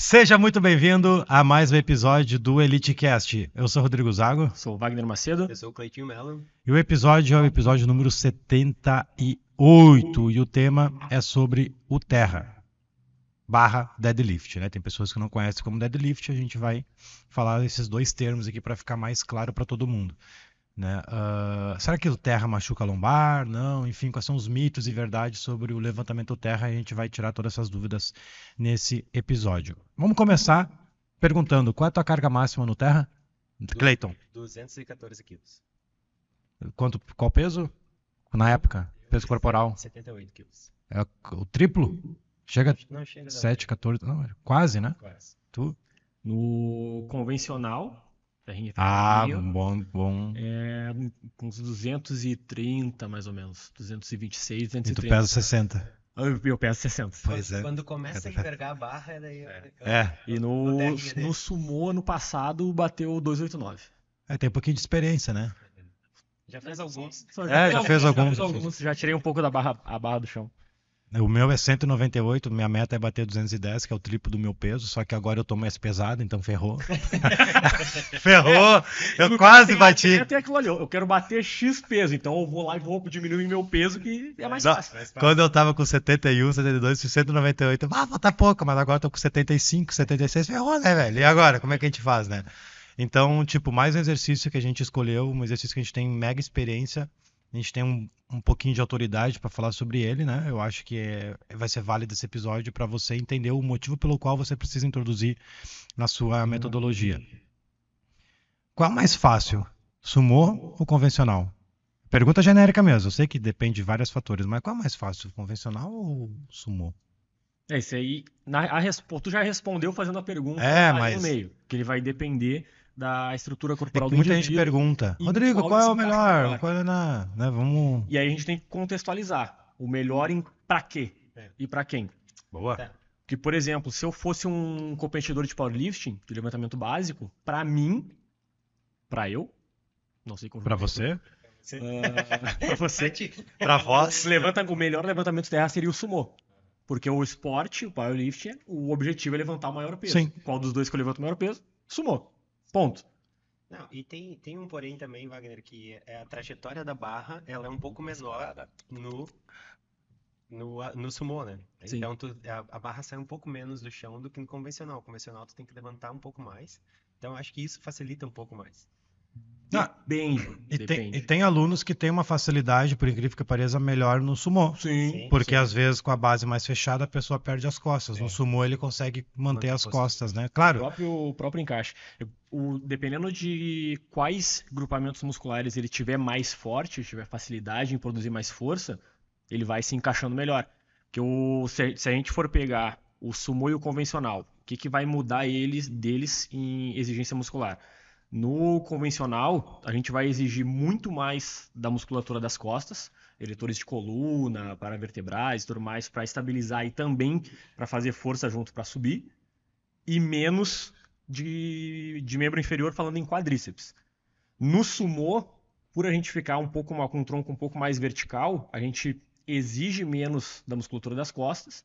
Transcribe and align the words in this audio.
Seja 0.00 0.38
muito 0.38 0.62
bem-vindo 0.62 1.26
a 1.28 1.44
mais 1.44 1.70
um 1.70 1.76
episódio 1.76 2.38
do 2.38 2.58
EliteCast. 2.58 3.50
Eu 3.54 3.68
sou 3.68 3.82
Rodrigo 3.82 4.10
Zago. 4.10 4.50
Sou 4.54 4.74
o 4.74 4.78
Wagner 4.78 5.06
Macedo. 5.06 5.46
Eu 5.46 5.54
sou 5.54 5.68
o 5.68 5.72
Cleitinho 5.74 6.06
Mello. 6.06 6.42
E 6.66 6.72
o 6.72 6.78
episódio 6.78 7.36
é 7.36 7.42
o 7.42 7.44
episódio 7.44 7.86
número 7.86 8.10
78. 8.10 10.30
E 10.30 10.40
o 10.40 10.46
tema 10.46 10.90
é 11.10 11.20
sobre 11.20 11.76
o 11.86 12.00
Terra 12.00 12.56
barra 13.46 13.94
deadlift, 13.98 14.58
né? 14.60 14.70
Tem 14.70 14.80
pessoas 14.80 15.12
que 15.12 15.18
não 15.18 15.28
conhecem 15.28 15.62
como 15.64 15.78
deadlift, 15.78 16.30
a 16.30 16.34
gente 16.34 16.56
vai 16.56 16.84
falar 17.28 17.64
esses 17.64 17.88
dois 17.88 18.12
termos 18.12 18.46
aqui 18.46 18.60
para 18.60 18.76
ficar 18.76 18.96
mais 18.96 19.24
claro 19.24 19.52
para 19.52 19.64
todo 19.64 19.88
mundo. 19.88 20.14
Né? 20.80 21.02
Uh, 21.08 21.78
será 21.78 21.98
que 21.98 22.08
o 22.08 22.16
terra 22.16 22.48
machuca 22.48 22.82
a 22.82 22.86
lombar? 22.86 23.44
Não, 23.44 23.86
enfim, 23.86 24.10
quais 24.10 24.24
são 24.24 24.34
os 24.34 24.48
mitos 24.48 24.88
e 24.88 24.92
verdades 24.92 25.38
sobre 25.38 25.74
o 25.74 25.78
levantamento 25.78 26.34
terra? 26.34 26.68
A 26.68 26.72
gente 26.72 26.94
vai 26.94 27.06
tirar 27.06 27.34
todas 27.34 27.52
essas 27.52 27.68
dúvidas 27.68 28.14
nesse 28.56 29.06
episódio. 29.12 29.76
Vamos 29.94 30.16
começar 30.16 30.70
perguntando: 31.20 31.74
qual 31.74 31.84
é 31.84 31.88
a 31.88 31.90
tua 31.90 32.02
carga 32.02 32.30
máxima 32.30 32.64
no 32.64 32.74
terra? 32.74 33.06
Cleiton. 33.78 34.16
214 34.32 35.22
quilos. 35.22 35.62
Quanto, 36.74 36.98
qual 37.14 37.30
peso? 37.30 37.70
Na 38.32 38.48
época? 38.48 38.90
Peso 39.10 39.26
corporal? 39.28 39.76
78 39.76 40.32
quilos. 40.32 40.72
É 40.88 41.02
o 41.32 41.44
triplo? 41.44 42.00
Chega, 42.46 42.74
não, 42.88 43.04
chega 43.04 43.28
7, 43.28 43.66
14, 43.66 44.02
não, 44.02 44.26
quase, 44.42 44.80
né? 44.80 44.96
Quase. 44.98 45.36
Tu? 45.52 45.76
No 46.24 47.06
convencional, 47.10 48.09
Ferrinha 48.44 48.72
Ah, 48.76 49.26
bom, 49.52 49.80
bom. 49.82 50.32
É, 50.36 50.92
uns 51.42 51.58
230 51.58 53.08
mais 53.08 53.26
ou 53.26 53.32
menos. 53.32 53.70
226, 53.76 54.68
230. 54.68 54.90
E 54.90 54.94
tu 54.94 55.08
pesa 55.08 55.26
60. 55.26 56.00
Eu, 56.16 56.40
eu 56.44 56.58
peso 56.58 56.80
60. 56.80 57.16
Pois 57.24 57.52
é. 57.52 57.62
Quando 57.62 57.84
começa 57.84 58.28
a 58.28 58.32
envergar 58.32 58.72
a 58.72 58.74
barra, 58.74 59.12
é 59.14 59.20
daí. 59.20 59.44
É. 59.44 59.72
é. 59.80 60.18
E 60.26 60.38
no, 60.38 60.80
no 61.16 61.34
sumo, 61.34 61.88
ano 61.88 62.02
passado, 62.02 62.72
bateu 62.72 63.20
289. 63.20 63.82
É, 64.28 64.36
tem 64.36 64.48
um 64.48 64.52
pouquinho 64.52 64.74
de 64.74 64.80
experiência, 64.80 65.32
né? 65.32 65.52
Já 66.46 66.60
fez 66.60 66.80
alguns. 66.80 67.26
É, 67.48 67.70
já 67.70 67.82
fez 67.84 68.04
alguns. 68.04 68.36
Já, 68.36 68.42
alguns. 68.42 68.78
já 68.78 68.94
tirei 68.94 69.14
um 69.14 69.20
pouco 69.20 69.40
da 69.40 69.50
barra, 69.50 69.80
a 69.84 69.98
barra 69.98 70.18
do 70.18 70.26
chão. 70.26 70.50
O 71.18 71.26
meu 71.26 71.50
é 71.50 71.56
198, 71.56 72.52
minha 72.52 72.68
meta 72.68 72.94
é 72.94 72.98
bater 72.98 73.26
210, 73.26 73.84
que 73.84 73.92
é 73.92 73.96
o 73.96 73.98
triplo 73.98 74.30
do 74.30 74.38
meu 74.38 74.54
peso, 74.54 74.86
só 74.86 75.04
que 75.04 75.12
agora 75.12 75.40
eu 75.40 75.44
tô 75.44 75.56
mais 75.56 75.76
pesado, 75.76 76.22
então 76.22 76.40
ferrou. 76.40 76.78
ferrou! 78.20 78.84
Eu 79.18 79.36
quase 79.36 79.74
bati. 79.74 80.20
Até 80.20 80.36
aquilo 80.36 80.56
ali, 80.56 80.68
eu 80.68 80.86
quero 80.86 81.06
bater 81.06 81.42
X 81.42 81.80
peso, 81.80 82.14
então 82.14 82.38
eu 82.38 82.46
vou 82.46 82.64
lá 82.64 82.76
e 82.76 82.78
vou 82.78 83.00
diminuir 83.08 83.48
meu 83.48 83.64
peso, 83.64 83.98
que 83.98 84.36
é 84.38 84.46
mais, 84.46 84.62
Não, 84.62 84.72
fácil. 84.72 84.94
mais 84.94 85.08
fácil. 85.10 85.20
Quando 85.20 85.40
eu 85.40 85.50
tava 85.50 85.74
com 85.74 85.84
71, 85.84 86.52
72, 86.52 87.00
198, 87.00 87.88
ah, 87.90 88.18
tá 88.20 88.30
pouco, 88.30 88.64
mas 88.64 88.78
agora 88.78 88.96
eu 88.96 89.00
tô 89.00 89.10
com 89.10 89.18
75, 89.18 89.92
76, 89.92 90.46
ferrou, 90.46 90.78
né, 90.78 90.94
velho? 90.94 91.18
E 91.18 91.24
agora, 91.24 91.58
como 91.58 91.74
é 91.74 91.78
que 91.78 91.86
a 91.86 91.88
gente 91.88 92.02
faz, 92.02 92.28
né? 92.28 92.44
Então, 92.96 93.44
tipo, 93.44 93.72
mais 93.72 93.96
um 93.96 93.98
exercício 93.98 94.48
que 94.48 94.58
a 94.58 94.62
gente 94.62 94.80
escolheu, 94.80 95.28
um 95.28 95.42
exercício 95.42 95.74
que 95.74 95.80
a 95.80 95.82
gente 95.82 95.92
tem 95.92 96.08
mega 96.08 96.38
experiência 96.38 97.10
a 97.52 97.56
gente 97.56 97.72
tem 97.72 97.82
um, 97.82 98.08
um 98.30 98.40
pouquinho 98.40 98.74
de 98.74 98.80
autoridade 98.80 99.40
para 99.40 99.50
falar 99.50 99.72
sobre 99.72 100.00
ele, 100.00 100.24
né? 100.24 100.46
Eu 100.48 100.60
acho 100.60 100.84
que 100.84 100.98
é, 100.98 101.36
vai 101.54 101.68
ser 101.68 101.82
válido 101.82 102.14
esse 102.14 102.24
episódio 102.24 102.72
para 102.72 102.86
você 102.86 103.16
entender 103.16 103.50
o 103.50 103.62
motivo 103.62 103.96
pelo 103.96 104.18
qual 104.18 104.36
você 104.36 104.54
precisa 104.56 104.86
introduzir 104.86 105.36
na 105.96 106.06
sua 106.06 106.46
metodologia. 106.46 107.20
Qual 108.74 108.90
é 108.90 108.94
mais 108.94 109.14
fácil, 109.14 109.66
sumô 110.00 110.74
ou 110.78 110.86
convencional? 110.86 111.52
Pergunta 112.08 112.42
genérica 112.42 112.82
mesmo. 112.82 113.08
Eu 113.08 113.12
sei 113.12 113.26
que 113.26 113.38
depende 113.38 113.76
de 113.76 113.82
vários 113.82 114.10
fatores, 114.10 114.46
mas 114.46 114.60
qual 114.60 114.74
é 114.74 114.78
mais 114.78 114.94
fácil, 114.94 115.30
convencional 115.32 115.92
ou 115.92 116.30
sumô? 116.48 116.94
É 117.70 117.78
isso 117.78 117.94
aí. 117.94 118.24
Na, 118.44 118.64
a, 118.64 118.80
tu 119.22 119.30
já 119.30 119.42
respondeu 119.42 119.92
fazendo 119.92 120.18
a 120.18 120.22
pergunta 120.22 120.62
é, 120.62 120.92
mas... 120.92 121.16
no 121.16 121.22
meio, 121.22 121.52
que 121.68 121.76
ele 121.76 121.84
vai 121.84 122.00
depender 122.00 122.66
da 122.96 123.34
estrutura 123.34 123.76
corporal 123.76 124.08
é 124.08 124.10
do 124.10 124.16
muita 124.16 124.34
indivíduo. 124.34 124.56
Muita 124.56 124.64
gente 124.64 125.06
pergunta, 125.06 125.16
Rodrigo, 125.20 125.62
qual, 125.62 125.80
é 125.80 125.86
o 125.86 125.94
melhor? 125.94 126.58
Qual 126.58 126.72
é 126.72 126.82
na, 126.82 127.26
né, 127.36 127.50
vamos... 127.50 128.04
E 128.08 128.18
aí 128.18 128.26
a 128.26 128.30
gente 128.30 128.44
tem 128.44 128.58
que 128.58 128.66
contextualizar 128.68 129.56
o 129.78 129.88
melhor 129.88 130.30
em 130.30 130.44
para 130.66 130.82
quê 130.82 131.12
é. 131.34 131.50
e 131.58 131.66
para 131.66 131.84
quem. 131.84 132.10
Boa. 132.52 132.76
É. 132.78 132.90
Porque, 133.30 133.36
por 133.36 133.54
exemplo, 133.54 133.92
se 133.92 134.04
eu 134.04 134.10
fosse 134.10 134.48
um 134.48 134.96
competidor 134.96 135.46
de 135.46 135.54
powerlifting, 135.54 136.20
de 136.26 136.34
levantamento 136.34 136.76
básico, 136.76 137.30
para 137.44 137.64
mim, 137.64 138.10
para 139.08 139.30
eu, 139.30 139.48
não 140.26 140.36
sei 140.36 140.48
como. 140.48 140.64
Para 140.64 140.74
você? 140.74 141.12
Uh, 141.12 142.58
para 142.58 142.74
você, 142.74 143.10
para 143.56 143.76
vós, 143.76 144.24
levanta 144.26 144.62
o 144.64 144.76
melhor 144.76 145.04
levantamento 145.04 145.48
terra 145.48 145.68
seria 145.68 145.88
o 145.88 145.92
sumo. 145.92 146.34
Porque 146.86 147.08
o 147.08 147.22
esporte, 147.22 147.86
o 147.86 147.92
powerlifting, 147.92 148.58
o 148.66 148.90
objetivo 148.92 149.36
é 149.36 149.38
levantar 149.38 149.68
o 149.68 149.74
maior 149.74 149.96
peso. 149.96 150.14
Sim. 150.14 150.32
Qual 150.42 150.58
dos 150.58 150.72
dois 150.72 150.90
que 150.90 150.96
eu 150.96 150.98
levanto 150.98 151.18
o 151.18 151.22
maior 151.22 151.36
peso? 151.36 151.62
Sumou. 151.86 152.29
Ponto. 152.72 153.04
Não, 153.68 153.86
e 153.90 154.02
tem, 154.02 154.36
tem 154.36 154.58
um 154.58 154.66
porém 154.66 154.98
também, 154.98 155.28
Wagner, 155.28 155.62
que 155.62 156.00
é 156.06 156.18
a 156.18 156.26
trajetória 156.26 156.84
da 156.84 156.94
barra, 156.94 157.42
ela 157.46 157.66
é 157.66 157.70
um 157.70 157.78
pouco 157.78 158.02
menor 158.02 158.68
no 158.90 159.28
no, 160.50 160.82
no 160.94 161.10
sumo, 161.12 161.44
né? 161.44 161.60
Sim. 161.84 161.98
Então 161.98 162.16
tu, 162.16 162.36
a, 162.44 162.76
a, 162.76 162.78
barra 162.78 163.02
sai 163.02 163.18
um 163.18 163.24
pouco 163.24 163.48
menos 163.48 163.80
do 163.80 163.90
chão 163.90 164.20
do 164.20 164.28
que 164.28 164.40
no 164.40 164.46
convencional. 164.46 164.98
O 164.98 165.02
convencional 165.02 165.46
tu 165.46 165.54
tem 165.54 165.64
que 165.64 165.72
levantar 165.72 166.10
um 166.10 166.18
pouco 166.18 166.42
mais. 166.42 166.80
Então 167.18 167.36
acho 167.36 167.52
que 167.52 167.62
isso 167.62 167.80
facilita 167.80 168.26
um 168.26 168.30
pouco 168.30 168.56
mais. 168.56 168.88
Ah, 169.72 169.94
depende. 170.06 170.48
E 170.68 170.78
tem, 170.78 171.14
e 171.14 171.20
tem, 171.20 171.42
alunos 171.42 171.82
que 171.82 171.94
têm 171.94 172.10
uma 172.10 172.24
facilidade, 172.24 172.96
por 172.96 173.08
incrível 173.08 173.36
que 173.36 173.44
pareça, 173.44 173.78
melhor 173.78 174.20
no 174.20 174.34
sumô. 174.34 174.74
Sim. 174.76 175.28
Porque 175.30 175.54
sim. 175.54 175.60
às 175.60 175.72
vezes 175.72 176.00
com 176.00 176.10
a 176.10 176.16
base 176.16 176.44
mais 176.44 176.66
fechada 176.66 177.04
a 177.04 177.06
pessoa 177.06 177.38
perde 177.38 177.66
as 177.66 177.78
costas. 177.78 178.18
É. 178.18 178.22
No 178.22 178.28
sumô 178.28 178.64
ele 178.64 178.76
consegue 178.76 179.26
manter 179.34 179.70
as 179.70 179.84
costas, 179.84 180.32
né? 180.32 180.48
Claro. 180.52 180.78
O 180.78 180.80
próprio, 180.80 181.12
o 181.12 181.34
próprio 181.34 181.62
encaixe. 181.62 181.94
O, 182.50 182.78
dependendo 182.78 183.30
de 183.30 184.00
quais 184.10 184.64
grupamentos 184.72 185.22
musculares 185.22 185.76
ele 185.76 185.88
tiver 185.88 186.16
mais 186.16 186.52
forte, 186.52 187.04
tiver 187.04 187.26
facilidade 187.26 187.94
em 187.94 187.98
produzir 187.98 188.30
mais 188.30 188.50
força, 188.50 188.98
ele 189.50 189.64
vai 189.64 189.82
se 189.82 189.94
encaixando 189.94 190.34
melhor. 190.34 190.66
Porque 191.06 191.20
o, 191.20 191.66
se, 191.68 191.96
se 191.96 192.08
a 192.08 192.12
gente 192.12 192.32
for 192.32 192.48
pegar 192.48 192.98
o 193.20 193.32
sumô 193.32 193.68
e 193.68 193.74
o 193.74 193.80
convencional, 193.80 194.40
o 194.40 194.64
que, 194.64 194.76
que 194.76 194.88
vai 194.88 195.04
mudar 195.04 195.46
eles 195.46 195.88
deles 195.88 196.48
em 196.52 196.96
exigência 196.96 197.36
muscular? 197.36 197.78
No 198.30 198.80
convencional, 198.82 199.82
a 199.84 199.90
gente 199.90 200.12
vai 200.12 200.28
exigir 200.28 200.64
muito 200.64 201.10
mais 201.10 201.68
da 201.74 201.90
musculatura 201.90 202.38
das 202.38 202.56
costas, 202.56 203.10
eletores 203.40 203.78
de 203.78 203.84
coluna, 203.84 204.76
paravertebrais 204.76 205.64
e 205.64 205.66
tudo 205.66 205.80
mais, 205.80 206.08
para 206.08 206.22
estabilizar 206.22 206.86
e 206.86 206.90
também 206.92 207.42
para 207.74 207.88
fazer 207.88 208.12
força 208.12 208.48
junto 208.48 208.72
para 208.72 208.84
subir, 208.84 209.32
e 210.06 210.20
menos 210.20 210.92
de, 211.28 212.20
de 212.24 212.38
membro 212.38 212.60
inferior 212.60 212.92
falando 212.92 213.16
em 213.16 213.26
quadríceps. 213.26 213.96
No 214.58 214.84
sumô, 214.84 215.44
por 215.92 216.06
a 216.06 216.12
gente 216.12 216.30
ficar 216.30 216.58
um 216.58 216.68
pouco 216.68 216.94
com 217.08 217.18
um 217.18 217.24
tronco 217.24 217.50
um 217.50 217.56
pouco 217.56 217.76
mais 217.76 217.98
vertical, 217.98 218.70
a 218.72 218.78
gente 218.78 219.20
exige 219.44 220.04
menos 220.04 220.62
da 220.68 220.76
musculatura 220.76 221.16
das 221.16 221.32
costas, 221.32 221.84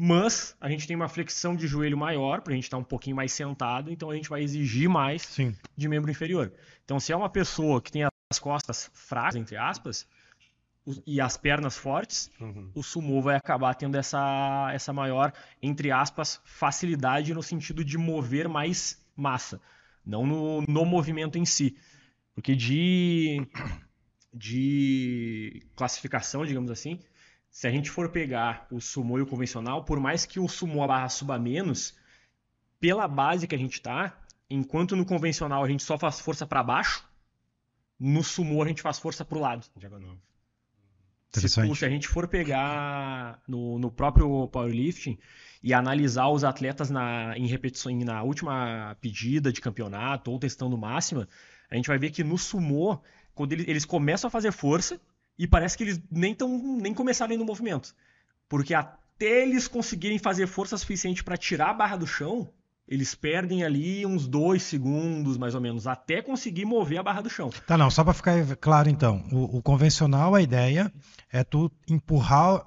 mas 0.00 0.56
a 0.60 0.70
gente 0.70 0.86
tem 0.86 0.94
uma 0.94 1.08
flexão 1.08 1.56
de 1.56 1.66
joelho 1.66 1.98
maior, 1.98 2.40
para 2.40 2.52
a 2.52 2.54
gente 2.54 2.64
estar 2.64 2.76
tá 2.76 2.80
um 2.80 2.84
pouquinho 2.84 3.16
mais 3.16 3.32
sentado, 3.32 3.90
então 3.90 4.10
a 4.10 4.14
gente 4.14 4.28
vai 4.28 4.40
exigir 4.42 4.88
mais 4.88 5.22
Sim. 5.22 5.56
de 5.76 5.88
membro 5.88 6.08
inferior. 6.08 6.52
Então, 6.84 7.00
se 7.00 7.12
é 7.12 7.16
uma 7.16 7.28
pessoa 7.28 7.82
que 7.82 7.90
tem 7.90 8.04
as 8.04 8.38
costas 8.38 8.88
fracas, 8.94 9.34
entre 9.34 9.56
aspas, 9.56 10.06
e 11.04 11.20
as 11.20 11.36
pernas 11.36 11.76
fortes, 11.76 12.30
uhum. 12.40 12.70
o 12.76 12.82
sumo 12.82 13.20
vai 13.20 13.34
acabar 13.34 13.74
tendo 13.74 13.96
essa, 13.96 14.70
essa 14.72 14.92
maior, 14.92 15.32
entre 15.60 15.90
aspas, 15.90 16.40
facilidade 16.44 17.34
no 17.34 17.42
sentido 17.42 17.84
de 17.84 17.98
mover 17.98 18.48
mais 18.48 19.04
massa, 19.16 19.60
não 20.06 20.24
no, 20.24 20.62
no 20.62 20.84
movimento 20.84 21.36
em 21.36 21.44
si. 21.44 21.76
Porque 22.36 22.54
de, 22.54 23.44
de 24.32 25.66
classificação, 25.74 26.46
digamos 26.46 26.70
assim, 26.70 27.00
se 27.58 27.66
a 27.66 27.72
gente 27.72 27.90
for 27.90 28.08
pegar 28.08 28.68
o 28.70 28.80
sumo 28.80 29.18
e 29.18 29.22
o 29.22 29.26
convencional, 29.26 29.82
por 29.84 29.98
mais 29.98 30.24
que 30.24 30.38
o 30.38 30.46
sumo 30.46 30.80
a 30.80 30.86
barra 30.86 31.08
suba 31.08 31.36
menos, 31.40 31.92
pela 32.78 33.08
base 33.08 33.48
que 33.48 33.54
a 33.56 33.58
gente 33.58 33.82
tá, 33.82 34.16
enquanto 34.48 34.94
no 34.94 35.04
convencional 35.04 35.64
a 35.64 35.68
gente 35.68 35.82
só 35.82 35.98
faz 35.98 36.20
força 36.20 36.46
para 36.46 36.62
baixo, 36.62 37.04
no 37.98 38.22
sumo 38.22 38.62
a 38.62 38.68
gente 38.68 38.80
faz 38.80 39.00
força 39.00 39.24
para 39.24 39.36
o 39.36 39.40
lado. 39.40 39.66
Se, 41.32 41.48
se, 41.48 41.84
a 41.84 41.88
gente 41.88 42.06
for 42.06 42.28
pegar 42.28 43.42
no, 43.48 43.76
no 43.76 43.90
próprio 43.90 44.46
powerlifting 44.46 45.18
e 45.60 45.74
analisar 45.74 46.28
os 46.28 46.44
atletas 46.44 46.90
na, 46.90 47.36
em 47.36 47.48
repetições 47.48 48.04
na 48.04 48.22
última 48.22 48.96
pedida 49.00 49.52
de 49.52 49.60
campeonato 49.60 50.30
ou 50.30 50.38
testando 50.38 50.78
máxima, 50.78 51.28
a 51.68 51.74
gente 51.74 51.88
vai 51.88 51.98
ver 51.98 52.12
que 52.12 52.22
no 52.22 52.38
sumo, 52.38 53.02
quando 53.34 53.54
eles, 53.54 53.66
eles 53.66 53.84
começam 53.84 54.28
a 54.28 54.30
fazer 54.30 54.52
força, 54.52 55.00
e 55.38 55.46
parece 55.46 55.76
que 55.76 55.84
eles 55.84 56.00
nem, 56.10 56.34
tão, 56.34 56.58
nem 56.78 56.92
começaram 56.92 57.36
no 57.36 57.44
movimento. 57.44 57.94
Porque 58.48 58.74
até 58.74 59.42
eles 59.42 59.68
conseguirem 59.68 60.18
fazer 60.18 60.46
força 60.46 60.76
suficiente 60.76 61.22
para 61.22 61.36
tirar 61.36 61.70
a 61.70 61.74
barra 61.74 61.96
do 61.96 62.06
chão, 62.06 62.50
eles 62.86 63.14
perdem 63.14 63.62
ali 63.62 64.06
uns 64.06 64.26
dois 64.26 64.62
segundos, 64.62 65.36
mais 65.36 65.54
ou 65.54 65.60
menos, 65.60 65.86
até 65.86 66.22
conseguir 66.22 66.64
mover 66.64 66.98
a 66.98 67.02
barra 67.02 67.20
do 67.20 67.30
chão. 67.30 67.50
Tá, 67.66 67.76
não, 67.76 67.90
só 67.90 68.02
para 68.02 68.14
ficar 68.14 68.56
claro 68.56 68.88
então. 68.88 69.24
O, 69.30 69.58
o, 69.58 69.62
convencional, 69.62 70.34
a 70.34 70.42
ideia 70.42 70.92
é 71.30 71.44
tu 71.44 71.70
empurrar 71.88 72.64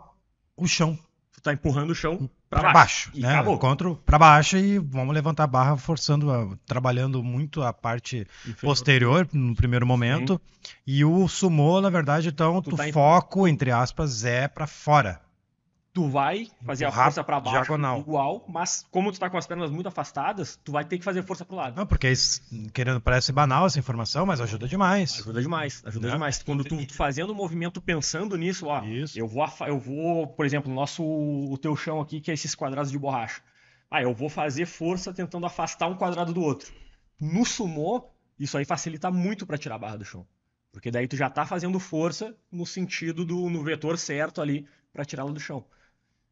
o 0.55 0.67
chão. 0.67 0.97
Tu 1.33 1.41
tá 1.41 1.53
empurrando 1.53 1.89
o 1.89 1.95
chão 1.95 2.29
Pra 2.51 2.61
baixo. 2.63 2.73
baixo, 2.73 3.11
E 3.13 3.21
né? 3.21 3.33
acabou. 3.33 3.55
Encontro 3.55 3.99
pra 4.05 4.19
baixo 4.19 4.57
e 4.57 4.77
vamos 4.77 5.15
levantar 5.15 5.45
a 5.45 5.47
barra 5.47 5.77
forçando, 5.77 6.29
a- 6.31 6.49
trabalhando 6.65 7.23
muito 7.23 7.63
a 7.63 7.71
parte 7.71 8.27
posterior 8.61 9.27
no 9.31 9.55
primeiro 9.55 9.87
momento. 9.87 10.39
E 10.85 11.03
o 11.05 11.27
sumô, 11.29 11.79
na 11.79 11.89
verdade, 11.89 12.27
então, 12.27 12.61
Tu 12.61 12.71
tu 12.71 12.75
tá 12.75 12.87
em- 12.89 12.91
foco, 12.91 13.47
entre 13.47 13.71
aspas, 13.71 14.25
é 14.25 14.47
pra 14.49 14.67
fora. 14.67 15.21
Tu 15.93 16.07
vai 16.07 16.47
fazer 16.65 16.85
a 16.85 16.87
Empurrar 16.87 17.05
força 17.07 17.21
pra 17.23 17.39
baixo 17.41 17.57
diagonal. 17.57 17.99
igual, 17.99 18.45
mas 18.47 18.85
como 18.89 19.11
tu 19.11 19.19
tá 19.19 19.29
com 19.29 19.37
as 19.37 19.45
pernas 19.45 19.69
muito 19.69 19.87
afastadas, 19.87 20.57
tu 20.63 20.71
vai 20.71 20.85
ter 20.85 20.97
que 20.97 21.03
fazer 21.03 21.21
força 21.23 21.43
pro 21.43 21.55
lado. 21.57 21.75
Não, 21.75 21.85
porque 21.85 22.09
isso, 22.09 22.41
querendo, 22.73 23.01
parece 23.01 23.33
banal 23.33 23.65
essa 23.65 23.77
informação, 23.77 24.25
mas 24.25 24.39
ajuda 24.39 24.69
demais. 24.69 25.15
Ajuda 25.19 25.41
demais, 25.41 25.83
ajuda 25.85 26.07
Né? 26.07 26.13
demais. 26.13 26.41
Quando 26.43 26.63
tu 26.63 26.85
tu 26.85 26.93
fazendo 26.93 27.31
o 27.31 27.35
movimento 27.35 27.81
pensando 27.81 28.37
nisso, 28.37 28.67
ó, 28.67 28.81
Isso. 28.85 29.19
eu 29.19 29.27
vou, 29.27 29.45
eu 29.67 29.77
vou, 29.77 30.27
por 30.27 30.45
exemplo, 30.45 30.71
o 30.71 30.73
nosso, 30.75 31.03
o 31.03 31.57
teu 31.57 31.75
chão 31.75 31.99
aqui, 31.99 32.21
que 32.21 32.31
é 32.31 32.33
esses 32.33 32.55
quadrados 32.55 32.89
de 32.89 32.97
borracha. 32.97 33.41
Ah, 33.89 34.01
eu 34.01 34.13
vou 34.13 34.29
fazer 34.29 34.65
força 34.65 35.13
tentando 35.13 35.45
afastar 35.45 35.87
um 35.87 35.97
quadrado 35.97 36.31
do 36.33 36.41
outro. 36.41 36.71
No 37.19 37.45
sumô, 37.45 38.09
isso 38.39 38.57
aí 38.57 38.63
facilita 38.63 39.11
muito 39.11 39.45
pra 39.45 39.57
tirar 39.57 39.75
a 39.75 39.79
barra 39.79 39.97
do 39.97 40.05
chão. 40.05 40.25
Porque 40.71 40.89
daí 40.89 41.05
tu 41.05 41.17
já 41.17 41.29
tá 41.29 41.45
fazendo 41.45 41.77
força 41.81 42.33
no 42.49 42.65
sentido 42.65 43.25
do 43.25 43.49
no 43.49 43.61
vetor 43.61 43.97
certo 43.97 44.41
ali 44.41 44.65
pra 44.93 45.03
tirá-la 45.03 45.31
do 45.33 45.39
chão. 45.39 45.65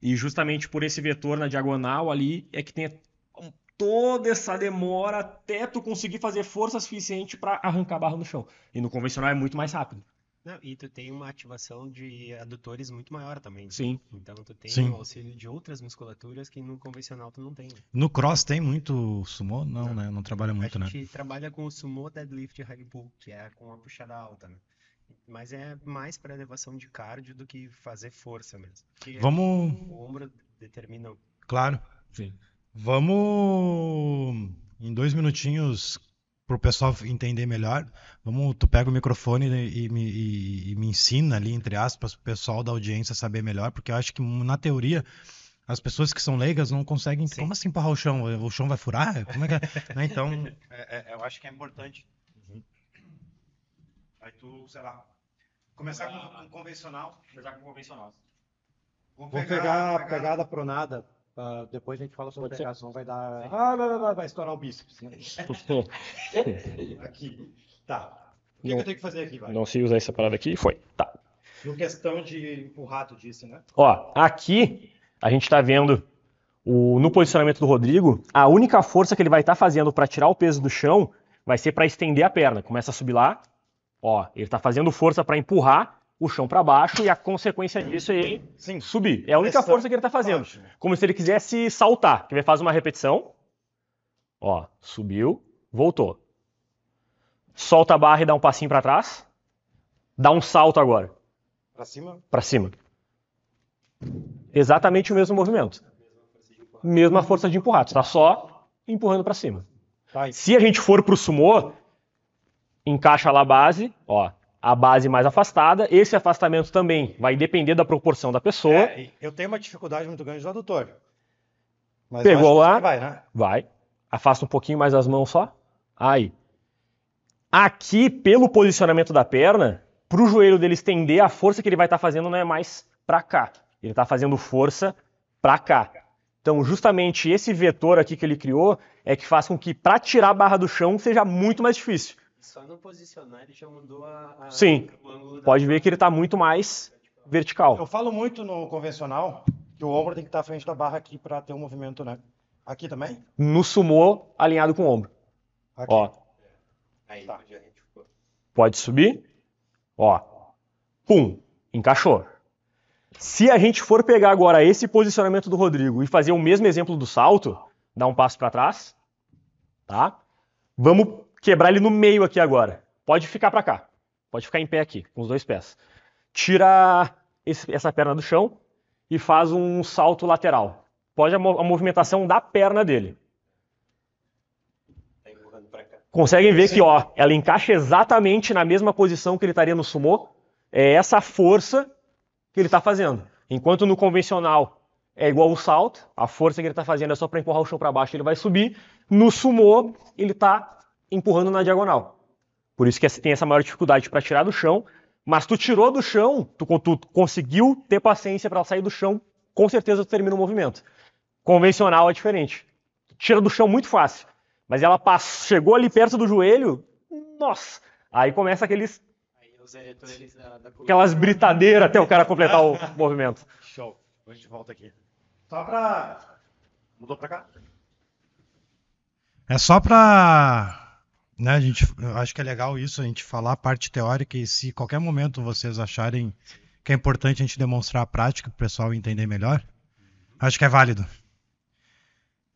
E 0.01 0.16
justamente 0.16 0.69
por 0.69 0.84
esse 0.84 1.01
vetor 1.01 1.38
na 1.38 1.48
diagonal 1.48 2.10
ali 2.12 2.48
é 2.54 2.63
que 2.63 2.74
tem 2.74 2.90
toda 3.78 4.30
essa 4.30 4.57
demora 4.57 5.19
até 5.19 5.66
tu 5.66 5.81
conseguir 5.81 6.19
fazer 6.19 6.44
força 6.44 6.80
suficiente 6.80 7.38
pra 7.38 7.60
arrancar 7.63 7.96
a 7.96 8.00
barra 8.00 8.18
no 8.18 8.25
chão. 8.25 8.46
E 8.74 8.81
no 8.81 8.90
convencional 8.90 9.30
é 9.30 9.34
muito 9.34 9.56
mais 9.56 9.72
rápido. 9.72 10.04
Não, 10.44 10.57
e 10.63 10.75
tu 10.75 10.90
tem 10.90 11.12
uma 11.12 11.28
ativação 11.30 11.90
de 11.90 12.34
adutores 12.34 12.90
muito 12.90 13.13
maior 13.13 13.40
também. 13.40 13.66
né? 13.66 13.72
Sim. 13.72 14.00
Então 14.13 14.36
tu 14.36 14.54
tem 14.54 14.72
Sim. 14.72 14.90
o 14.90 14.96
auxílio 14.96 15.36
de 15.36 15.48
outras 15.48 15.81
musculaturas 15.81 16.50
que 16.50 16.62
no 16.62 16.78
convencional 16.78 17.31
tu 17.31 17.42
não 17.42 17.54
tem. 17.54 17.68
né? 17.68 17.74
No 17.94 18.10
cross 18.10 18.44
tem 18.44 18.60
muito 18.60 19.24
sumô? 19.25 19.63
Não, 19.66 19.94
né? 19.94 20.10
Não 20.10 20.24
trabalha 20.24 20.54
muito, 20.54 20.78
a 20.78 20.80
né? 20.80 20.88
gente 20.88 21.07
trabalha 21.12 21.51
com 21.51 21.66
o 21.66 21.72
sumo 21.72 22.10
deadlift 22.10 22.62
high 22.63 22.86
pull, 22.86 23.12
que 23.19 23.31
é 23.31 23.50
com 23.51 23.72
a 23.72 23.78
puxada 23.78 24.16
alta, 24.16 24.48
né? 24.48 24.56
Mas 25.28 25.54
é 25.54 25.78
mais 25.86 26.18
para 26.18 26.34
elevação 26.34 26.78
de 26.78 26.90
cardio 26.90 27.36
do 27.36 27.46
que 27.46 27.70
fazer 27.70 28.12
força 28.12 28.58
mesmo. 28.58 28.86
Porque 28.96 29.20
Vamos, 29.20 29.74
o 29.88 30.04
ombro 30.06 30.32
determina 30.60 31.12
o 31.12 31.18
claro. 31.48 31.80
Sim. 32.12 32.34
Vamos 32.74 34.50
em 34.80 34.94
dois 34.94 35.14
minutinhos 35.14 36.00
pro 36.48 36.58
pessoal 36.60 36.96
entender 37.06 37.46
melhor. 37.46 37.90
Vamos, 38.24 38.56
tu 38.58 38.68
pega 38.68 38.90
o 38.90 38.94
microfone 38.94 39.48
e, 39.48 39.86
e 39.86 39.90
me, 39.90 40.04
e- 40.10 40.72
e 40.72 40.76
me 40.76 40.88
ensina 40.88 41.36
ali, 41.36 41.52
entre 41.54 41.76
aspas, 41.76 42.16
pro 42.16 42.24
pessoal 42.24 42.64
da 42.64 42.72
audiência 42.72 43.14
saber 43.14 43.44
melhor, 43.44 43.72
porque 43.72 43.92
eu 43.92 43.96
acho 43.96 44.14
que 44.14 44.22
na 44.22 44.58
teoria 44.58 45.04
as 45.68 45.80
pessoas 45.80 46.12
que 46.12 46.22
são 46.22 46.36
leigas 46.36 46.72
não 46.72 46.84
conseguem. 46.84 47.28
Sim. 47.28 47.42
Como 47.42 47.54
assim 47.54 47.70
empurrar 47.70 47.92
o 47.92 47.96
chão? 47.96 48.24
O 48.44 48.50
chão 48.50 48.68
vai 48.68 48.78
furar? 48.78 49.24
Como 49.26 49.46
é 49.46 49.48
que 49.48 49.54
é? 49.54 49.60
Né, 49.96 50.06
Então, 50.06 50.32
é- 50.72 51.12
é- 51.12 51.14
eu 51.14 51.24
acho 51.24 51.40
que 51.40 51.46
é 51.48 51.52
importante. 51.52 52.04
Aí 54.21 54.31
tu, 54.33 54.68
sei 54.68 54.81
lá, 54.81 55.06
começar 55.75 56.07
com, 56.07 56.44
com 56.44 56.50
convencional. 56.50 57.19
Começar 57.31 57.51
com 57.54 57.66
convencional. 57.66 58.13
Vamos 59.18 59.33
Vou 59.33 59.45
pegar 59.45 59.95
a 59.95 60.06
pegada 60.06 60.45
pronada. 60.45 61.06
ah, 61.36 61.66
depois 61.71 62.00
a 62.00 62.04
gente 62.06 62.16
fala 62.16 62.31
sobre 62.31 62.56
pegar, 62.56 62.74
senão 62.74 62.92
vai 62.92 63.04
dar. 63.06 63.48
Ah, 63.51 63.75
vai, 63.75 63.89
vai, 63.89 64.00
vai, 64.00 64.16
vai 64.16 64.25
estourar 64.25 64.54
o 64.54 64.57
bíceps. 64.57 64.98
Aqui. 67.04 67.54
Tá. 67.86 68.33
O 68.60 68.62
que, 68.62 68.68
que 68.68 68.74
Não. 68.74 68.77
eu 68.80 68.83
tenho 68.83 68.95
que 68.98 69.01
fazer 69.01 69.24
aqui, 69.24 69.39
vai? 69.39 69.54
Não 69.54 69.66
se 69.66 69.81
usar 69.81 69.98
essa 69.98 70.12
parada 70.12 70.36
aqui, 70.36 70.56
foi. 70.56 70.75
Tá. 70.95 71.12
No 71.63 71.75
questão 71.75 72.22
de 72.22 72.65
empurrar, 72.65 73.07
tu 73.07 73.15
disse, 73.15 73.45
né? 73.48 73.62
Ó, 73.75 74.12
aqui 74.15 74.94
a 75.22 75.30
gente 75.30 75.50
tá 75.50 75.62
vendo 75.62 76.06
o, 76.65 77.00
no 77.00 77.10
posicionamento 77.10 77.60
do 77.60 77.65
Rodrigo, 77.65 78.22
a 78.33 78.48
única 78.48 78.81
força 78.83 79.15
que 79.15 79.22
ele 79.22 79.30
vai 79.30 79.42
estar 79.42 79.56
fazendo 79.56 79.92
para 79.92 80.07
tirar 80.07 80.27
o 80.27 80.36
peso 80.36 80.62
do 80.62 80.69
chão 80.69 81.12
vai 81.45 81.57
ser 81.57 81.72
para 81.72 81.86
estender 81.86 82.24
a 82.24 82.30
perna. 82.30 82.62
Começa 82.62 82.92
a 82.92 82.94
subir 82.94 83.13
lá. 83.13 83.42
Ó, 84.01 84.25
ele 84.36 84.48
tá 84.48 84.57
fazendo 84.60 84.92
força 84.92 85.24
para 85.24 85.38
empurrar 85.38 86.00
o 86.19 86.28
chão 86.30 86.48
para 86.48 86.62
baixo 86.63 87.01
e 87.04 87.10
a 87.10 87.16
consequência 87.16 87.81
disso 87.84 88.12
é 88.12 88.16
ele 88.16 88.50
Sim. 88.57 88.80
subir. 88.80 89.24
É 89.28 89.34
a 89.34 89.40
única 89.40 89.62
força 89.63 89.88
que 89.88 89.96
ele 89.96 90.01
tá 90.01 90.10
fazendo. 90.10 90.40
Baixo. 90.40 90.62
Como 90.80 90.96
se 90.96 91.06
ele 91.06 91.13
quisesse 91.13 91.69
saltar. 91.69 92.28
Quer 92.28 92.36
ver? 92.36 92.44
Faz 92.44 92.60
uma 92.62 92.72
repetição. 92.72 93.31
Ó, 94.42 94.66
subiu, 94.80 95.44
voltou. 95.72 96.19
Solta 97.54 97.96
a 97.96 97.98
barra 97.98 98.22
e 98.22 98.25
dá 98.25 98.34
um 98.34 98.40
passinho 98.40 98.69
para 98.69 98.81
trás. 98.81 99.25
Dá 100.18 100.31
um 100.31 100.42
salto 100.42 100.80
agora, 100.80 101.12
Pra 101.74 101.86
cima. 101.86 102.19
para 102.30 102.42
cima. 102.42 102.72
Exatamente 104.54 105.12
o 105.12 105.16
mesmo 105.16 105.36
movimento. 105.36 105.84
Mesma 106.84 107.22
força 107.24 107.50
de 107.50 107.57
empurrar. 107.57 107.86
Tu 107.86 107.94
tá 107.94 108.04
só 108.04 108.68
empurrando 108.88 109.24
para 109.24 109.34
cima. 109.34 109.66
Tá, 110.12 110.31
Se 110.31 110.56
a 110.56 110.60
gente 110.60 110.80
for 110.80 111.04
pro 111.04 111.16
sumô, 111.16 111.72
encaixa 112.89 113.31
lá 113.31 113.41
a 113.41 113.45
base, 113.45 113.94
ó, 114.07 114.31
a 114.62 114.75
base 114.75 115.07
mais 115.07 115.25
afastada. 115.25 115.88
Esse 115.91 116.15
afastamento 116.15 116.71
também 116.71 117.15
vai 117.19 117.36
depender 117.36 117.75
da 117.75 117.86
proporção 117.86 118.31
da 118.31 118.41
pessoa. 118.41 118.74
É, 118.74 119.09
eu 119.21 119.31
tenho 119.31 119.50
uma 119.50 119.59
dificuldade 119.59 120.07
muito 120.07 120.24
grande 120.24 120.44
do 120.44 120.50
adutor. 120.50 120.89
Mas 122.09 122.24
Pegou 122.24 122.57
lá. 122.57 122.80
Vai, 122.80 123.00
né? 123.00 123.19
Vai. 123.33 123.65
Afasta 124.12 124.45
um 124.45 124.47
pouquinho 124.47 124.80
mais 124.80 124.94
as 124.94 125.07
mãos 125.07 125.30
só. 125.30 125.56
Aí. 125.95 126.33
Aqui, 127.51 128.09
pelo 128.09 128.50
posicionamento 128.50 129.13
da 129.13 129.24
perna, 129.24 129.83
pro 130.07 130.27
joelho 130.27 130.59
dele 130.59 130.74
estender, 130.74 131.24
a 131.24 131.30
força 131.30 131.62
que 131.62 131.69
ele 131.69 131.75
vai 131.75 131.86
estar 131.86 131.97
fazendo 131.97 132.30
não 132.30 132.38
é 132.38 132.44
mais 132.44 132.88
pra 133.06 133.21
cá. 133.21 133.51
Ele 133.81 133.94
tá 133.94 134.06
fazendo 134.06 134.36
força 134.38 134.95
pra 135.41 135.57
cá. 135.57 135.89
Então, 136.41 136.63
justamente 136.63 137.30
esse 137.30 137.53
vetor 137.53 138.00
aqui 138.00 138.15
que 138.15 138.25
ele 138.25 138.38
criou 138.38 138.80
é 139.06 139.15
que 139.15 139.25
faz 139.25 139.47
com 139.47 139.57
que 139.57 139.74
pra 139.74 140.00
tirar 140.00 140.30
a 140.30 140.33
barra 140.33 140.57
do 140.57 140.68
chão 140.68 140.97
seja 140.97 141.24
muito 141.25 141.62
mais 141.62 141.75
difícil. 141.75 142.15
Só 142.41 142.62
no 142.63 142.77
posicionar 142.77 143.44
ele 143.44 143.53
já 143.53 143.68
mudou 143.68 144.06
a, 144.06 144.36
a- 144.41 144.51
Sim. 144.51 144.89
o 145.03 145.09
ângulo 145.09 145.36
da 145.38 145.44
Pode 145.44 145.65
ver 145.65 145.80
que 145.81 145.89
ele 145.89 145.97
tá 145.97 146.09
muito 146.09 146.38
mais 146.38 146.91
vertical. 147.25 147.77
Eu 147.77 147.86
falo 147.86 148.12
muito 148.12 148.44
no 148.44 148.68
convencional 148.68 149.44
que 149.77 149.86
o 149.86 149.89
ombro 149.89 150.15
tem 150.15 150.24
que 150.24 150.30
estar 150.30 150.39
à 150.39 150.44
frente 150.44 150.65
da 150.65 150.74
barra 150.74 150.97
aqui 150.97 151.18
pra 151.18 151.41
ter 151.41 151.53
um 151.53 151.59
movimento, 151.59 152.03
né? 152.03 152.18
Aqui 152.65 152.88
também? 152.88 153.24
No 153.38 153.63
sumô, 153.63 154.27
alinhado 154.38 154.74
com 154.74 154.83
o 154.83 154.89
ombro. 154.89 155.12
Aqui. 155.75 155.94
Ó, 155.94 156.12
Aí, 157.07 157.25
Tá. 157.25 157.39
Pode 158.53 158.77
subir. 158.77 159.24
Ó. 159.97 160.19
Pum. 161.06 161.39
Encaixou. 161.74 162.25
Se 163.18 163.50
a 163.50 163.57
gente 163.57 163.81
for 163.81 164.03
pegar 164.03 164.31
agora 164.31 164.63
esse 164.63 164.88
posicionamento 164.88 165.50
do 165.50 165.56
Rodrigo 165.56 166.03
e 166.03 166.07
fazer 166.07 166.31
o 166.31 166.38
mesmo 166.39 166.68
exemplo 166.68 166.95
do 166.95 167.06
salto, 167.07 167.57
dá 167.95 168.06
um 168.07 168.13
passo 168.13 168.38
para 168.38 168.50
trás, 168.51 168.95
tá? 169.88 170.19
Vamos 170.77 171.25
quebrar 171.41 171.69
ele 171.69 171.79
no 171.79 171.89
meio 171.89 172.24
aqui 172.24 172.39
agora. 172.39 172.84
Pode 173.05 173.27
ficar 173.27 173.50
para 173.51 173.63
cá. 173.63 173.88
Pode 174.31 174.46
ficar 174.46 174.60
em 174.60 174.67
pé 174.67 174.79
aqui, 174.79 175.03
com 175.13 175.22
os 175.22 175.27
dois 175.27 175.43
pés. 175.43 175.77
Tira 176.34 177.10
esse- 177.46 177.72
essa 177.74 177.91
perna 177.91 178.13
do 178.13 178.22
chão 178.22 178.58
e 179.10 179.17
faz 179.17 179.51
um 179.51 179.84
salto 179.84 180.25
lateral. 180.25 180.86
Pode 181.15 181.34
a, 181.36 181.39
mo- 181.39 181.60
a 181.60 181.63
movimentação 181.63 182.27
da 182.27 182.39
perna 182.39 182.86
dele. 182.86 183.17
Tá. 185.24 185.98
Conseguem 186.12 186.53
ver 186.53 186.69
que, 186.69 186.81
ó, 186.81 187.12
ela 187.15 187.34
encaixa 187.34 187.74
exatamente 187.74 188.53
na 188.53 188.65
mesma 188.65 188.93
posição 188.93 189.38
que 189.38 189.46
ele 189.46 189.51
estaria 189.51 189.75
no 189.75 189.84
sumô. 189.84 190.29
É 190.72 190.93
essa 190.93 191.22
força 191.22 191.89
que 192.53 192.60
ele 192.60 192.67
está 192.67 192.79
fazendo. 192.81 193.24
Enquanto 193.50 193.86
no 193.86 193.98
convencional 193.98 194.81
é 195.15 195.27
igual 195.27 195.51
o 195.51 195.58
salto, 195.58 196.08
a 196.15 196.27
força 196.27 196.62
que 196.62 196.67
ele 196.67 196.72
está 196.72 196.86
fazendo 196.86 197.12
é 197.12 197.15
só 197.15 197.27
para 197.27 197.39
empurrar 197.39 197.62
o 197.62 197.65
chão 197.65 197.77
para 197.79 197.91
baixo, 197.91 198.15
ele 198.15 198.24
vai 198.24 198.36
subir. 198.36 198.77
No 199.10 199.31
sumô, 199.31 199.93
ele 200.17 200.31
está 200.31 200.78
empurrando 201.12 201.51
na 201.51 201.63
diagonal. 201.63 202.20
Por 202.75 202.88
isso 202.88 203.00
que 203.00 203.10
tem 203.22 203.32
essa 203.32 203.46
maior 203.46 203.62
dificuldade 203.62 204.10
para 204.10 204.22
tirar 204.22 204.44
do 204.44 204.51
chão. 204.51 204.86
Mas 205.25 205.46
tu 205.46 205.58
tirou 205.58 205.92
do 205.92 206.01
chão, 206.01 206.44
tu, 206.58 206.66
tu 206.80 206.98
conseguiu 207.13 207.86
ter 207.88 208.00
paciência 208.00 208.50
para 208.50 208.63
sair 208.63 208.82
do 208.82 208.89
chão, 208.89 209.22
com 209.54 209.68
certeza 209.68 210.04
tu 210.04 210.10
termina 210.10 210.34
o 210.34 210.38
movimento. 210.38 210.84
Convencional 211.44 212.10
é 212.10 212.13
diferente. 212.13 212.66
Tira 213.18 213.42
do 213.42 213.50
chão 213.50 213.68
muito 213.68 213.88
fácil. 213.88 214.28
Mas 214.68 214.82
ela 214.82 215.00
chegou 215.20 215.75
ali 215.75 215.89
perto 215.89 216.18
do 216.18 216.28
joelho, 216.28 216.84
nossa. 217.39 217.82
Aí 218.12 218.32
começa 218.32 218.66
aqueles, 218.66 219.01
Aí 219.39 219.54
os 219.62 219.75
eletores 219.75 220.34
da, 220.36 220.58
da 220.58 220.70
aquelas 220.70 221.13
britadeiras 221.13 221.84
até 221.89 222.00
o 222.00 222.08
cara 222.08 222.25
completar 222.25 222.63
o 222.63 222.78
movimento. 222.98 223.46
Show. 223.62 224.00
A 224.28 224.34
gente 224.34 224.48
volta 224.48 224.72
aqui. 224.72 224.94
Só 225.48 225.63
pra. 225.63 226.38
Mudou 227.00 227.18
pra 227.18 227.28
cá? 227.28 227.46
É 229.50 229.58
só 229.58 229.80
pra. 229.80 230.88
Né, 231.39 231.51
a 231.51 231.60
gente, 231.62 231.88
acho 232.15 232.36
que 232.36 232.41
é 232.41 232.43
legal 232.43 232.77
isso, 232.77 233.01
a 233.01 233.05
gente 233.05 233.24
falar 233.24 233.53
a 233.53 233.58
parte 233.58 233.89
teórica 233.89 234.38
e 234.38 234.46
se 234.46 234.74
qualquer 234.74 235.00
momento 235.00 235.41
vocês 235.41 235.79
acharem 235.79 236.34
que 236.84 236.91
é 236.91 236.96
importante 236.96 237.41
a 237.41 237.46
gente 237.46 237.58
demonstrar 237.58 238.03
a 238.03 238.05
prática 238.05 238.50
para 238.50 238.55
o 238.55 238.67
pessoal 238.67 238.93
entender 238.93 239.25
melhor, 239.25 239.63
acho 240.38 240.60
que 240.60 240.65
é 240.65 240.69
válido. 240.69 241.05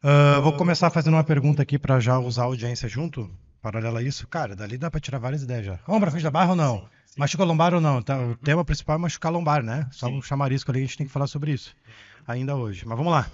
Ah, 0.04 0.42
vou 0.42 0.52
começar 0.58 0.90
fazendo 0.90 1.14
uma 1.14 1.24
pergunta 1.24 1.62
aqui 1.62 1.80
para 1.80 1.98
já 2.02 2.20
usar 2.20 2.42
a 2.42 2.46
audiência 2.46 2.90
junto, 2.90 3.32
paralela 3.62 4.00
a 4.00 4.04
isso. 4.04 4.28
Cara, 4.28 4.54
dali 4.54 4.78
dá 4.78 4.92
para 4.92 5.00
tirar 5.00 5.18
várias 5.18 5.44
ideias 5.44 5.66
já. 5.66 5.80
Ombro, 5.88 6.12
frente 6.12 6.24
da 6.24 6.32
barra 6.32 6.50
ou 6.50 6.56
não? 6.58 6.90
Machuca 7.16 7.44
a 7.44 7.46
lombar 7.46 7.74
ou 7.74 7.80
não? 7.80 8.02
Tá, 8.02 8.20
o 8.20 8.36
tema 8.36 8.66
principal 8.66 8.98
é 8.98 9.00
machucar 9.00 9.32
lombar, 9.32 9.64
né? 9.64 9.88
Só 9.92 10.08
um 10.08 10.22
chamarisco 10.22 10.72
ali, 10.72 10.80
a 10.80 10.84
gente 10.84 10.98
tem 10.98 11.08
que 11.08 11.14
falar 11.14 11.28
sobre 11.28 11.54
isso 11.54 11.74
ainda 12.28 12.56
hoje. 12.56 12.86
Mas 12.86 12.98
vamos 12.98 13.14
lá. 13.14 13.30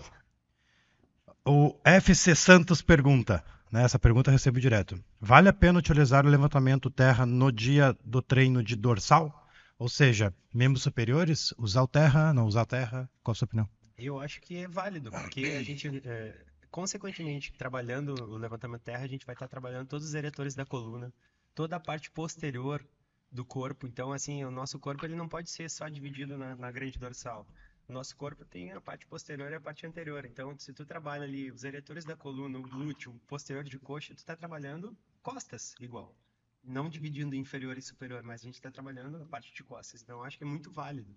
O 1.45 1.75
FC 1.83 2.35
Santos 2.35 2.81
pergunta, 2.81 3.43
né, 3.71 3.83
essa 3.83 3.99
pergunta 3.99 4.29
eu 4.29 4.33
recebo 4.33 4.59
direto. 4.59 5.01
Vale 5.19 5.49
a 5.49 5.53
pena 5.53 5.79
utilizar 5.79 6.25
o 6.25 6.29
levantamento 6.29 6.89
terra 6.89 7.25
no 7.25 7.51
dia 7.51 7.95
do 8.03 8.21
treino 8.21 8.63
de 8.63 8.75
dorsal? 8.75 9.47
Ou 9.77 9.87
seja, 9.87 10.33
membros 10.53 10.83
superiores, 10.83 11.53
usar 11.57 11.83
o 11.83 11.87
terra, 11.87 12.33
não 12.33 12.45
usar 12.45 12.65
terra? 12.65 13.09
Qual 13.23 13.31
a 13.31 13.35
sua 13.35 13.45
opinião? 13.45 13.69
Eu 13.97 14.19
acho 14.19 14.41
que 14.41 14.57
é 14.57 14.67
válido, 14.67 15.11
porque 15.11 15.45
a 15.57 15.63
gente, 15.63 16.01
é, 16.05 16.35
consequentemente, 16.71 17.53
trabalhando 17.53 18.13
o 18.13 18.37
levantamento 18.37 18.81
terra, 18.81 19.03
a 19.03 19.07
gente 19.07 19.25
vai 19.25 19.35
estar 19.35 19.47
trabalhando 19.47 19.87
todos 19.87 20.07
os 20.07 20.13
eretores 20.13 20.55
da 20.55 20.65
coluna, 20.65 21.13
toda 21.53 21.75
a 21.75 21.79
parte 21.79 22.11
posterior 22.11 22.85
do 23.31 23.45
corpo. 23.45 23.87
Então, 23.87 24.11
assim, 24.11 24.43
o 24.43 24.51
nosso 24.51 24.79
corpo 24.79 25.05
ele 25.05 25.15
não 25.15 25.27
pode 25.27 25.49
ser 25.49 25.69
só 25.69 25.87
dividido 25.87 26.37
na, 26.37 26.55
na 26.55 26.71
grande 26.71 26.97
dorsal. 26.97 27.47
Nosso 27.89 28.15
corpo 28.15 28.45
tem 28.45 28.71
a 28.71 28.79
parte 28.79 29.07
posterior 29.07 29.51
e 29.51 29.55
a 29.55 29.59
parte 29.59 29.85
anterior. 29.85 30.23
Então, 30.23 30.55
se 30.59 30.71
tu 30.71 30.85
trabalha 30.85 31.23
ali 31.23 31.51
os 31.51 31.63
eretores 31.63 32.05
da 32.05 32.15
coluna, 32.15 32.59
o 32.59 32.61
glúteo, 32.61 33.11
o 33.11 33.19
posterior 33.27 33.63
de 33.63 33.79
coxa, 33.79 34.13
tu 34.13 34.19
está 34.19 34.35
trabalhando 34.35 34.95
costas 35.23 35.73
igual. 35.79 36.15
Não 36.63 36.87
dividindo 36.87 37.35
inferior 37.35 37.77
e 37.79 37.81
superior, 37.81 38.21
mas 38.21 38.41
a 38.41 38.43
gente 38.43 38.55
está 38.55 38.69
trabalhando 38.69 39.17
a 39.17 39.25
parte 39.25 39.51
de 39.51 39.63
costas. 39.63 40.03
Então, 40.03 40.23
acho 40.23 40.37
que 40.37 40.43
é 40.43 40.47
muito 40.47 40.71
válido. 40.71 41.15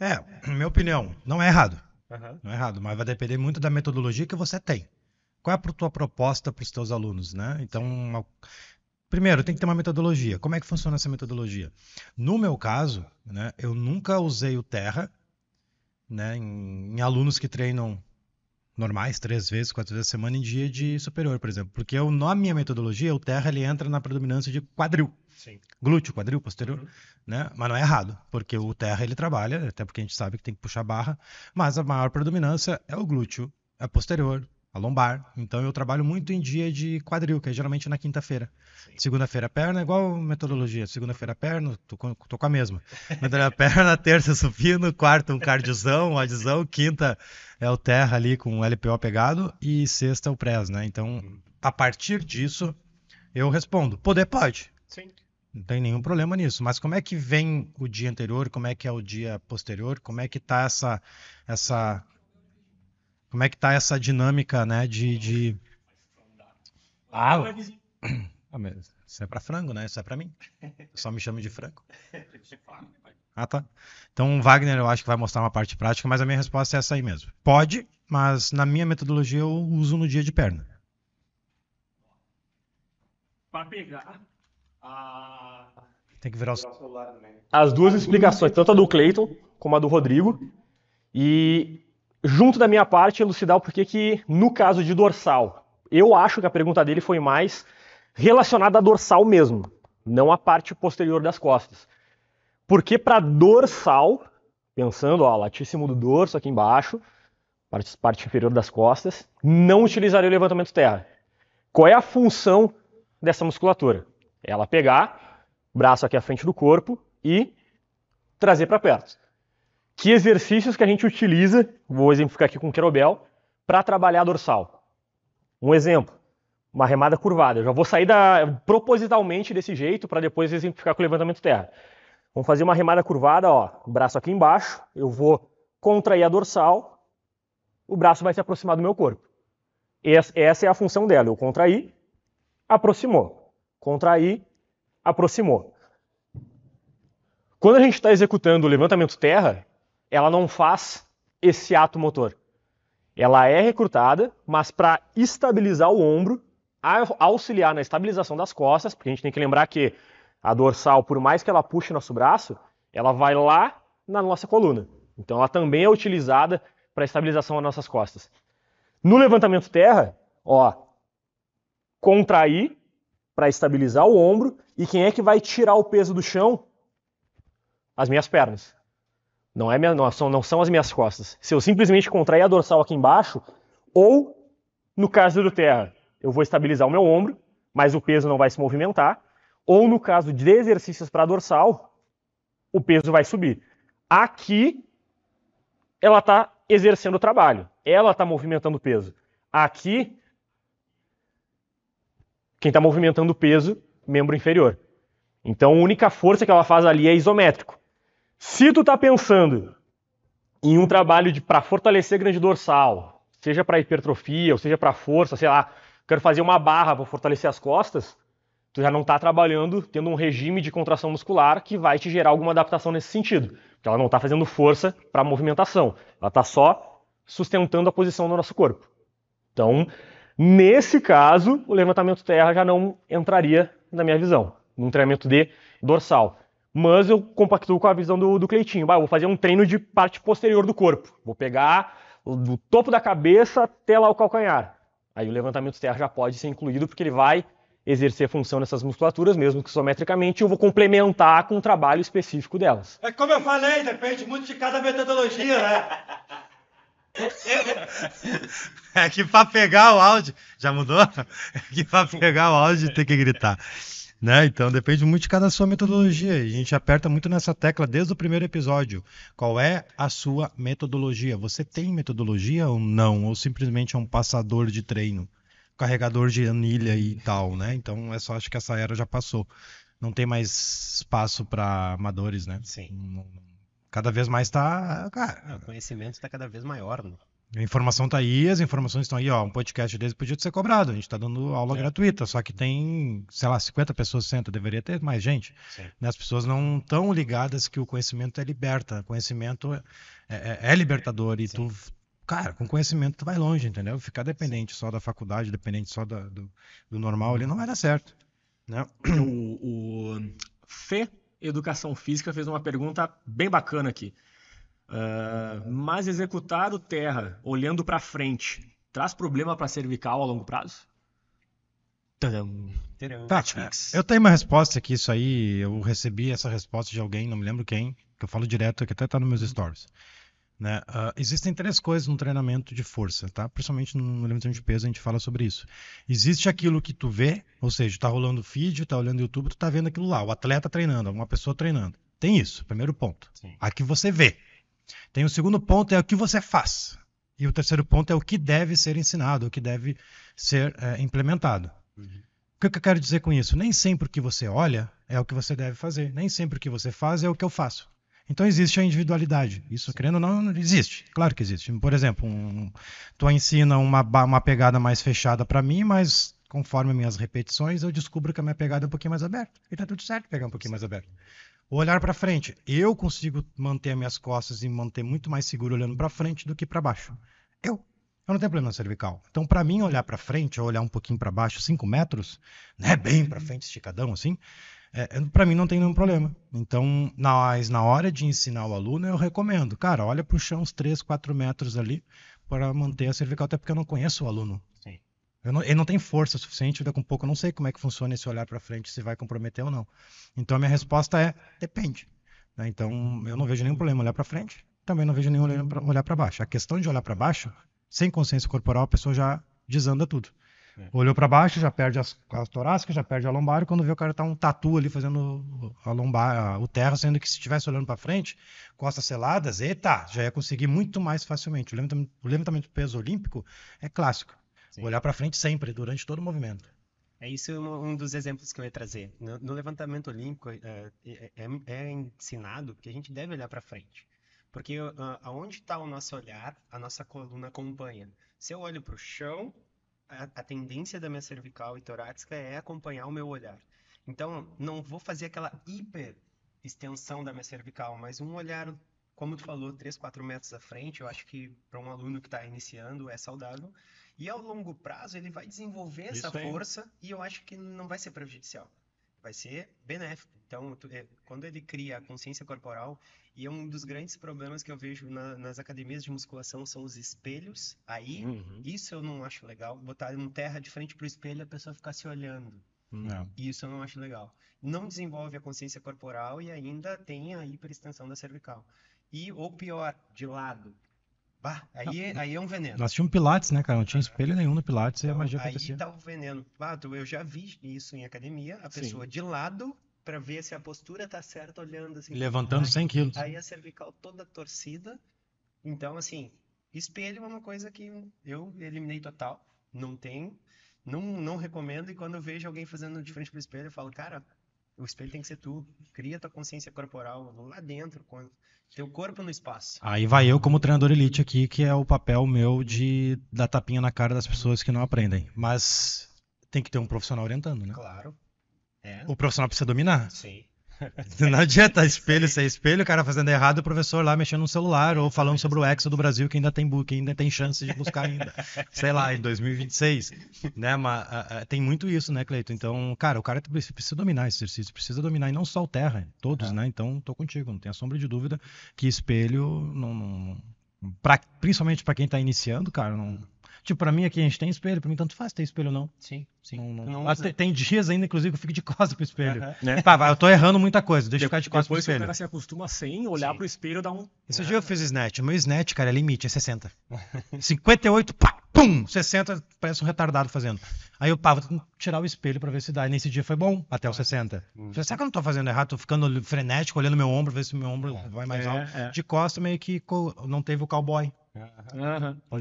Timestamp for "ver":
490.18-490.42, 562.50-562.62, 567.32-567.44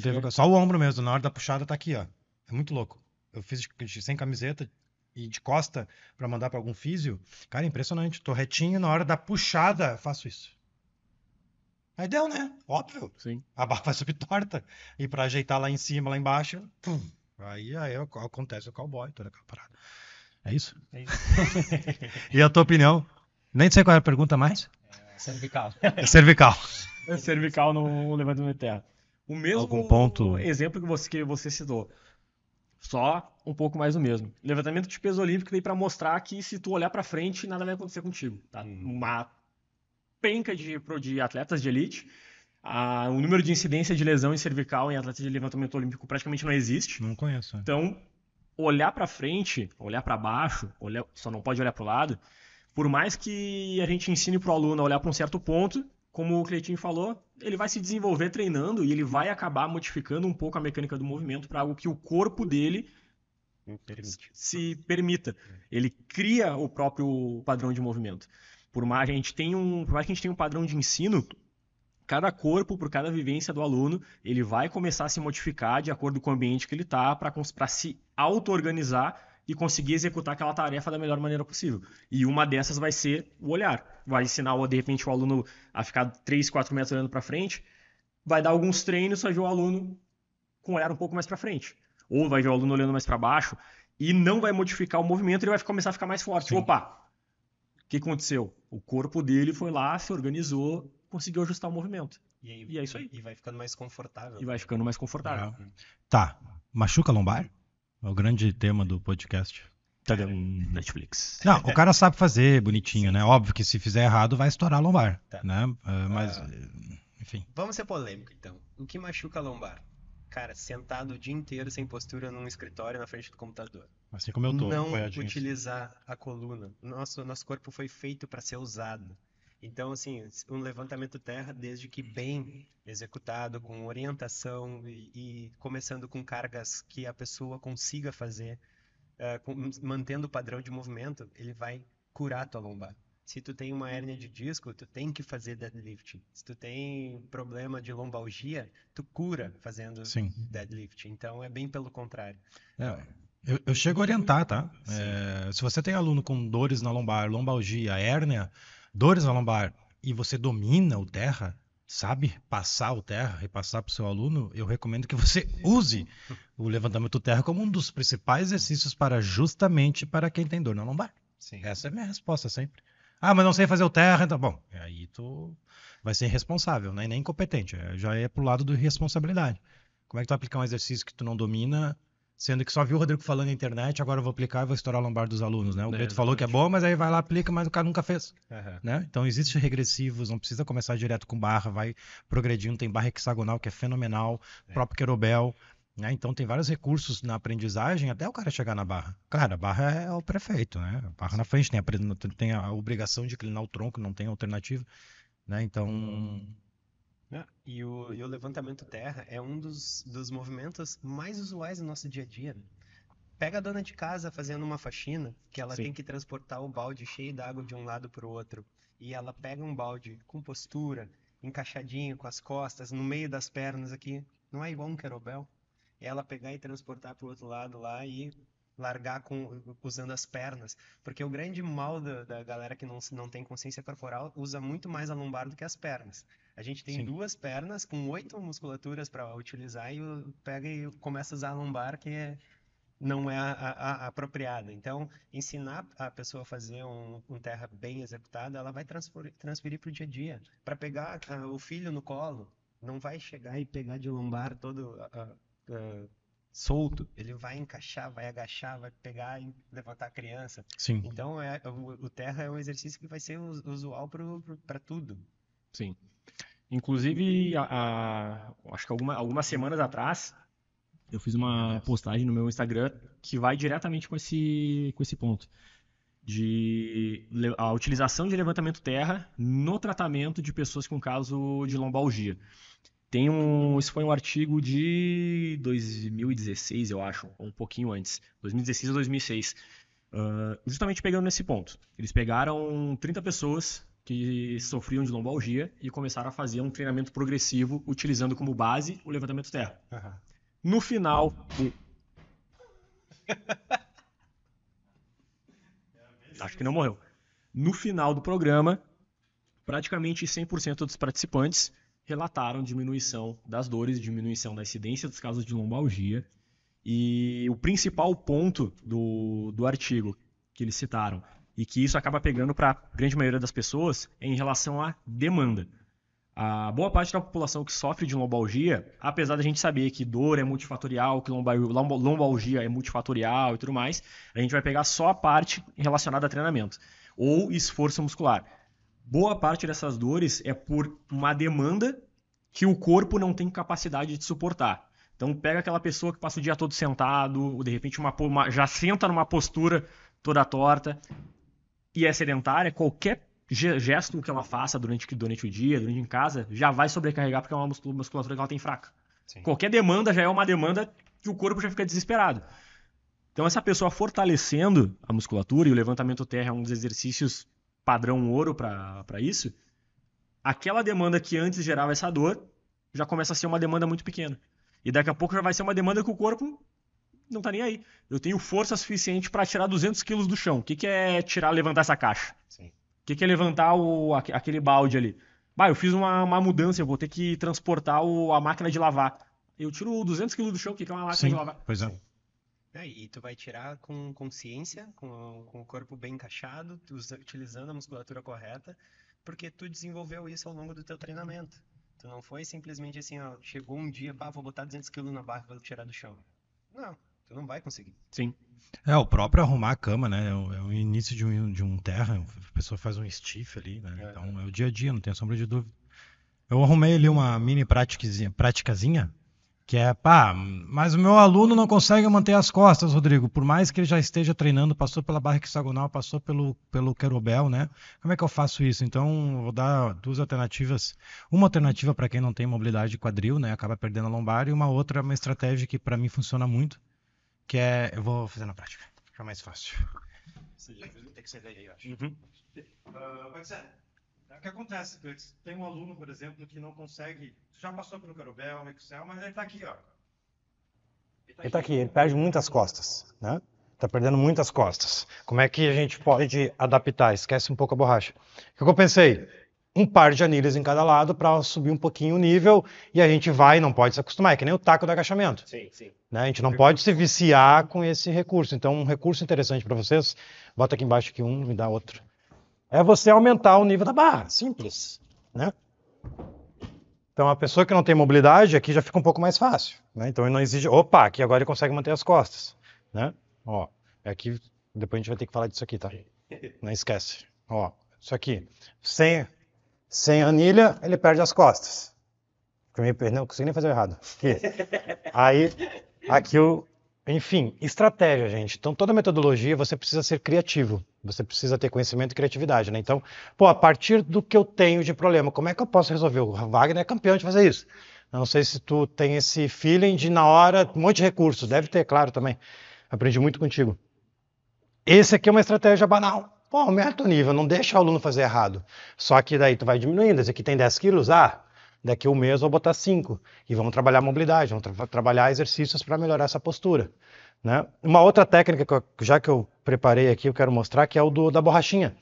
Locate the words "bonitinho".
112.62-113.12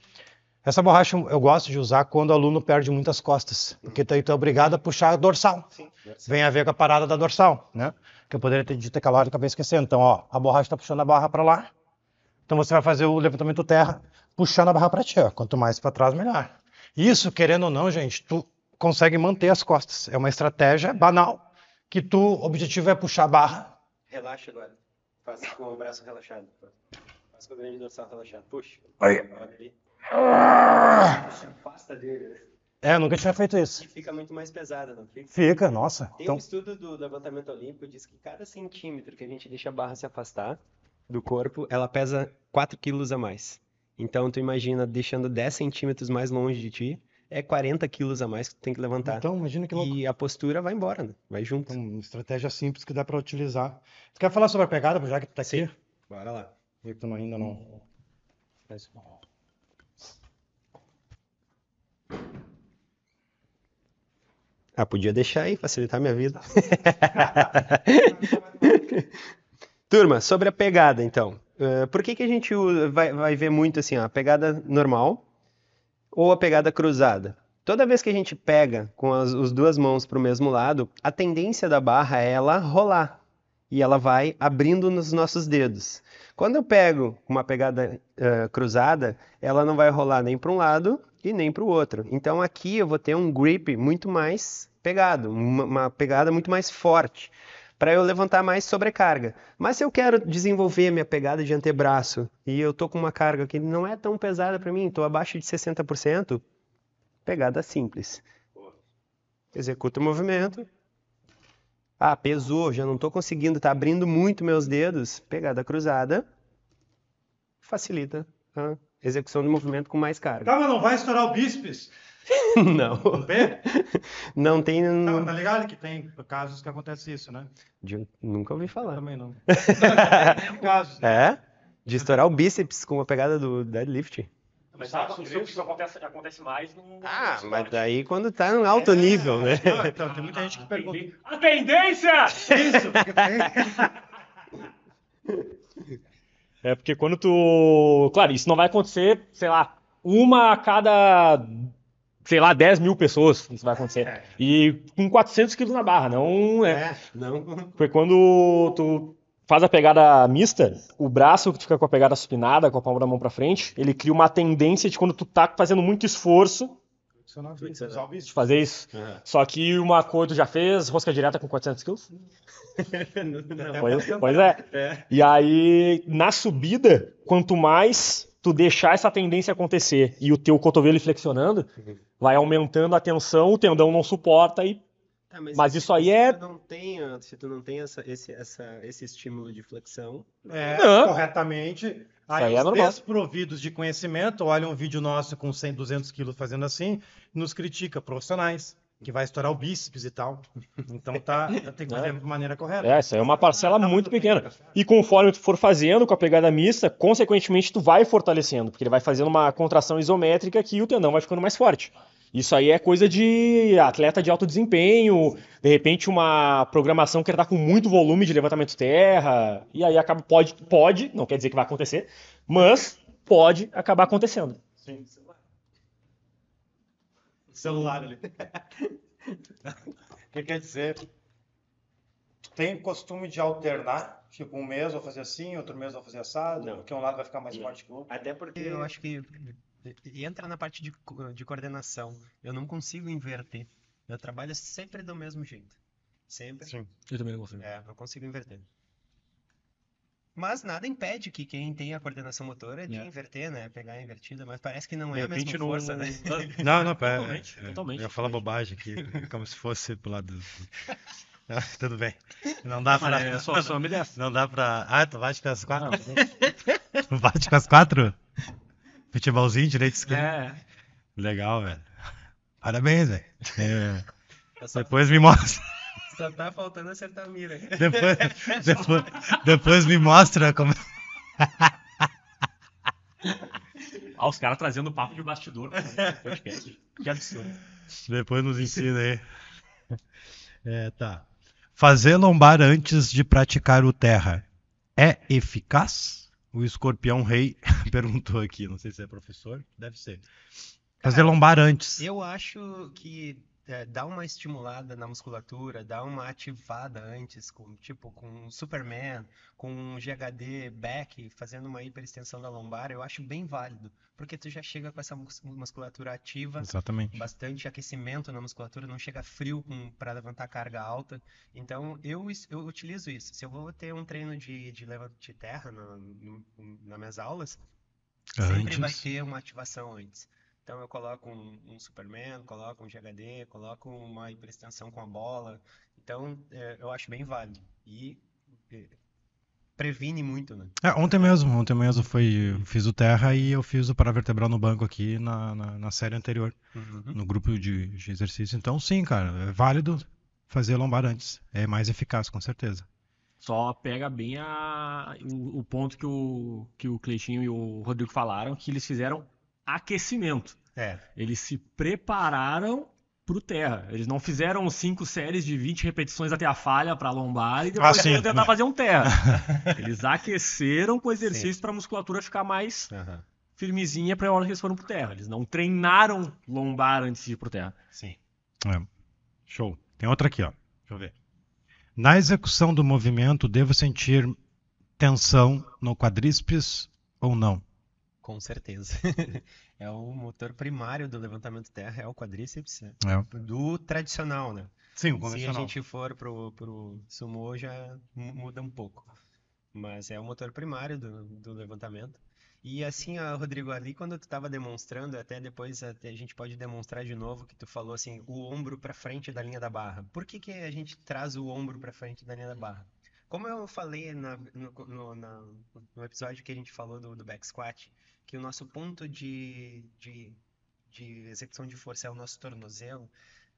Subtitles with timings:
[0.64, 4.32] Essa borracha eu gosto de usar quando o aluno perde muitas costas, porque daí tu
[4.32, 5.70] é obrigado a puxar a dorsal.
[6.28, 7.94] Vem a ver com a parada da dorsal, né?
[8.28, 9.84] Que eu poderia ter dito aquela hora e acabei esquecendo.
[9.84, 11.68] Então, ó, a borracha está puxando a barra para lá.
[12.46, 14.02] Então você vai fazer o levantamento terra
[14.36, 15.20] puxando a barra para ti.
[15.20, 15.30] Ó.
[15.30, 16.50] Quanto mais para trás, melhor.
[16.98, 18.44] Isso, querendo ou não, gente, tu
[18.80, 20.08] consegue manter as costas.
[20.10, 21.52] É uma estratégia banal
[21.90, 23.80] que tu, o objetivo é puxar a barra.
[24.08, 24.76] Relaxa agora.
[25.24, 26.48] Faz com o braço relaxado.
[27.32, 28.44] Faz com o grande dorsal relaxado.
[28.50, 28.80] Puxa.
[29.00, 29.20] Aí.
[29.40, 29.74] Olha ali.
[30.12, 31.30] Ah!
[31.32, 32.30] Se afasta dele.
[32.30, 32.40] né?
[32.82, 33.84] É, eu nunca tinha feito isso.
[33.84, 35.28] E fica muito mais pesada, não fica?
[35.28, 36.06] Fica, nossa.
[36.18, 39.70] Tem Então, um estudo do levantamento olímpico diz que cada centímetro que a gente deixa
[39.70, 40.60] a barra se afastar
[41.10, 43.60] do corpo, ela pesa 4 quilos a mais.
[43.98, 48.50] Então, tu imagina deixando 10 centímetros mais longe de ti, é 40 quilos a mais
[48.50, 49.18] que tu tem que levantar.
[49.18, 49.94] então imagina que louco.
[49.96, 51.10] E a postura vai embora, né?
[51.30, 51.72] Vai junto.
[51.72, 53.80] Então, uma estratégia simples que dá pra utilizar.
[54.14, 55.70] Tu quer falar sobre a pegada, já que tu tá aqui?
[56.10, 56.54] Bora lá.
[56.84, 57.82] Eu que tu não- ainda não.
[64.78, 66.42] Ah, podia deixar aí, facilitar minha vida.
[69.90, 71.40] Turma, sobre a pegada, então.
[71.58, 72.54] Eh, por que, que a gente
[72.92, 75.25] vai, vai ver muito assim, ó, a pegada normal
[76.16, 77.38] ou a pegada cruzada?
[77.66, 80.90] Toda vez que a gente pega com as, as duas mãos para o mesmo lado,
[81.04, 83.20] a tendência da barra é ela rolar
[83.70, 86.02] e ela vai abrindo nos nossos dedos.
[86.36, 91.00] Quando eu pego uma pegada eh, cruzada, ela não vai rolar nem para um lado
[91.24, 92.06] e nem para o outro.
[92.12, 96.70] Então aqui eu vou ter um grip muito mais pegado, uma, uma pegada muito mais
[96.70, 97.32] forte,
[97.78, 99.36] para eu levantar mais sobrecarga.
[99.58, 103.46] Mas se eu quero desenvolver minha pegada de antebraço e eu tô com uma carga
[103.46, 106.42] que não é tão pesada para mim, estou abaixo de 60%,
[107.24, 108.24] pegada simples.
[109.54, 110.66] Executa o movimento.
[112.00, 115.20] Ah, pesou, já não estou conseguindo, está abrindo muito meus dedos.
[115.20, 116.26] Pegada cruzada
[117.62, 120.46] facilita a execução do movimento com mais carga.
[120.46, 121.90] Calma, não vai estourar o bíceps.
[122.56, 123.62] Não, No pé?
[124.36, 124.82] não tem.
[124.82, 127.46] Não, tá ligado que tem casos que acontece isso, né?
[127.84, 128.96] de- Nunca ouvi falar.
[128.96, 129.36] Também não.
[129.48, 131.02] Tem casos.
[131.04, 131.38] É?
[131.86, 134.28] De estourar o bíceps com a pegada do deadlift.
[134.78, 136.84] Mas sabe, isso, isso acontece, acontece mais no.
[137.04, 139.60] Ah, no mas daí quando tá no alto nível, né?
[139.64, 142.26] Não, então, tem muita gente que pergunta A tendência!
[142.26, 142.92] isso.
[142.92, 143.40] porque tem-
[146.64, 148.10] É porque quando tu.
[148.14, 151.46] Claro, isso não vai acontecer, sei lá, uma a cada.
[152.26, 153.48] Sei lá, 10 mil pessoas.
[153.52, 154.24] Isso vai acontecer.
[154.40, 156.66] E com 400 quilos na barra, não.
[156.66, 156.72] É.
[156.72, 157.42] É, não.
[157.78, 159.16] Porque quando tu
[159.48, 163.00] faz a pegada mista, o braço que fica com a pegada supinada, com a palma
[163.00, 166.70] da mão pra frente, ele cria uma tendência de quando tu tá fazendo muito esforço
[167.28, 167.66] Usar o de
[168.16, 168.30] bíceps.
[168.30, 168.88] fazer isso.
[168.94, 169.22] Aham.
[169.24, 172.10] Só que uma coisa, tu já fez rosca direta com 400 quilos?
[173.16, 173.80] Não.
[173.82, 175.06] Pois, pois é.
[175.12, 181.00] E aí, na subida, quanto mais tu deixar essa tendência acontecer e o teu cotovelo
[181.00, 181.66] flexionando,
[182.20, 184.80] vai aumentando a tensão, o tendão não suporta e
[185.28, 188.64] Tá, Mas se- isso aí é- não tem, se tu não tem essa, esse, essa,
[188.84, 191.08] esse estímulo de flexão, É, Não.
[191.08, 192.06] corretamente.
[192.28, 192.88] Aí, aí é os normal.
[192.88, 197.02] desprovidos de conhecimento olham um vídeo nosso com 100, 200 quilos fazendo assim,
[197.34, 200.42] nos critica, profissionais, que vai estourar o bíceps e tal.
[200.90, 202.88] Então tá, tem que fazer de maneira correta.
[202.88, 204.44] É, isso aí é uma parcela muito pequena.
[204.74, 208.90] E conforme tu for fazendo com a pegada mista, consequentemente tu vai fortalecendo, porque ele
[208.90, 211.92] vai fazendo uma contração isométrica que o tendão vai ficando mais forte.
[212.34, 217.38] Isso aí é coisa de atleta de alto desempenho, de repente uma programação que ele
[217.38, 221.50] tá com muito volume de levantamento terra, e aí acaba pode pode, não quer dizer
[221.50, 222.08] que vai acontecer,
[222.46, 224.58] mas pode acabar acontecendo.
[224.76, 225.06] Sim.
[227.56, 228.16] Celular ali.
[228.16, 228.20] O
[230.32, 230.96] que quer dizer?
[232.56, 234.26] Tem costume de alternar?
[234.30, 236.78] Tipo, um mês eu vou fazer assim, outro mês eu vou fazer assado, Não.
[236.78, 238.14] porque um lado vai ficar mais forte que o outro.
[238.14, 239.24] Até porque eu acho que
[240.04, 240.92] e entra na parte de,
[241.34, 242.18] de coordenação.
[242.44, 243.68] Eu não consigo inverter.
[244.08, 245.78] Eu trabalho sempre do mesmo jeito.
[246.28, 246.68] Sempre.
[246.68, 246.88] Sim.
[247.12, 247.64] Eu também não consigo.
[247.64, 248.60] É, não consigo inverter.
[250.36, 253.06] Mas nada impede que quem tem a coordenação motora de É.
[253.06, 253.70] inverter, né?
[253.70, 256.08] Pegar a invertida, mas parece que não De é a mesma não- força, né?
[256.64, 257.20] Não, não, pera.
[257.22, 258.96] Totalmente, é, totalmente, Eu ia falar bobagem aqui,
[259.32, 260.44] como se fosse pro lado do.
[261.48, 262.14] Ah, tudo bem.
[262.66, 263.22] Não dá pra.
[263.22, 264.18] É, só, só me desce.
[264.20, 264.86] Não dá pra.
[264.90, 265.90] Ah, tu bate com as quatro?
[265.92, 267.04] Não.
[267.04, 268.14] Tu bate com as quatro?
[269.12, 270.24] Futebolzinho, direito e esquerda.
[270.24, 270.56] É.
[271.22, 271.82] Legal, velho.
[272.60, 273.24] Parabéns, velho.
[273.60, 274.04] É,
[274.68, 275.64] Só, depois me mostra.
[276.16, 277.58] Só tá faltando acertar a mira.
[277.58, 278.18] Depois,
[278.64, 279.04] depois,
[279.46, 280.74] depois me mostra como.
[284.18, 285.72] Ah, os caras trazendo papo de bastidor.
[286.24, 286.80] podcast.
[287.02, 287.60] Que absurdo.
[288.08, 289.20] Depois nos ensina aí.
[290.64, 291.26] É, tá.
[291.74, 294.48] Fazer lombar antes de praticar o terra
[294.96, 296.32] é eficaz?
[296.54, 297.58] O escorpião rei
[297.92, 298.68] perguntou aqui.
[298.68, 299.64] Não sei se é professor.
[299.78, 300.22] Deve ser.
[301.02, 302.00] Fazer lombar antes.
[302.00, 308.12] Eu acho que é, dá uma estimulada na musculatura, dá uma ativada antes, com, tipo
[308.12, 309.26] com Superman,
[309.58, 314.50] com um GHD back, fazendo uma hiperextensão da lombar, eu acho bem válido, porque tu
[314.50, 317.18] já chega com essa mus- musculatura ativa, Exatamente.
[317.18, 319.64] bastante aquecimento na musculatura, não chega frio
[319.98, 321.22] para levantar carga alta.
[321.54, 323.34] Então eu, eu utilizo isso.
[323.34, 325.98] Se eu vou ter um treino de, de levanta de terra na,
[326.84, 327.58] nas minhas aulas,
[328.40, 329.02] sempre vai Antes.
[329.02, 330.28] ter uma ativação antes.
[330.66, 335.62] Então eu coloco um, um Superman, coloco um GHD, coloco uma hiperextensão com a bola.
[336.04, 337.62] Então é, eu acho bem válido.
[337.86, 338.18] E
[338.72, 338.88] é,
[339.78, 340.68] previne muito, né?
[340.82, 344.50] É, ontem mesmo, ontem mesmo foi, eu fiz o terra e eu fiz o paravertebral
[344.50, 346.52] no banco aqui na, na, na série anterior,
[347.06, 348.58] no grupo de, de exercício.
[348.58, 350.04] Então, sim, cara, é válido
[350.48, 351.40] fazer lombar antes.
[351.54, 352.88] É mais eficaz, com certeza.
[353.38, 358.12] Só pega bem a, o, o ponto que o, que o Cleitinho e o Rodrigo
[358.12, 359.28] falaram, que eles fizeram
[359.66, 360.58] aquecimento.
[360.76, 361.00] É.
[361.16, 362.88] Eles se prepararam
[363.26, 363.88] pro terra.
[363.90, 367.98] Eles não fizeram cinco séries de 20 repetições até a falha para lombar e depois
[367.98, 368.22] Ah, sim.
[368.22, 369.10] tentar fazer um terra.
[369.80, 373.24] Eles aqueceram com exercício para a musculatura ficar mais Aham.
[373.56, 375.14] firmezinha para a hora que eles foram pro terra.
[375.14, 377.74] Eles não treinaram lombar antes de ir pro terra.
[377.90, 378.16] Sim.
[378.68, 378.80] É.
[379.46, 379.78] Show.
[379.98, 380.50] Tem outra aqui, ó.
[380.82, 381.14] Deixa eu ver.
[381.96, 384.28] Na execução do movimento, devo sentir
[384.98, 386.90] tensão no quadríceps
[387.20, 387.62] ou não?
[388.26, 388.96] Com certeza.
[389.78, 392.92] é o motor primário do levantamento terra, é o quadríceps, né?
[393.06, 393.38] É.
[393.38, 394.68] do tradicional, né?
[394.96, 399.06] Sim, Se a gente for pro, pro sumo, já mu- muda um pouco.
[399.72, 402.20] Mas é o motor primário do, do levantamento.
[402.64, 406.58] E assim, ó, Rodrigo, ali quando tu estava demonstrando, até depois até a gente pode
[406.58, 410.04] demonstrar de novo que tu falou assim, o ombro para frente da linha da barra.
[410.12, 412.88] Por que que a gente traz o ombro para frente da linha da barra?
[413.30, 415.44] Como eu falei na- no, no- na-
[415.96, 417.92] no episódio que a gente falou do, do back squat,
[418.36, 420.36] que o nosso ponto de, de,
[420.92, 423.10] de execução de força é o nosso tornozelo,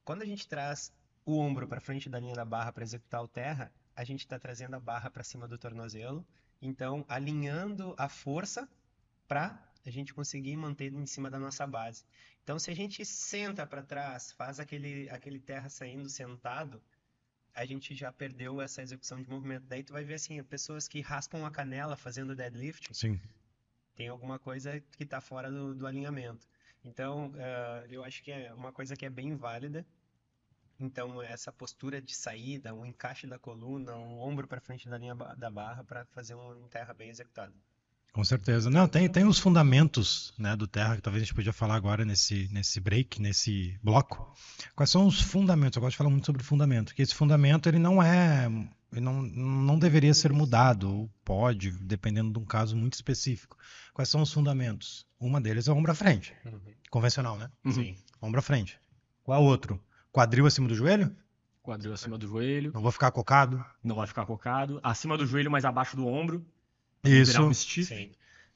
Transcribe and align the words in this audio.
quando 0.05 0.21
a 0.21 0.25
gente 0.25 0.47
traz 0.47 0.93
o 1.25 1.39
ombro 1.39 1.67
para 1.67 1.82
frente 1.82 2.07
da 2.07 2.19
linha 2.19 2.36
da 2.36 2.45
barra 2.45 2.71
para 2.71 2.84
executar 2.84 3.23
o 3.23 3.28
terra, 3.28 3.73
a 3.95 4.03
gente 4.03 4.19
está 4.19 4.38
trazendo 4.38 4.75
a 4.75 4.80
barra 4.80 5.09
para 5.09 5.23
cima 5.23 5.47
do 5.47 5.57
tornozelo, 5.57 6.23
então 6.61 7.03
alinhando 7.09 7.95
a 7.97 8.07
força 8.07 8.69
para 9.28 9.67
a 9.84 9.89
gente 9.89 10.13
conseguir 10.13 10.55
manter 10.55 10.93
em 10.93 11.07
cima 11.07 11.28
da 11.28 11.39
nossa 11.39 11.65
base. 11.65 12.05
Então, 12.43 12.59
se 12.59 12.69
a 12.69 12.75
gente 12.75 13.03
senta 13.03 13.65
para 13.65 13.82
trás, 13.82 14.32
faz 14.34 14.59
aquele, 14.59 15.09
aquele 15.09 15.39
terra 15.39 15.69
saindo 15.69 16.07
sentado, 16.07 16.80
a 17.55 17.65
gente 17.65 17.95
já 17.95 18.11
perdeu 18.11 18.61
essa 18.61 18.84
execução 18.84 19.19
de 19.19 19.28
movimento. 19.28 19.65
Daí 19.65 19.82
tu 19.82 19.91
vai 19.91 20.03
ver 20.03 20.13
assim, 20.13 20.41
pessoas 20.43 20.88
que 20.88 21.01
raspam 21.01 21.43
a 21.47 21.49
canela 21.49 21.97
fazendo 21.97 22.36
deadlift, 22.36 22.93
Sim. 22.93 23.19
Tem 23.97 24.07
alguma 24.07 24.37
coisa 24.37 24.79
que 24.95 25.03
está 25.03 25.19
fora 25.19 25.51
do, 25.51 25.73
do 25.73 25.87
alinhamento. 25.87 26.47
Então, 26.85 27.33
eh, 27.35 27.87
eu 27.89 28.03
acho 28.03 28.23
que 28.23 28.31
é 28.31 28.53
uma 28.53 28.71
coisa 28.71 28.95
que 28.95 29.05
é 29.05 29.09
bem 29.09 29.35
válida. 29.35 29.85
Então, 30.79 31.21
essa 31.23 31.51
postura 31.51 31.99
de 31.99 32.13
saída, 32.15 32.73
o 32.75 32.85
encaixe 32.85 33.25
da 33.25 33.39
coluna, 33.39 33.95
o 33.95 34.19
ombro 34.19 34.47
para 34.47 34.61
frente 34.61 34.87
da 34.87 34.97
linha 34.97 35.15
da 35.15 35.49
barra 35.49 35.83
para 35.83 36.05
fazer 36.05 36.35
um 36.35 36.67
terra 36.69 36.93
bem 36.93 37.09
executado. 37.09 37.53
Com 38.13 38.23
certeza. 38.23 38.69
Não, 38.69 38.87
tem, 38.87 39.09
tem 39.09 39.25
os 39.25 39.37
fundamentos 39.37 40.33
né, 40.37 40.55
do 40.55 40.65
Terra, 40.67 40.95
que 40.95 41.01
talvez 41.01 41.21
a 41.21 41.25
gente 41.25 41.35
podia 41.35 41.53
falar 41.53 41.75
agora 41.75 42.03
nesse, 42.03 42.47
nesse 42.51 42.79
break, 42.79 43.21
nesse 43.21 43.77
bloco. 43.83 44.33
Quais 44.75 44.89
são 44.89 45.05
os 45.05 45.21
fundamentos? 45.21 45.75
Eu 45.75 45.81
gosto 45.81 45.91
de 45.91 45.97
falar 45.97 46.09
muito 46.09 46.25
sobre 46.25 46.41
fundamento, 46.43 46.95
que 46.95 47.01
esse 47.01 47.13
fundamento 47.13 47.69
ele 47.69 47.77
não 47.77 48.01
é, 48.01 48.49
não, 48.91 49.21
não 49.21 49.77
deveria 49.77 50.13
ser 50.13 50.31
mudado, 50.31 50.89
ou 50.89 51.09
pode, 51.23 51.71
dependendo 51.71 52.31
de 52.31 52.39
um 52.39 52.45
caso 52.45 52.75
muito 52.75 52.93
específico. 52.93 53.57
Quais 53.93 54.09
são 54.09 54.21
os 54.21 54.31
fundamentos? 54.31 55.05
Uma 55.19 55.41
deles 55.41 55.67
é 55.67 55.71
o 55.71 55.75
ombro 55.75 55.91
à 55.91 55.95
frente, 55.95 56.33
convencional, 56.89 57.38
né? 57.38 57.49
Uhum. 57.65 57.95
Ombro 58.21 58.39
à 58.39 58.43
frente. 58.43 58.79
Qual 59.23 59.43
outro? 59.43 59.83
Quadril 60.11 60.45
acima 60.45 60.67
do 60.67 60.75
joelho? 60.75 61.15
Quadril 61.61 61.93
acima 61.93 62.17
do 62.17 62.27
joelho, 62.27 62.71
Não 62.73 62.81
vou 62.81 62.91
ficar 62.91 63.11
cocado. 63.11 63.63
não 63.83 63.95
vai 63.95 64.07
ficar 64.07 64.25
cocado. 64.25 64.79
Acima 64.81 65.17
do 65.17 65.25
joelho, 65.25 65.51
mas 65.51 65.65
abaixo 65.65 65.97
do 65.97 66.07
ombro. 66.07 66.45
Isso. 67.03 67.41
Um. 67.41 67.53
Sim. 67.53 68.11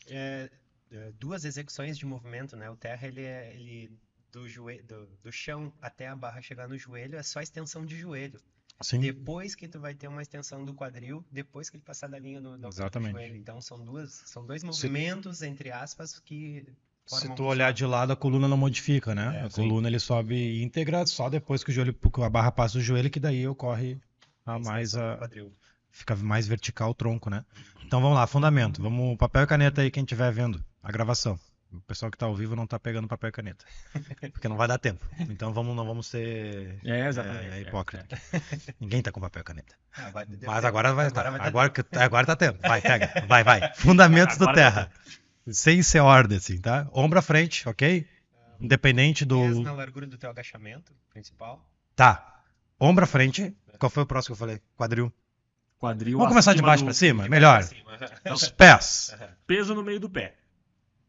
É, 0.08 0.50
é, 0.92 1.12
duas 1.20 1.44
execuções 1.44 1.98
de 1.98 2.06
movimento, 2.06 2.56
né? 2.56 2.70
O 2.70 2.76
terra, 2.76 3.08
ele 3.08 3.22
é 3.22 3.54
ele, 3.54 3.92
do, 4.32 4.48
joelho, 4.48 4.84
do, 4.86 5.08
do 5.24 5.32
chão 5.32 5.74
até 5.82 6.08
a 6.08 6.16
barra 6.16 6.42
chegar 6.42 6.68
no 6.68 6.78
joelho, 6.78 7.18
é 7.18 7.24
só 7.24 7.42
extensão 7.42 7.86
de 7.86 7.98
joelho. 7.98 8.40
Sim. 8.82 9.00
Depois 9.00 9.54
que 9.56 9.68
tu 9.68 9.80
vai 9.80 9.94
ter 9.94 10.08
uma 10.08 10.22
extensão 10.22 10.64
do 10.66 10.74
quadril, 10.74 11.24
depois 11.32 11.70
que 11.70 11.78
ele 11.78 11.84
passar 11.84 12.08
da 12.08 12.18
linha 12.18 12.42
do, 12.42 12.58
do 12.58 12.68
Exatamente. 12.68 13.12
joelho. 13.12 13.36
Então 13.36 13.62
são 13.62 13.84
duas, 13.84 14.12
são 14.26 14.46
dois 14.46 14.64
movimentos, 14.64 15.42
entre 15.42 15.72
aspas, 15.72 16.20
que 16.20 16.66
Se 17.06 17.30
tu 17.36 17.44
olhar 17.44 17.72
de 17.74 17.86
lado, 17.86 18.14
a 18.14 18.16
coluna 18.16 18.48
não 18.48 18.58
modifica, 18.58 19.14
né? 19.14 19.42
É, 19.42 19.42
a 19.46 19.50
sim. 19.50 19.62
coluna 19.62 19.88
ele 19.88 20.00
sobe 20.00 20.64
íntegra 20.64 21.06
só 21.06 21.30
depois 21.30 21.64
que 21.64 21.70
o 21.70 21.74
joelho, 21.74 21.96
a 22.24 22.30
barra 22.30 22.52
passa 22.52 22.78
o 22.78 22.82
joelho, 22.82 23.10
que 23.10 23.20
daí 23.20 23.48
ocorre 23.48 24.00
a 24.46 24.58
mais 24.58 24.96
a, 24.96 25.20
fica 25.92 26.16
mais 26.16 26.48
vertical 26.48 26.92
o 26.92 26.96
tronco, 26.96 27.30
né? 27.30 27.46
Então 27.86 28.02
vamos 28.02 28.18
lá, 28.18 28.26
fundamento. 28.26 28.82
Vamos 28.82 29.18
papel 29.18 29.44
e 29.44 29.48
caneta 29.48 29.82
aí 29.82 29.92
quem 29.92 30.04
estiver 30.04 30.32
vendo 30.32 30.64
a 30.82 30.92
gravação. 30.92 31.40
O 31.74 31.80
pessoal 31.82 32.12
que 32.12 32.18
tá 32.18 32.26
ao 32.26 32.36
vivo 32.36 32.54
não 32.56 32.68
tá 32.68 32.78
pegando 32.78 33.08
papel 33.08 33.30
e 33.30 33.32
caneta, 33.32 33.66
porque 34.34 34.50
não 34.50 34.58
vai 34.58 34.68
dar 34.68 34.78
tempo. 34.78 35.06
Então 35.22 35.54
vamos 35.54 35.74
não 35.76 35.86
vamos 35.86 36.06
ser 36.08 36.78
É, 36.84 37.08
exatamente. 37.08 37.46
é, 37.50 37.62
hipócrita. 37.62 38.22
Ninguém 38.80 39.02
tá 39.02 39.10
com 39.12 39.22
papel 39.22 39.42
e 39.42 39.44
caneta. 39.46 39.76
Ah, 39.96 40.10
vai- 40.10 40.26
Mas 40.46 40.66
agora 40.66 40.94
vai 40.94 41.08
agora 41.08 41.08
estar. 41.08 41.30
vai 41.32 41.48
Agora, 41.48 41.70
que- 41.70 41.98
agora 41.98 42.26
tá 42.28 42.36
tendo. 42.36 42.60
Vai, 42.60 42.82
pega. 42.82 43.14
Vai, 43.26 43.44
vai. 43.44 43.74
Fundamentos 43.76 44.38
do 44.38 44.44
Agora 44.44 44.58
tá 44.58 44.72
terra. 44.72 44.92
Sem 45.50 45.82
ser 45.82 46.00
ordem, 46.02 46.38
assim, 46.38 46.60
tá? 46.60 46.88
Ombro 46.94 47.20
à 47.20 47.22
frente, 47.22 47.68
ok? 47.70 48.06
Independente 48.60 49.26
Pés 49.26 49.56
do. 49.56 49.62
na 49.64 49.72
largura 49.72 50.06
do 50.06 50.18
teu 50.18 50.30
agachamento 50.30 50.94
principal. 51.10 51.66
Tá. 51.96 52.42
Ombro 52.80 53.06
à 53.06 53.08
frente. 53.08 53.56
Qual 53.80 53.90
foi 53.90 54.04
o 54.04 54.06
próximo 54.06 54.36
que 54.36 54.42
eu 54.44 54.46
falei? 54.48 54.62
Quadril. 54.78 55.12
Quadril 55.80 56.18
Vamos 56.18 56.30
começar 56.34 56.54
de 56.54 56.62
baixo 56.62 56.84
do- 56.84 56.88
pra 56.88 56.94
cima? 56.94 57.28
Melhor. 57.28 57.64
Então, 58.22 58.34
Os 58.36 58.50
pés. 58.50 59.16
peso 59.48 59.74
no 59.74 59.82
meio 59.84 60.00
do 60.00 60.10
pé. 60.10 60.36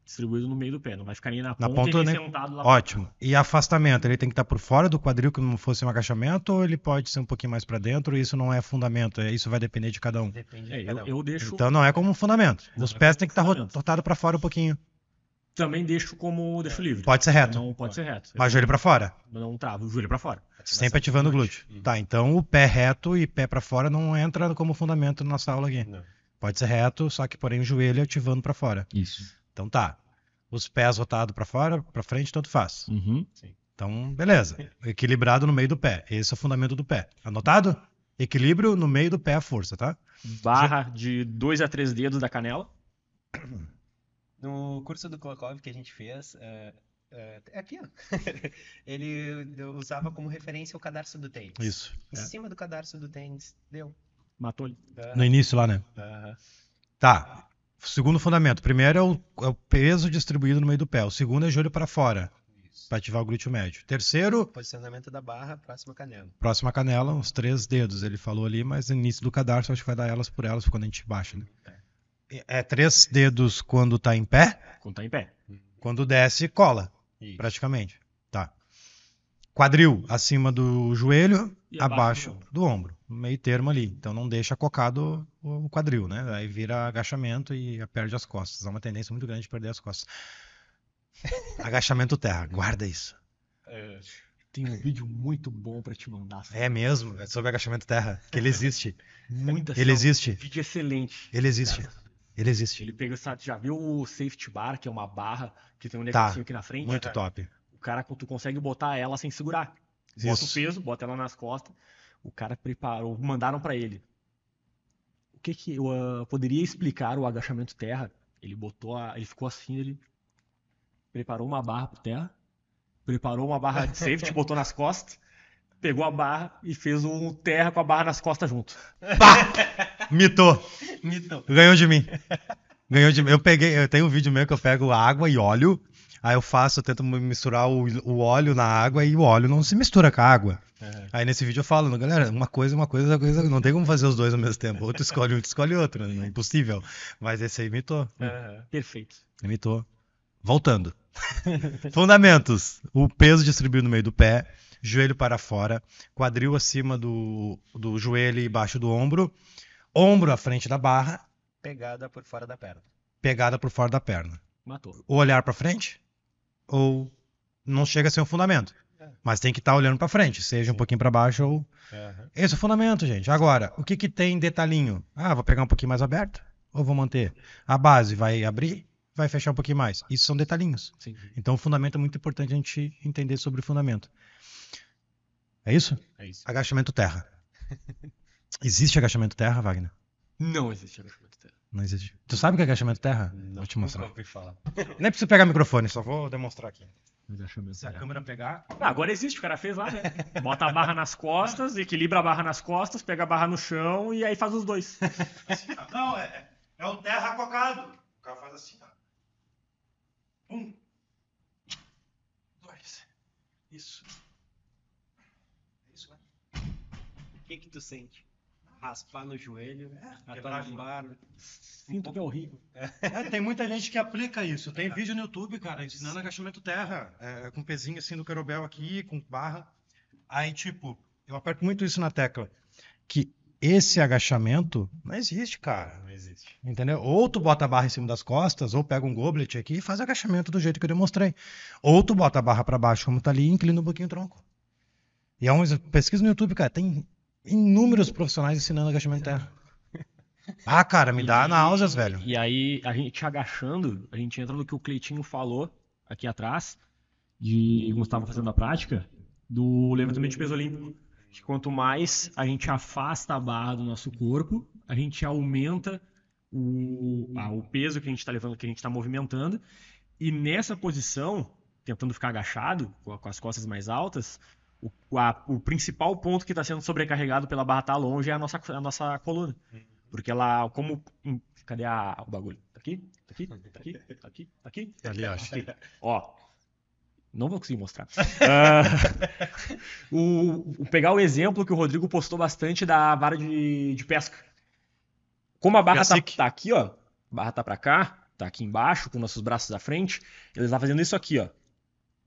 Distribuído 0.05 0.49
no 0.49 0.57
meio 0.57 0.73
do 0.73 0.81
pé. 0.81 0.97
Não 0.97 1.05
vai 1.05 1.15
ficar 1.15 1.31
nem 1.31 1.41
na 1.43 1.51
Na 1.59 1.69
ponta, 1.69 1.75
ponta, 1.75 1.99
e 1.99 2.05
né? 2.05 2.13
nem 2.13 2.25
sentado 2.27 2.55
lá 2.55 2.65
Ótimo. 2.65 3.09
E 3.21 3.35
afastamento, 3.37 4.05
ele 4.05 4.17
tem 4.17 4.29
que 4.29 4.33
estar 4.33 4.45
por 4.45 4.59
fora 4.59 4.89
do 4.89 4.99
quadril, 4.99 5.31
que 5.33 5.41
não 5.41 5.57
fosse 5.57 5.85
um 5.85 5.89
agachamento, 5.89 6.53
ou 6.53 6.65
ele 6.65 6.77
pode 6.77 7.09
ser 7.09 7.21
um 7.21 7.25
pouquinho 7.25 7.51
mais 7.53 7.65
pra 7.65 7.79
dentro, 7.79 8.17
isso 8.17 8.37
não 8.37 8.53
é 8.53 8.61
fundamento, 8.61 9.21
é- 9.21 9.31
isso 9.31 9.49
vai 9.49 9.61
depender 9.61 9.91
de 9.91 10.01
cada 10.01 10.23
um. 10.23 10.31
Depende 10.31 10.73
É, 10.73 10.79
de 10.81 10.85
cada 10.87 11.01
eu, 11.03 11.05
um. 11.05 11.09
eu 11.19 11.23
deixo. 11.23 11.55
Então 11.55 11.71
não 11.71 11.85
é 11.85 11.93
como 11.93 12.11
um 12.11 12.15
fundamento. 12.15 12.65
Não 12.77 12.85
Os 12.85 12.95
é 12.95 12.99
pés 12.99 13.17
têm 13.17 13.29
que 13.29 13.33
estar 13.33 13.45
fundamento. 13.45 13.75
rotados 13.75 14.03
pra 14.03 14.15
fora 14.15 14.37
um 14.37 14.41
pouquinho. 14.41 14.77
Também 15.55 15.85
deixo 15.85 16.17
como. 16.17 16.63
Deixo 16.63 16.81
livre. 16.81 17.05
Pode 17.05 17.25
ser 17.25 17.31
reto. 17.33 17.59
Não 17.59 17.75
pode 17.75 17.95
ser 17.95 18.05
reto. 18.05 18.31
Mas 18.35 18.51
joelho 18.53 18.67
pra 18.67 18.79
fora. 18.79 19.13
Não 19.31 19.57
travo 19.59 19.85
o 19.85 19.89
joelho 19.89 20.09
pra 20.09 20.19
fora. 20.19 20.43
Sempre 20.65 20.99
ativando 20.99 21.29
o 21.29 21.33
glúteo. 21.33 21.65
Tá, 21.83 21.99
então 21.99 22.37
o 22.37 22.43
pé 22.43 22.65
reto 22.67 23.17
e 23.17 23.27
pé 23.27 23.47
pra 23.47 23.61
fora 23.61 23.91
não 23.91 24.17
entra 24.17 24.55
como 24.55 24.73
fundamento 24.75 25.23
na 25.25 25.31
nossa 25.31 25.53
aula 25.53 25.69
aqui. 25.69 25.85
Não. 25.85 26.03
Pode 26.41 26.59
ser 26.59 26.67
reto, 26.67 27.11
só 27.11 27.27
que 27.27 27.37
porém 27.37 27.61
o 27.61 27.65
joelho 27.65 28.03
ativando 28.03 28.41
pra 28.43 28.55
fora. 28.55 28.87
Isso. 28.95 29.35
Então 29.53 29.69
tá. 29.69 29.99
Os 30.51 30.69
pés 30.69 30.99
rotados 30.99 31.35
pra 31.35 31.45
fora, 31.45 31.83
pra 31.83 32.03
frente, 32.03 32.33
tanto 32.33 32.49
faz. 32.49 32.87
Uhum. 32.89 33.27
Então, 33.75 34.15
beleza. 34.15 34.57
Equilibrado 34.85 35.47
no 35.47 35.53
meio 35.53 35.69
do 35.69 35.77
pé. 35.77 36.05
Esse 36.11 36.33
é 36.33 36.35
o 36.35 36.37
fundamento 36.37 36.77
do 36.77 36.85
pé. 36.85 37.09
Anotado? 37.25 37.81
Equilíbrio 38.19 38.77
no 38.77 38.87
meio 38.87 39.11
do 39.11 39.19
pé, 39.19 39.35
a 39.35 39.41
força, 39.41 39.77
tá? 39.77 39.97
Barra 40.43 40.85
de 40.85 41.25
2 41.25 41.61
a 41.63 41.69
3 41.69 41.93
dedos 41.93 42.21
da 42.21 42.29
canela. 42.29 42.71
No 44.41 44.83
curso 44.85 45.09
do 45.09 45.21
Klokov 45.21 45.61
que 45.61 45.71
a 45.71 45.73
gente 45.73 45.95
fez, 45.95 46.35
é, 46.41 46.75
é, 47.13 47.43
é 47.53 47.59
aqui, 47.61 47.79
ó. 47.81 47.87
Ele 48.85 49.47
usava 49.77 50.11
como 50.11 50.27
referência 50.27 50.77
o 50.77 50.81
cadarço 50.81 51.17
do 51.17 51.31
tênis. 51.31 51.55
Isso. 51.61 51.97
Em 52.13 52.17
cima 52.17 52.49
do 52.49 52.57
cadarço 52.57 52.99
do 52.99 53.09
tênis, 53.09 53.55
deu. 53.71 53.95
Matou 54.37 54.67
ele. 54.67 54.77
No 55.15 55.25
início 55.25 55.57
lá, 55.57 55.69
né? 55.69 55.81
Aham. 55.97 56.37
Segundo 57.85 58.19
fundamento. 58.19 58.63
Primeiro 58.63 58.99
é 58.99 59.03
o, 59.03 59.21
é 59.43 59.47
o 59.49 59.55
peso 59.55 60.09
distribuído 60.11 60.61
no 60.61 60.67
meio 60.67 60.79
do 60.79 60.87
pé. 60.87 61.05
O 61.05 61.11
segundo 61.11 61.47
é 61.47 61.51
joelho 61.51 61.71
para 61.71 61.87
fora, 61.87 62.31
para 62.89 62.99
ativar 62.99 63.21
o 63.23 63.25
glúteo 63.25 63.51
médio. 63.51 63.85
Terceiro, 63.87 64.47
Posicionamento 64.47 65.11
da 65.11 65.21
barra, 65.21 65.57
próxima 65.57 65.93
canela. 65.95 66.29
próxima 66.39 66.71
canela, 66.73 67.13
os 67.15 67.33
três 67.33 67.67
dedos. 67.67 68.03
Ele 68.03 68.17
falou 68.17 68.47
ali, 68.47 68.63
mas 68.63 68.89
no 68.89 68.97
início 68.97 69.23
do 69.23 69.31
cadarço 69.31 69.73
acho 69.73 69.83
que 69.83 69.87
vai 69.87 69.97
dar 69.97 70.09
elas 70.09 70.29
por 70.31 70.45
elas 70.45 70.67
quando 70.69 70.85
a 70.85 70.87
gente 70.87 71.05
baixa, 71.07 71.37
né? 71.37 71.47
É 72.49 72.63
três 72.63 73.07
dedos 73.11 73.61
quando 73.61 73.99
tá 73.99 74.17
em 74.17 74.25
pé, 74.25 74.59
Quando 74.81 74.95
tá 74.95 75.05
em 75.05 75.11
pé. 75.11 75.33
quando 75.81 76.07
desce, 76.07 76.49
cola. 76.49 76.91
Isso. 77.21 77.37
praticamente. 77.37 78.01
Tá. 78.31 78.51
Quadril 79.55 80.05
acima 80.09 80.51
do 80.51 80.95
joelho, 80.95 81.55
E 81.71 81.77
abaixo 81.81 82.31
abaixo 82.31 82.31
do 82.31 82.35
ombro. 82.35 82.49
do 82.53 82.65
ombro. 82.65 82.97
Meio 83.13 83.39
termo 83.39 83.71
ali. 83.71 83.87
Então 83.87 84.13
não 84.15 84.29
deixa 84.29 84.57
cocado 84.57 85.27
o 85.43 85.69
quadril, 85.69 86.09
né? 86.09 86.25
Aí 86.35 86.49
vira 86.49 86.87
agachamento 86.87 87.55
e 87.55 87.85
perde 87.89 88.15
as 88.17 88.25
costas. 88.25 88.67
Há 88.67 88.71
uma 88.71 88.81
tendência 88.81 89.13
muito 89.13 89.27
grande 89.27 89.43
de 89.43 89.49
perder 89.49 89.69
as 89.69 89.81
costas. 89.81 90.07
Agachamento 91.59 92.17
terra, 92.17 92.47
guarda 92.47 92.87
isso. 92.87 93.15
Tem 94.53 94.69
um 94.69 94.77
vídeo 94.77 95.07
muito 95.07 95.51
bom 95.51 95.81
pra 95.81 95.95
te 95.95 96.11
mandar. 96.11 96.43
É 96.53 96.69
mesmo, 96.69 97.19
é 97.21 97.27
sobre 97.27 97.49
agachamento 97.49 97.87
terra, 97.87 98.21
que 98.31 98.39
ele 98.39 98.49
existe. 98.49 98.95
Muita 99.31 99.79
Ele 99.79 99.93
existe. 99.93 100.33
Vídeo 100.33 100.61
excelente. 100.61 101.31
Ele 101.33 101.49
existe. 101.49 101.89
Ele 102.37 102.51
existe. 102.51 102.83
Ele 102.83 102.93
pega, 102.93 103.17
sabe, 103.17 103.43
já 103.45 103.57
viu 103.57 103.79
o 103.79 104.07
safety 104.07 104.51
bar, 104.51 104.79
que 104.79 104.89
é 104.89 104.91
uma 104.91 105.07
barra 105.07 105.55
que 105.79 105.89
tem 105.89 106.01
um 106.01 106.05
Tá. 106.05 106.23
negocinho 106.23 106.43
aqui 106.43 106.53
na 106.53 106.63
frente? 106.63 106.87
Muito 106.87 107.11
top. 107.13 107.49
O 107.73 107.79
cara, 107.79 108.03
tu 108.03 108.27
consegue 108.27 108.59
botar 108.61 108.97
ela 108.97 109.17
sem 109.17 109.31
segurar. 109.31 109.75
Bota 110.17 110.45
Isso. 110.45 110.45
o 110.45 110.55
peso, 110.55 110.81
bota 110.81 111.05
ela 111.05 111.17
nas 111.17 111.35
costas. 111.35 111.75
O 112.23 112.31
cara 112.31 112.57
preparou, 112.57 113.19
mandaram 113.19 113.61
pra 113.61 113.75
ele. 113.75 114.03
O 115.35 115.41
que 115.41 115.55
que 115.55 115.75
eu 115.75 115.91
ah, 115.91 116.27
poderia 116.27 116.63
explicar 116.63 117.19
o 117.19 117.27
agachamento 117.27 117.75
terra? 117.75 118.11
Ele 118.41 118.55
botou 118.55 118.97
a, 118.97 119.17
ele 119.17 119.25
ficou 119.25 119.49
assim, 119.49 119.77
ele 119.77 120.01
preparou 121.13 121.47
uma 121.47 121.63
barra 121.63 121.89
pro 121.89 122.01
terra, 122.01 122.31
preparou 123.05 123.49
uma 123.49 123.59
barra 123.59 123.87
de 123.87 123.97
safety, 123.97 124.31
botou 124.35 124.57
nas 124.57 124.73
costas, 124.73 125.19
pegou 125.81 126.05
a 126.05 126.11
barra 126.11 126.53
e 126.63 126.75
fez 126.75 127.05
um 127.05 127.35
terra 127.35 127.71
com 127.71 127.81
a 127.81 127.85
barra 127.85 128.05
nas 128.05 128.21
costas 128.21 128.49
junto. 128.51 128.77
Mitou. 130.11 130.63
Mitão. 131.03 131.43
Ganhou 131.49 131.75
de 131.75 131.87
mim. 131.87 132.07
Ganhou 132.89 133.11
de 133.11 133.23
mim. 133.23 133.31
Eu 133.31 133.39
peguei, 133.39 133.77
eu 133.77 133.89
tenho 133.89 134.07
um 134.07 134.09
vídeo 134.09 134.31
meu 134.31 134.47
que 134.47 134.53
eu 134.53 134.59
pego 134.59 134.93
água 134.93 135.29
e 135.29 135.37
óleo. 135.37 135.81
Aí 136.23 136.35
eu 136.35 136.43
faço, 136.43 136.79
eu 136.81 136.85
tento 136.85 137.03
misturar 137.03 137.69
o, 137.69 137.85
o 138.05 138.19
óleo 138.19 138.55
na 138.55 138.65
água 138.65 139.05
e 139.05 139.17
o 139.17 139.21
óleo 139.23 139.49
não 139.49 139.63
se 139.63 139.75
mistura 139.75 140.11
com 140.11 140.21
a 140.21 140.25
água. 140.25 140.59
Aí 141.13 141.25
nesse 141.25 141.45
vídeo 141.45 141.61
eu 141.61 141.65
falo, 141.65 141.97
galera, 141.97 142.29
uma 142.31 142.47
coisa, 142.47 142.75
uma 142.75 142.87
coisa, 142.87 143.07
uma 143.09 143.19
coisa, 143.19 143.43
não 143.45 143.61
tem 143.61 143.73
como 143.73 143.87
fazer 143.87 144.07
os 144.07 144.17
dois 144.17 144.33
ao 144.35 144.39
mesmo 144.41 144.57
tempo. 144.57 144.85
Outro 144.85 145.03
escolhe 145.03 145.33
um, 145.33 145.37
outro 145.37 145.49
escolhe 145.49 145.75
outro, 145.77 146.05
é 146.05 146.27
impossível. 146.27 146.83
Mas 147.21 147.41
esse 147.41 147.61
aí 147.63 147.69
imitou, 147.69 148.09
Perfeito. 148.71 149.17
imitou. 149.43 149.85
Voltando. 150.43 150.93
Fundamentos: 151.93 152.81
o 152.93 153.09
peso 153.09 153.45
distribuído 153.45 153.85
no 153.85 153.91
meio 153.91 154.03
do 154.03 154.11
pé, 154.13 154.45
joelho 154.81 155.15
para 155.15 155.39
fora, 155.39 155.81
quadril 156.15 156.57
acima 156.57 156.99
do, 156.99 157.59
do 157.75 157.97
joelho 157.99 158.41
e 158.41 158.47
embaixo 158.47 158.79
do 158.79 158.91
ombro, 158.91 159.33
ombro 159.95 160.33
à 160.33 160.37
frente 160.37 160.69
da 160.69 160.79
barra, 160.79 161.21
Pegada 161.63 162.09
por 162.09 162.25
fora 162.25 162.45
da 162.45 162.57
perna. 162.57 162.83
pegada 163.21 163.57
por 163.57 163.71
fora 163.71 163.89
da 163.91 164.01
perna. 164.01 164.41
Matou. 164.65 165.05
ou 165.07 165.19
olhar 165.19 165.43
para 165.45 165.53
frente, 165.53 166.01
ou 166.73 167.13
não 167.65 167.87
chega 167.87 168.09
a 168.09 168.11
ser 168.11 168.21
um 168.21 168.27
fundamento. 168.27 168.75
Mas 169.23 169.39
tem 169.39 169.53
que 169.53 169.61
estar 169.61 169.77
olhando 169.77 169.99
para 169.99 170.09
frente, 170.09 170.43
seja 170.43 170.73
um 170.73 170.75
pouquinho 170.75 170.99
para 170.99 171.11
baixo 171.11 171.45
ou. 171.45 171.67
Esse 172.35 172.55
é 172.55 172.57
o 172.57 172.61
fundamento, 172.61 173.07
gente. 173.07 173.31
Agora, 173.31 173.73
o 173.77 173.85
que, 173.85 173.97
que 173.97 174.09
tem 174.09 174.39
detalhinho? 174.39 175.05
Ah, 175.15 175.35
vou 175.35 175.45
pegar 175.45 175.63
um 175.63 175.67
pouquinho 175.67 175.91
mais 175.91 176.03
aberto 176.03 176.43
ou 176.73 176.83
vou 176.83 176.95
manter? 176.95 177.33
A 177.67 177.77
base 177.77 178.15
vai 178.15 178.45
abrir, 178.45 178.87
vai 179.15 179.29
fechar 179.29 179.51
um 179.51 179.55
pouquinho 179.55 179.77
mais. 179.77 180.03
Isso 180.11 180.25
são 180.25 180.37
detalhinhos. 180.37 180.93
Sim. 180.99 181.15
Então, 181.37 181.55
o 181.55 181.59
fundamento 181.59 181.97
é 181.97 181.99
muito 181.99 182.17
importante 182.17 182.53
a 182.53 182.57
gente 182.57 182.97
entender 183.05 183.37
sobre 183.37 183.61
o 183.61 183.63
fundamento. 183.63 184.11
É 185.65 185.75
isso? 185.75 185.97
É 186.19 186.27
isso. 186.27 186.43
Agachamento 186.45 186.93
terra. 186.93 187.27
Existe 188.65 188.99
agachamento 188.99 189.37
terra, 189.37 189.61
Wagner? 189.61 189.91
Não 190.39 190.73
existe 190.73 191.01
agachamento 191.01 191.31
terra. 191.31 191.32
Não 191.73 191.83
existe. 191.83 192.15
Tu 192.27 192.37
sabe 192.37 192.55
o 192.55 192.57
que 192.57 192.63
é 192.63 192.65
agachamento 192.65 193.01
terra? 193.01 193.33
Não, 193.35 193.55
vou 193.55 193.67
te 193.67 193.79
mostrar. 193.79 194.03
Nunca 194.03 194.13
ouvi 194.21 194.25
falar. 194.25 194.55
Nem 194.99 195.11
preciso 195.11 195.27
pegar 195.27 195.45
o 195.45 195.47
microfone, 195.47 195.89
só 195.89 196.03
vou 196.03 196.29
demonstrar 196.29 196.69
aqui. 196.69 196.87
Se 197.73 197.87
a 197.87 197.93
câmera 197.93 198.21
pegar. 198.21 198.67
Ah, 198.69 198.89
agora 198.89 199.11
existe, 199.11 199.39
o 199.39 199.43
cara 199.43 199.57
fez 199.57 199.77
lá, 199.77 199.91
né? 199.91 200.03
Bota 200.43 200.67
a 200.67 200.73
barra 200.73 200.93
nas 200.93 201.15
costas, 201.15 201.79
equilibra 201.79 202.19
a 202.19 202.23
barra 202.23 202.43
nas 202.43 202.61
costas, 202.61 203.01
pega 203.01 203.23
a 203.23 203.27
barra 203.27 203.47
no 203.47 203.57
chão 203.57 204.13
e 204.13 204.23
aí 204.23 204.37
faz 204.37 204.53
os 204.53 204.67
dois. 204.67 204.99
Não, 205.91 206.19
é, 206.19 206.51
é 206.77 206.87
o 206.87 206.99
terra 206.99 207.35
cocado. 207.37 207.81
O 208.19 208.23
cara 208.23 208.37
faz 208.37 208.55
assim, 208.55 208.79
ó. 208.83 210.55
Um. 210.55 210.75
Dois. 212.61 213.03
Isso. 213.71 214.05
Isso, 215.95 216.11
né? 216.11 216.63
O 217.35 217.45
que 217.47 217.57
que 217.57 217.71
tu 217.71 217.81
sente? 217.81 218.27
Raspar 218.83 219.25
no 219.25 219.39
joelho, 219.39 219.93
quebrar 220.35 220.63
atombar. 220.63 221.05
Sinto 221.37 222.13
que 222.13 222.19
é 222.19 222.21
horrível. 222.21 222.61
É, 223.01 223.31
tem 223.31 223.41
muita 223.41 223.69
gente 223.69 223.89
que 223.93 223.97
aplica 223.97 224.45
isso. 224.45 224.73
Tem 224.73 224.93
vídeo 224.93 225.15
no 225.15 225.21
YouTube, 225.21 225.61
cara, 225.61 225.85
ensinando 225.85 226.19
agachamento 226.19 226.61
terra. 226.61 227.15
é, 227.21 227.51
com 227.53 227.63
pezinho 227.63 227.99
assim 227.99 228.17
do 228.17 228.25
querobel 228.25 228.65
aqui, 228.65 229.05
com 229.05 229.21
barra. 229.31 229.73
Aí, 230.29 230.53
tipo, 230.53 230.99
eu 231.29 231.37
aperto 231.37 231.65
muito 231.65 231.85
isso 231.85 232.01
na 232.01 232.11
tecla. 232.11 232.51
Que 233.07 233.33
esse 233.61 234.01
agachamento 234.01 234.91
não 235.05 235.15
existe, 235.15 235.61
cara. 235.61 236.01
Não 236.01 236.11
existe. 236.11 236.59
Entendeu? 236.65 237.01
Ou 237.01 237.29
tu 237.29 237.39
bota 237.39 237.65
a 237.65 237.69
barra 237.69 237.87
em 237.87 237.91
cima 237.91 238.09
das 238.09 238.21
costas, 238.21 238.75
ou 238.75 238.83
pega 238.83 239.07
um 239.07 239.15
goblet 239.15 239.57
aqui 239.57 239.75
e 239.75 239.81
faz 239.81 240.01
agachamento 240.01 240.51
do 240.51 240.59
jeito 240.59 240.81
que 240.81 240.87
eu 240.87 240.89
demonstrei. 240.89 241.37
Ou 241.81 242.03
tu 242.03 242.17
bota 242.17 242.41
a 242.41 242.43
barra 242.43 242.65
pra 242.65 242.77
baixo 242.79 243.05
como 243.05 243.21
tá 243.21 243.31
ali 243.31 243.43
e 243.43 243.49
inclina 243.49 243.81
um 243.81 243.85
pouquinho 243.85 244.07
o 244.07 244.11
tronco. 244.11 244.43
E 245.41 245.47
é 245.47 245.53
um 245.53 245.63
pesquisa 245.93 246.21
no 246.23 246.31
YouTube, 246.31 246.57
cara, 246.57 246.71
tem 246.71 247.07
inúmeros 247.45 248.11
profissionais 248.11 248.59
ensinando 248.59 248.91
agachamento 248.91 249.25
terra. 249.25 249.53
Ah, 250.67 250.85
cara, 250.85 251.13
me 251.13 251.25
dá 251.25 251.47
náuseas, 251.47 251.95
velho. 251.95 252.21
E 252.25 252.37
aí, 252.37 252.81
a 252.85 252.93
gente 252.93 253.25
agachando, 253.25 254.09
a 254.11 254.17
gente 254.17 254.41
entra 254.41 254.55
no 254.55 254.65
que 254.65 254.75
o 254.75 254.79
Cleitinho 254.79 255.23
falou 255.23 255.73
aqui 256.09 256.27
atrás, 256.27 256.77
de 257.41 257.89
como 257.93 258.03
estava 258.03 258.27
fazendo 258.27 258.51
a 258.51 258.53
prática, 258.53 259.09
do 259.49 259.95
levantamento 259.95 260.33
de 260.33 260.39
peso 260.39 260.55
olímpico. 260.55 260.95
Que 261.31 261.43
quanto 261.43 261.71
mais 261.71 262.31
a 262.37 262.45
gente 262.45 262.71
afasta 262.71 263.35
a 263.35 263.41
barra 263.41 263.77
do 263.77 263.85
nosso 263.85 264.11
corpo, 264.11 264.69
a 264.87 264.95
gente 264.95 265.25
aumenta 265.25 266.03
o, 266.51 267.33
ah, 267.37 267.51
o 267.51 267.63
peso 267.63 268.01
que 268.01 268.09
a 268.09 268.11
gente 268.11 268.19
está 268.19 268.31
levando, 268.31 268.57
que 268.57 268.67
a 268.67 268.69
gente 268.69 268.79
está 268.79 268.91
movimentando. 268.91 269.61
E 270.21 270.31
nessa 270.31 270.77
posição, 270.77 271.51
tentando 271.85 272.13
ficar 272.13 272.29
agachado, 272.29 272.95
com 273.03 273.29
as 273.29 273.41
costas 273.41 273.65
mais 273.65 273.89
altas, 273.89 274.39
o, 275.11 275.19
a- 275.19 275.43
o 275.47 275.61
principal 275.61 276.17
ponto 276.17 276.45
que 276.45 276.53
está 276.53 276.65
sendo 276.65 276.83
sobrecarregado 276.83 277.47
pela 277.47 277.65
barra 277.65 277.83
tá 277.83 277.97
longe 277.97 278.31
é 278.31 278.33
a 278.33 278.39
nossa, 278.39 278.61
a 278.69 278.81
nossa 278.81 279.19
coluna. 279.21 279.55
Porque 280.11 280.31
ela, 280.31 280.69
como. 280.71 281.03
em- 281.25 281.41
Cadê 281.65 281.85
a, 281.85 282.23
o 282.27 282.31
bagulho? 282.31 282.59
Tá 282.75 282.81
aqui? 282.81 282.97
Tá 283.27 283.33
aqui? 283.33 283.47
Tá 283.47 283.55
aqui? 283.55 283.93
Tá 283.93 284.29
aqui? 284.29 284.49
Tá 284.63 284.69
aqui? 284.69 284.95
Ali, 285.05 285.25
acho. 285.25 285.55
Aqui. 285.55 285.67
Ó. 286.03 286.35
Não 287.33 287.49
vou 287.49 287.59
conseguir 287.61 287.79
mostrar. 287.79 288.07
Ah, 288.43 288.83
o, 290.11 290.83
o- 290.83 290.87
pegar 290.91 291.13
o 291.13 291.21
exemplo 291.21 291.65
que 291.65 291.73
o 291.73 291.77
Rodrigo 291.77 292.09
postou 292.09 292.37
bastante 292.39 292.85
da 292.85 293.15
vara 293.15 293.37
de, 293.39 293.95
de 293.95 294.05
pesca. 294.05 294.37
Como 295.61 295.79
a 295.79 295.83
barra 295.83 296.05
tá, 296.05 296.17
tá 296.37 296.47
aqui, 296.47 296.73
ó. 296.73 296.87
A 296.87 296.95
barra 297.31 297.53
tá 297.53 297.65
pra 297.65 297.77
cá, 297.77 298.27
tá 298.37 298.47
aqui 298.47 298.65
embaixo, 298.65 299.09
com 299.09 299.19
nossos 299.19 299.41
braços 299.41 299.71
à 299.73 299.79
frente. 299.79 300.21
Ele 300.55 300.69
tá 300.69 300.79
fazendo 300.79 301.01
isso 301.01 301.15
aqui, 301.17 301.39
ó. 301.39 301.49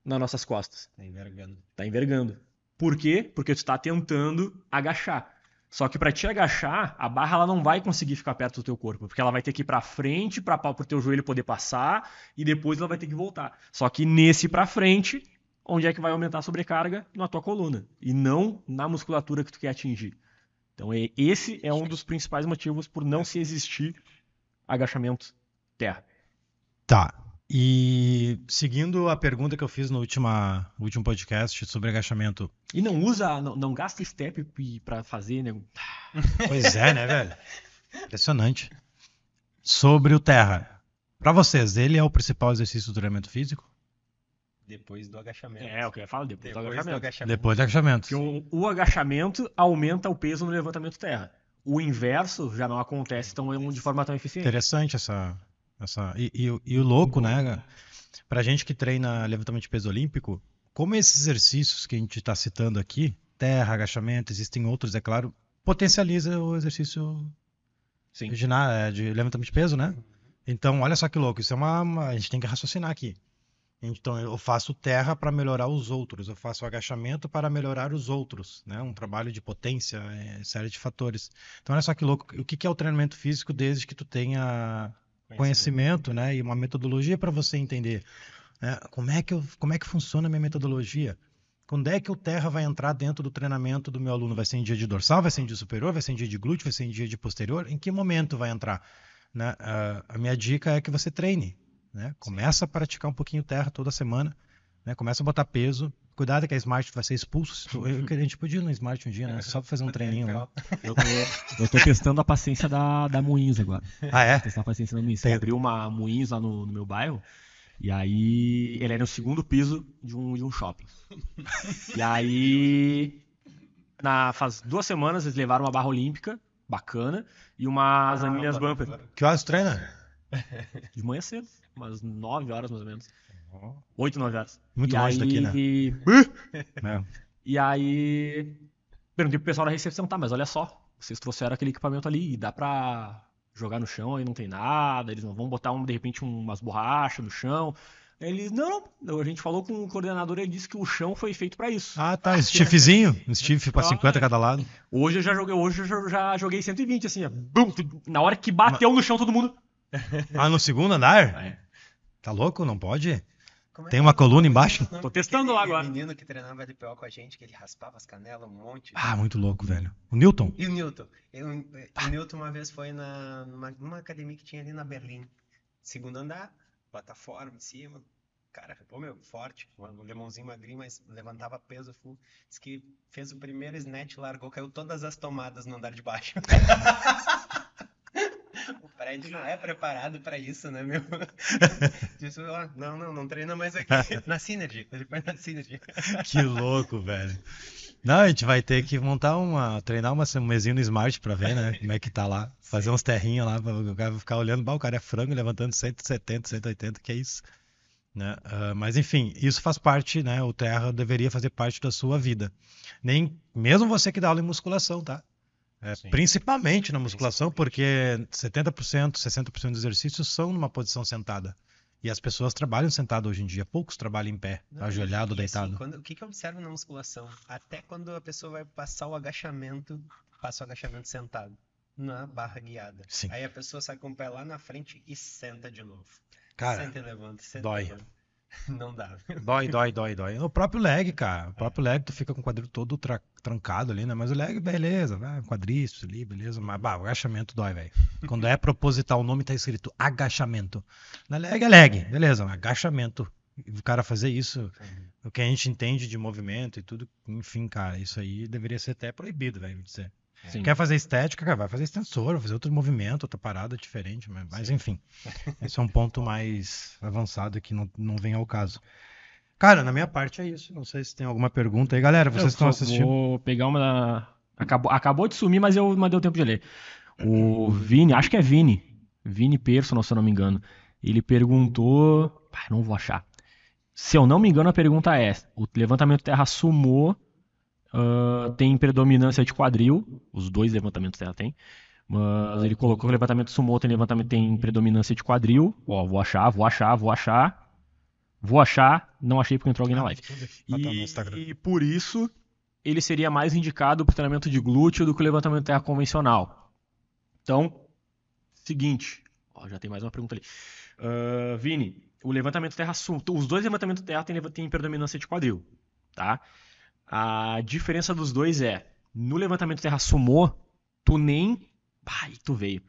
Nas 0.04 0.18
nossas 0.18 0.44
costas. 0.44 0.88
Tá 0.96 1.04
envergando. 1.04 1.58
Tá 1.76 1.86
envergando. 1.86 2.38
Por 2.78 2.96
quê? 2.96 3.22
Porque 3.34 3.54
tu 3.54 3.64
tá 3.64 3.78
tentando 3.78 4.62
agachar. 4.70 5.34
Só 5.68 5.88
que 5.88 5.98
para 5.98 6.12
te 6.12 6.26
agachar, 6.26 6.94
a 6.98 7.08
barra 7.08 7.36
ela 7.36 7.46
não 7.46 7.62
vai 7.62 7.80
conseguir 7.80 8.16
ficar 8.16 8.34
perto 8.34 8.56
do 8.56 8.62
teu 8.62 8.76
corpo, 8.76 9.08
porque 9.08 9.20
ela 9.20 9.30
vai 9.30 9.42
ter 9.42 9.52
que 9.52 9.62
ir 9.62 9.64
para 9.64 9.80
frente 9.80 10.40
para 10.40 10.60
o 10.70 10.84
teu 10.84 11.00
joelho 11.00 11.24
poder 11.24 11.42
passar 11.42 12.08
e 12.36 12.44
depois 12.44 12.78
ela 12.78 12.88
vai 12.88 12.98
ter 12.98 13.06
que 13.06 13.14
voltar. 13.14 13.58
Só 13.72 13.88
que 13.88 14.06
nesse 14.06 14.48
para 14.48 14.66
frente, 14.66 15.22
onde 15.64 15.86
é 15.86 15.92
que 15.92 16.00
vai 16.00 16.12
aumentar 16.12 16.38
a 16.38 16.42
sobrecarga? 16.42 17.06
Na 17.14 17.26
tua 17.28 17.42
coluna 17.42 17.86
e 18.00 18.14
não 18.14 18.62
na 18.66 18.88
musculatura 18.88 19.42
que 19.42 19.52
tu 19.52 19.58
quer 19.58 19.70
atingir. 19.70 20.16
Então 20.74 20.92
é- 20.92 21.10
esse 21.16 21.58
é 21.62 21.72
um 21.72 21.84
dos 21.84 22.04
principais 22.04 22.46
motivos 22.46 22.86
por 22.86 23.04
não 23.04 23.24
se 23.24 23.38
existir 23.38 24.00
agachamento 24.68 25.34
terra. 25.76 26.04
Tá. 26.86 27.25
E 27.48 28.40
seguindo 28.48 29.08
a 29.08 29.16
pergunta 29.16 29.56
que 29.56 29.62
eu 29.62 29.68
fiz 29.68 29.88
no 29.88 30.00
última, 30.00 30.68
último 30.80 31.04
podcast 31.04 31.64
sobre 31.66 31.90
agachamento. 31.90 32.50
E 32.74 32.82
não 32.82 33.00
usa, 33.04 33.40
não, 33.40 33.54
não 33.54 33.72
gasta 33.72 34.04
step 34.04 34.44
para 34.84 35.04
fazer, 35.04 35.42
né? 35.42 35.54
Pois 36.48 36.74
é, 36.74 36.92
né, 36.92 37.06
velho? 37.06 37.36
Impressionante. 38.04 38.70
Sobre 39.62 40.12
o 40.14 40.20
terra. 40.20 40.82
Pra 41.18 41.30
vocês, 41.32 41.76
ele 41.76 41.96
é 41.96 42.02
o 42.02 42.10
principal 42.10 42.52
exercício 42.52 42.92
do 42.92 42.94
treinamento 42.94 43.30
físico? 43.30 43.68
Depois 44.66 45.08
do 45.08 45.16
agachamento. 45.16 45.64
É, 45.66 45.86
o 45.86 45.92
que 45.92 46.00
eu 46.00 46.02
ia 46.02 46.08
falar 46.08 46.24
depois, 46.24 46.52
do 46.52 46.60
Depois 46.60 46.64
do 46.66 46.72
agachamento. 46.72 46.96
agachamento. 46.96 47.36
Depois 47.36 47.56
do 47.56 47.62
agachamento. 47.62 48.08
Porque 48.08 48.14
o, 48.52 48.62
o 48.62 48.66
agachamento 48.66 49.50
aumenta 49.56 50.10
o 50.10 50.16
peso 50.16 50.44
no 50.44 50.50
levantamento 50.50 50.98
terra. 50.98 51.32
O 51.64 51.80
inverso 51.80 52.54
já 52.56 52.66
não 52.66 52.78
acontece 52.78 53.32
tão, 53.34 53.72
de 53.72 53.80
forma 53.80 54.04
tão 54.04 54.14
eficiente. 54.14 54.46
Interessante 54.46 54.96
essa. 54.96 55.38
Essa... 55.80 56.14
E, 56.16 56.30
e 56.34 56.50
o- 56.50 56.60
e 56.64 56.78
o 56.78 56.82
louco, 56.82 57.20
né? 57.20 57.62
Pra 58.28 58.42
gente 58.42 58.64
que 58.64 58.74
treina 58.74 59.26
levantamento 59.26 59.62
de 59.62 59.68
peso 59.68 59.88
olímpico, 59.88 60.42
como 60.74 60.94
esses 60.94 61.20
exercícios 61.20 61.86
que 61.86 61.96
a 61.96 61.98
gente 61.98 62.18
está 62.18 62.34
citando 62.34 62.78
aqui, 62.78 63.16
terra, 63.38 63.74
agachamento, 63.74 64.32
existem 64.32 64.66
outros, 64.66 64.94
é 64.94 65.00
claro, 65.00 65.34
potencializa 65.64 66.38
o 66.40 66.56
exercício 66.56 67.30
Sim. 68.12 68.30
de, 68.30 68.46
é, 68.46 68.90
de 68.90 69.12
levantamento 69.12 69.46
de 69.46 69.52
peso, 69.52 69.76
né? 69.76 69.94
Então, 70.46 70.80
olha 70.80 70.96
só 70.96 71.08
que 71.08 71.18
louco, 71.18 71.40
isso 71.40 71.52
é 71.52 71.56
uma, 71.56 71.82
uma- 71.82 72.06
A 72.08 72.12
gente 72.16 72.30
tem 72.30 72.40
que 72.40 72.46
raciocinar 72.46 72.90
aqui. 72.90 73.14
Então 73.82 74.18
eu 74.18 74.38
faço 74.38 74.72
terra 74.72 75.14
para 75.14 75.30
melhorar 75.30 75.68
os 75.68 75.90
outros, 75.90 76.28
eu 76.28 76.34
faço 76.34 76.64
agachamento 76.64 77.28
para 77.28 77.50
melhorar 77.50 77.92
os 77.92 78.08
outros, 78.08 78.62
né? 78.66 78.80
Um 78.80 78.92
trabalho 78.94 79.30
de 79.30 79.40
potência, 79.40 79.98
é, 79.98 80.42
série 80.42 80.70
de 80.70 80.78
fatores. 80.78 81.30
Então 81.62 81.74
olha 81.74 81.82
só 81.82 81.92
que 81.94 82.04
louco, 82.04 82.34
o 82.40 82.44
que 82.44 82.56
que 82.56 82.66
é 82.66 82.70
o 82.70 82.74
treinamento 82.74 83.14
físico 83.16 83.52
desde 83.52 83.86
que 83.86 83.94
tu 83.94 84.04
tenha 84.04 84.92
conhecimento, 85.34 86.12
né? 86.12 86.36
E 86.36 86.42
uma 86.42 86.54
metodologia 86.54 87.16
para 87.16 87.30
você 87.30 87.56
entender 87.56 88.04
né? 88.60 88.78
como 88.90 89.10
é 89.10 89.22
que 89.22 89.34
eu, 89.34 89.44
como 89.58 89.72
é 89.72 89.78
que 89.78 89.86
funciona 89.86 90.28
a 90.28 90.30
minha 90.30 90.40
metodologia. 90.40 91.18
Quando 91.66 91.88
é 91.88 91.98
que 91.98 92.12
o 92.12 92.16
terra 92.16 92.48
vai 92.48 92.62
entrar 92.62 92.92
dentro 92.92 93.24
do 93.24 93.30
treinamento 93.30 93.90
do 93.90 93.98
meu 93.98 94.12
aluno? 94.12 94.36
Vai 94.36 94.46
ser 94.46 94.56
em 94.56 94.62
dia 94.62 94.76
de 94.76 94.86
dorsal, 94.86 95.20
vai 95.20 95.32
ser 95.32 95.42
em 95.42 95.46
dia 95.46 95.56
superior, 95.56 95.92
vai 95.92 96.00
ser 96.00 96.12
em 96.12 96.14
dia 96.14 96.28
de 96.28 96.38
glúteo, 96.38 96.64
vai 96.64 96.72
ser 96.72 96.84
em 96.84 96.90
dia 96.90 97.08
de 97.08 97.16
posterior? 97.16 97.66
Em 97.68 97.76
que 97.76 97.90
momento 97.90 98.38
vai 98.38 98.50
entrar? 98.50 98.86
Né? 99.34 99.50
Uh, 99.52 100.04
a 100.08 100.16
minha 100.16 100.36
dica 100.36 100.70
é 100.76 100.80
que 100.80 100.92
você 100.92 101.10
treine. 101.10 101.58
Né? 101.92 102.14
Começa 102.20 102.64
a 102.64 102.68
praticar 102.68 103.10
um 103.10 103.14
pouquinho 103.14 103.42
terra 103.42 103.68
toda 103.68 103.90
semana. 103.90 104.36
Né? 104.86 104.94
Começa 104.94 105.22
a 105.22 105.24
botar 105.24 105.44
peso. 105.44 105.92
Cuidado 106.14 106.46
que 106.46 106.54
a 106.54 106.56
Smart 106.56 106.90
vai 106.94 107.02
ser 107.02 107.14
expulso. 107.14 107.68
Eu, 107.84 108.06
a 108.08 108.20
gente 108.20 108.38
podia 108.38 108.60
ir 108.60 108.62
no 108.62 108.70
Smart 108.70 109.06
um 109.06 109.10
dia, 109.10 109.26
né? 109.26 109.42
Só 109.42 109.60
pra 109.60 109.68
fazer 109.68 109.82
um 109.82 109.90
treininho 109.90 110.28
lá. 110.28 110.48
Eu 110.82 110.94
tô, 110.94 111.02
eu 111.62 111.68
tô 111.68 111.78
testando 111.78 112.20
a 112.20 112.24
paciência 112.24 112.68
da, 112.68 113.08
da 113.08 113.20
Moinhos 113.20 113.58
agora. 113.58 113.82
Ah, 114.12 114.22
é? 114.22 114.38
Testar 114.38 114.60
a 114.60 114.64
paciência 114.64 114.96
da 114.96 115.02
Moinhos. 115.02 115.20
Tem... 115.20 115.34
Abriu 115.34 115.56
uma 115.56 115.90
Moinhos 115.90 116.30
lá 116.30 116.38
no, 116.38 116.64
no 116.64 116.72
meu 116.72 116.86
bairro. 116.86 117.20
E 117.78 117.90
aí 117.90 118.78
ele 118.80 118.84
era 118.94 118.98
no 118.98 119.06
segundo 119.06 119.44
piso 119.44 119.84
de 120.02 120.16
um, 120.16 120.32
de 120.34 120.42
um 120.42 120.50
shopping. 120.50 120.86
E 121.94 122.00
aí, 122.00 123.20
na, 124.02 124.32
faz 124.32 124.62
duas 124.62 124.86
semanas, 124.86 125.26
eles 125.26 125.36
levaram 125.36 125.66
uma 125.66 125.70
barra 125.70 125.88
olímpica, 125.88 126.40
bacana, 126.66 127.26
e 127.58 127.68
umas 127.68 128.24
ah, 128.24 128.28
anilhas 128.28 128.56
bumper. 128.56 128.98
Que 129.14 129.26
horas 129.26 129.44
treina? 129.44 129.90
De 130.96 131.04
manhã 131.04 131.20
cedo, 131.20 131.46
umas 131.76 132.00
9 132.00 132.50
horas 132.50 132.70
mais 132.70 132.80
ou 132.80 132.88
menos. 132.88 133.08
8, 133.96 134.18
9 134.18 134.36
horas. 134.36 134.60
Muito 134.74 134.94
e 134.94 134.98
longe 134.98 135.22
aí... 135.22 135.90
daqui, 135.90 136.82
né? 136.82 137.04
E 137.44 137.58
aí, 137.58 138.56
perguntei 139.14 139.38
pro 139.38 139.46
pessoal 139.46 139.66
da 139.66 139.70
recepção, 139.70 140.06
tá, 140.06 140.18
mas 140.18 140.32
olha 140.32 140.44
só, 140.44 140.82
vocês 140.98 141.20
trouxeram 141.20 141.54
aquele 141.54 141.70
equipamento 141.70 142.08
ali 142.08 142.32
e 142.32 142.36
dá 142.36 142.50
pra 142.50 143.24
jogar 143.54 143.78
no 143.78 143.86
chão, 143.86 144.16
aí 144.16 144.24
não 144.24 144.34
tem 144.34 144.48
nada, 144.48 145.12
eles 145.12 145.22
não 145.24 145.32
vão 145.32 145.48
botar 145.48 145.72
um, 145.72 145.84
de 145.84 145.92
repente 145.92 146.22
umas 146.22 146.60
borrachas 146.60 147.24
no 147.24 147.30
chão. 147.30 147.74
Eles, 148.20 148.50
não, 148.50 148.82
não, 149.00 149.20
a 149.20 149.24
gente 149.24 149.42
falou 149.42 149.62
com 149.62 149.84
o 149.84 149.88
coordenador, 149.88 150.38
ele 150.38 150.48
disse 150.48 150.68
que 150.68 150.76
o 150.76 150.84
chão 150.84 151.14
foi 151.14 151.34
feito 151.34 151.56
para 151.56 151.70
isso. 151.70 152.00
Ah, 152.00 152.16
tá, 152.16 152.40
stiffzinho, 152.40 153.14
um 153.28 153.34
stiff 153.34 153.70
para 153.70 153.82
50 153.82 154.18
cada 154.18 154.38
lado. 154.38 154.64
Hoje 154.90 155.18
eu 155.18 155.22
já 155.22 155.34
joguei, 155.34 155.54
hoje 155.54 155.82
eu 155.82 156.08
já 156.08 156.36
joguei 156.36 156.62
120 156.62 157.06
assim, 157.06 157.28
bum, 157.28 157.72
na 158.06 158.20
hora 158.20 158.34
que 158.34 158.50
bateu 158.50 158.92
no 158.92 159.02
chão 159.02 159.16
todo 159.16 159.32
mundo. 159.32 159.54
Ah, 160.34 160.48
no 160.48 160.58
segundo 160.58 160.94
andar? 160.94 161.44
É. 161.44 161.58
Tá 162.20 162.32
louco? 162.32 162.64
Não 162.64 162.76
pode? 162.76 163.22
É 163.84 163.90
Tem 163.90 164.00
uma 164.00 164.14
coluna 164.14 164.46
embaixo? 164.46 164.86
Tô 165.00 165.10
testando 165.10 165.52
lá 165.52 165.62
agora. 165.62 165.86
O 165.86 165.90
menino 165.90 166.14
que 166.14 166.24
treinava 166.24 166.62
LPO 166.62 166.96
com 166.96 167.04
a 167.04 167.08
gente, 167.08 167.36
que 167.36 167.44
ele 167.44 167.52
raspava 167.52 167.96
as 167.96 168.06
canelas 168.06 168.48
um 168.48 168.52
monte. 168.52 168.92
Ah, 168.94 169.16
muito 169.16 169.38
louco, 169.38 169.66
velho. 169.66 169.94
O 170.10 170.16
Newton? 170.16 170.52
E 170.56 170.66
o 170.66 170.70
Newton. 170.70 171.06
Eu, 171.32 171.48
o 171.48 172.08
Newton 172.10 172.36
uma 172.38 172.50
vez 172.50 172.70
foi 172.70 172.92
na, 172.92 173.44
numa, 173.44 173.70
numa, 173.72 173.98
academia 173.98 174.36
que 174.36 174.44
tinha 174.44 174.62
ali 174.62 174.72
na 174.72 174.84
Berlim. 174.84 175.26
Segundo 175.82 176.16
andar, 176.16 176.52
plataforma 176.90 177.52
em 177.56 177.60
cima. 177.60 178.00
Cara, 178.52 178.76
pô, 178.88 178.98
meu, 178.98 179.16
forte. 179.16 179.68
Um 179.78 180.02
lemãozinho 180.02 180.46
magrinho, 180.46 180.78
mas 180.78 181.02
levantava 181.08 181.58
peso 181.58 181.92
full. 181.92 182.18
Diz 182.48 182.58
que 182.58 182.82
fez 183.10 183.30
o 183.30 183.36
primeiro 183.36 183.76
snatch, 183.76 184.16
largou, 184.16 184.50
caiu 184.50 184.70
todas 184.70 185.04
as 185.04 185.16
tomadas 185.16 185.66
no 185.66 185.76
andar 185.76 185.92
de 185.92 186.00
baixo. 186.00 186.34
o 189.06 189.08
prédio 189.08 189.30
não 189.30 189.44
é 189.44 189.56
preparado 189.56 190.20
para 190.20 190.36
isso, 190.36 190.68
né, 190.68 190.82
meu? 190.82 191.00
Disse, 192.18 192.40
ó, 192.42 192.68
não, 192.74 192.98
não, 192.98 193.12
não 193.12 193.28
treina 193.28 193.54
mais 193.54 193.76
aqui. 193.76 193.86
Na 194.26 194.38
Synergy, 194.38 194.88
ele 194.90 195.04
foi 195.04 195.22
na 195.24 195.36
Synergy. 195.36 195.80
que 196.24 196.42
louco, 196.42 197.00
velho. 197.00 197.38
Não, 198.02 198.20
a 198.20 198.28
gente 198.28 198.44
vai 198.44 198.62
ter 198.62 198.84
que 198.84 198.98
montar 198.98 199.36
uma. 199.36 199.80
treinar 199.82 200.12
uma, 200.12 200.24
um 200.36 200.46
mesinho 200.46 200.74
no 200.74 200.80
Smart 200.80 201.20
pra 201.20 201.34
ver, 201.34 201.54
né? 201.54 201.78
Como 201.78 201.92
é 201.92 201.98
que 201.98 202.10
tá 202.10 202.26
lá. 202.26 202.52
Fazer 202.60 202.90
uns 202.90 203.02
terrinhos 203.02 203.46
lá, 203.46 203.58
o 203.58 203.94
cara 203.94 204.18
ficar 204.18 204.36
olhando, 204.38 204.62
bah, 204.64 204.74
o 204.74 204.78
cara 204.78 204.96
é 204.96 205.00
frango 205.00 205.34
levantando 205.34 205.72
170, 205.72 206.48
180, 206.48 207.00
que 207.00 207.12
é 207.12 207.14
isso. 207.14 207.42
Né? 208.14 208.34
Uh, 208.46 208.74
mas 208.74 208.96
enfim, 208.96 209.32
isso 209.36 209.60
faz 209.60 209.78
parte, 209.78 210.22
né? 210.22 210.42
O 210.42 210.52
terra 210.52 210.92
deveria 210.92 211.30
fazer 211.30 211.50
parte 211.50 211.80
da 211.80 211.92
sua 211.92 212.18
vida. 212.18 212.52
Nem 213.02 213.38
mesmo 213.54 213.86
você 213.86 214.10
que 214.10 214.20
dá 214.20 214.28
aula 214.28 214.40
em 214.40 214.44
musculação, 214.44 215.02
tá? 215.02 215.22
É, 215.80 215.94
principalmente 216.10 216.92
na 216.92 216.98
musculação, 216.98 217.50
porque 217.50 218.18
70%, 218.30 219.12
60% 219.12 219.70
dos 219.70 219.78
exercícios 219.80 220.28
são 220.28 220.52
numa 220.52 220.70
posição 220.70 221.04
sentada. 221.04 221.56
E 222.02 222.10
as 222.10 222.20
pessoas 222.20 222.54
trabalham 222.54 222.90
sentado 222.90 223.28
hoje 223.28 223.42
em 223.42 223.46
dia, 223.46 223.64
poucos 223.64 223.96
trabalham 223.96 224.34
em 224.34 224.38
pé, 224.38 224.62
Não, 224.70 224.84
ajoelhado, 224.84 225.34
e, 225.34 225.36
deitado. 225.36 225.68
Assim, 225.68 225.76
quando, 225.76 225.94
o 225.94 226.02
que, 226.02 226.14
que 226.14 226.22
eu 226.22 226.28
observo 226.28 226.60
na 226.60 226.68
musculação? 226.68 227.28
Até 227.48 227.82
quando 227.82 228.14
a 228.14 228.20
pessoa 228.20 228.52
vai 228.52 228.64
passar 228.64 229.08
o 229.08 229.14
agachamento, 229.14 230.00
passa 230.40 230.62
o 230.62 230.66
agachamento 230.66 231.08
sentado, 231.08 231.56
na 231.96 232.26
barra 232.26 232.60
guiada. 232.60 233.04
Sim. 233.08 233.28
Aí 233.30 233.44
a 233.44 233.50
pessoa 233.50 233.80
sai 233.80 233.96
com 233.96 234.10
o 234.10 234.14
pé 234.14 234.28
lá 234.28 234.44
na 234.44 234.58
frente 234.58 235.02
e 235.06 235.16
senta 235.16 235.70
de 235.70 235.82
novo. 235.82 236.06
Cara, 236.56 236.84
senta 236.84 236.98
e 236.98 237.02
levanta, 237.02 237.42
senta 237.42 237.62
dói. 237.62 237.82
E 237.82 237.84
levanta. 237.84 238.15
Não 238.68 238.94
dá. 238.94 239.16
Dói, 239.42 239.68
dói, 239.68 239.92
dói, 239.92 240.14
dói. 240.14 240.38
O 240.38 240.48
próprio 240.48 240.80
leg, 240.80 241.12
cara. 241.12 241.50
O 241.50 241.54
próprio 241.54 241.84
leg, 241.84 242.02
tu 242.04 242.12
fica 242.12 242.34
com 242.34 242.40
o 242.40 242.44
quadril 242.44 242.68
todo 242.68 242.96
tra 242.96 243.20
trancado 243.42 243.92
ali, 243.92 244.04
né? 244.04 244.12
Mas 244.12 244.30
o 244.30 244.34
leg, 244.34 244.58
beleza, 244.58 245.16
vai, 245.16 245.40
quadríceps 245.42 246.04
ali, 246.04 246.24
beleza. 246.24 246.60
Mas, 246.60 246.80
bah, 246.80 246.96
o 246.96 247.02
agachamento 247.02 247.54
dói, 247.54 247.72
velho. 247.72 247.90
Quando 248.26 248.46
é 248.46 248.56
proposital, 248.56 249.20
o 249.20 249.24
nome 249.24 249.44
tá 249.44 249.54
escrito 249.54 249.92
agachamento. 249.98 250.84
Na 251.28 251.36
leg 251.36 251.62
é 251.62 251.68
leg, 251.68 252.04
beleza, 252.06 252.44
agachamento. 252.44 253.30
O 253.56 253.82
cara 253.82 254.02
fazer 254.02 254.28
isso, 254.28 254.70
o 255.24 255.30
que 255.30 255.40
a 255.40 255.44
gente 255.44 255.70
entende 255.70 256.06
de 256.06 256.18
movimento 256.18 256.78
e 256.78 256.82
tudo, 256.82 257.08
enfim, 257.26 257.66
cara, 257.68 257.98
isso 257.98 258.20
aí 258.20 258.46
deveria 258.46 258.78
ser 258.78 258.90
até 258.90 259.10
proibido, 259.12 259.60
velho, 259.60 259.82
dizer. 259.82 260.12
Sim. 260.48 260.62
Quer 260.62 260.76
fazer 260.76 260.94
estética, 260.94 261.44
cara, 261.44 261.56
vai 261.56 261.68
fazer 261.68 261.84
extensor, 261.84 262.32
vai 262.32 262.40
fazer 262.40 262.54
outro 262.54 262.72
movimento, 262.72 263.24
outra 263.24 263.38
parada 263.38 263.76
diferente, 263.76 264.30
mas, 264.30 264.46
mas 264.50 264.70
enfim. 264.70 264.98
Esse 265.60 265.78
é 265.78 265.82
um 265.82 265.88
ponto 265.88 266.22
mais 266.22 266.96
avançado 267.02 267.60
que 267.60 267.74
não, 267.74 267.90
não 267.98 268.16
vem 268.16 268.34
ao 268.34 268.46
caso. 268.46 268.80
Cara, 269.58 269.82
na 269.82 269.92
minha 269.92 270.06
parte 270.06 270.40
é 270.40 270.46
isso. 270.46 270.74
Não 270.74 270.84
sei 270.84 271.02
se 271.02 271.16
tem 271.16 271.26
alguma 271.26 271.48
pergunta 271.48 271.96
aí. 271.96 272.02
Galera, 272.02 272.30
vocês 272.30 272.44
eu 272.44 272.48
estão 272.48 272.68
assistindo? 272.68 273.06
Vou 273.06 273.38
pegar 273.38 273.66
uma. 273.66 274.28
Acabou, 274.56 274.92
acabou 274.92 275.28
de 275.28 275.34
sumir, 275.34 275.60
mas 275.60 275.76
eu 275.76 275.96
mandei 275.96 276.18
o 276.18 276.20
tempo 276.20 276.36
de 276.36 276.44
ler. 276.44 276.62
O 277.24 277.70
Vini, 277.70 278.12
acho 278.12 278.30
que 278.30 278.36
é 278.36 278.42
Vini. 278.42 278.82
Vini 279.24 279.58
Personal, 279.58 280.02
se 280.02 280.12
eu 280.12 280.16
não 280.16 280.22
me 280.22 280.30
engano. 280.30 280.60
Ele 281.02 281.22
perguntou. 281.22 282.48
não 282.70 282.82
vou 282.82 282.94
achar. 282.94 283.24
Se 283.94 284.16
eu 284.16 284.26
não 284.26 284.38
me 284.38 284.48
engano, 284.48 284.68
a 284.68 284.74
pergunta 284.74 285.18
é: 285.18 285.32
o 285.56 285.66
levantamento 285.74 286.22
terra 286.22 286.44
sumou 286.44 287.16
Uh, 287.94 288.52
tem 288.54 288.76
predominância 288.76 289.44
de 289.44 289.54
quadril, 289.54 290.06
os 290.32 290.50
dois 290.50 290.72
levantamentos 290.72 291.18
dela 291.18 291.34
tem. 291.34 291.54
Mas 292.08 292.62
ele 292.62 292.76
colocou 292.76 293.00
que 293.00 293.06
o 293.06 293.10
levantamento 293.10 293.50
sumô 293.50 293.80
tem 293.80 293.90
levantamento 293.90 294.28
tem 294.28 294.56
predominância 294.56 295.14
de 295.14 295.24
quadril. 295.24 295.74
Ó, 295.86 296.06
vou 296.06 296.20
achar, 296.20 296.48
vou 296.50 296.64
achar, 296.64 296.94
vou 296.94 297.10
achar. 297.10 297.66
Vou 298.40 298.60
achar, 298.60 299.16
não 299.20 299.40
achei 299.40 299.58
porque 299.58 299.70
entrou 299.70 299.84
alguém 299.84 299.96
na 299.96 300.04
live. 300.04 300.20
E, 300.68 301.50
e 301.50 301.54
por 301.54 301.82
isso 301.82 302.30
ele 302.84 303.00
seria 303.00 303.28
mais 303.28 303.54
indicado 303.54 304.04
para 304.04 304.12
o 304.12 304.14
treinamento 304.14 304.48
de 304.48 304.60
glúteo 304.60 305.04
do 305.04 305.12
que 305.12 305.20
o 305.20 305.24
levantamento 305.24 305.64
terra 305.64 305.80
convencional. 305.80 306.72
Então, 307.42 307.80
seguinte, 308.54 309.24
ó, 309.52 309.66
já 309.66 309.78
tem 309.78 309.90
mais 309.90 310.04
uma 310.04 310.10
pergunta 310.10 310.36
ali. 310.36 310.42
Uh, 311.00 311.56
Vini, 311.58 312.04
o 312.22 312.30
levantamento 312.30 312.76
terra, 312.76 312.92
os 312.92 313.46
dois 313.48 313.64
levantamentos 313.64 314.02
terra 314.04 314.22
têm, 314.22 314.40
têm 314.42 314.70
predominância 314.70 315.18
de 315.18 315.26
quadril, 315.26 315.64
tá? 316.14 316.40
A 317.06 317.60
diferença 317.64 318.14
dos 318.14 318.32
dois 318.32 318.60
é, 318.60 318.86
no 319.14 319.36
levantamento 319.36 319.80
terra 319.80 319.98
sumô, 319.98 320.50
tu 321.04 321.18
nem... 321.18 321.60
Ai, 322.04 322.32
tu 322.44 322.54
veio. 322.54 322.82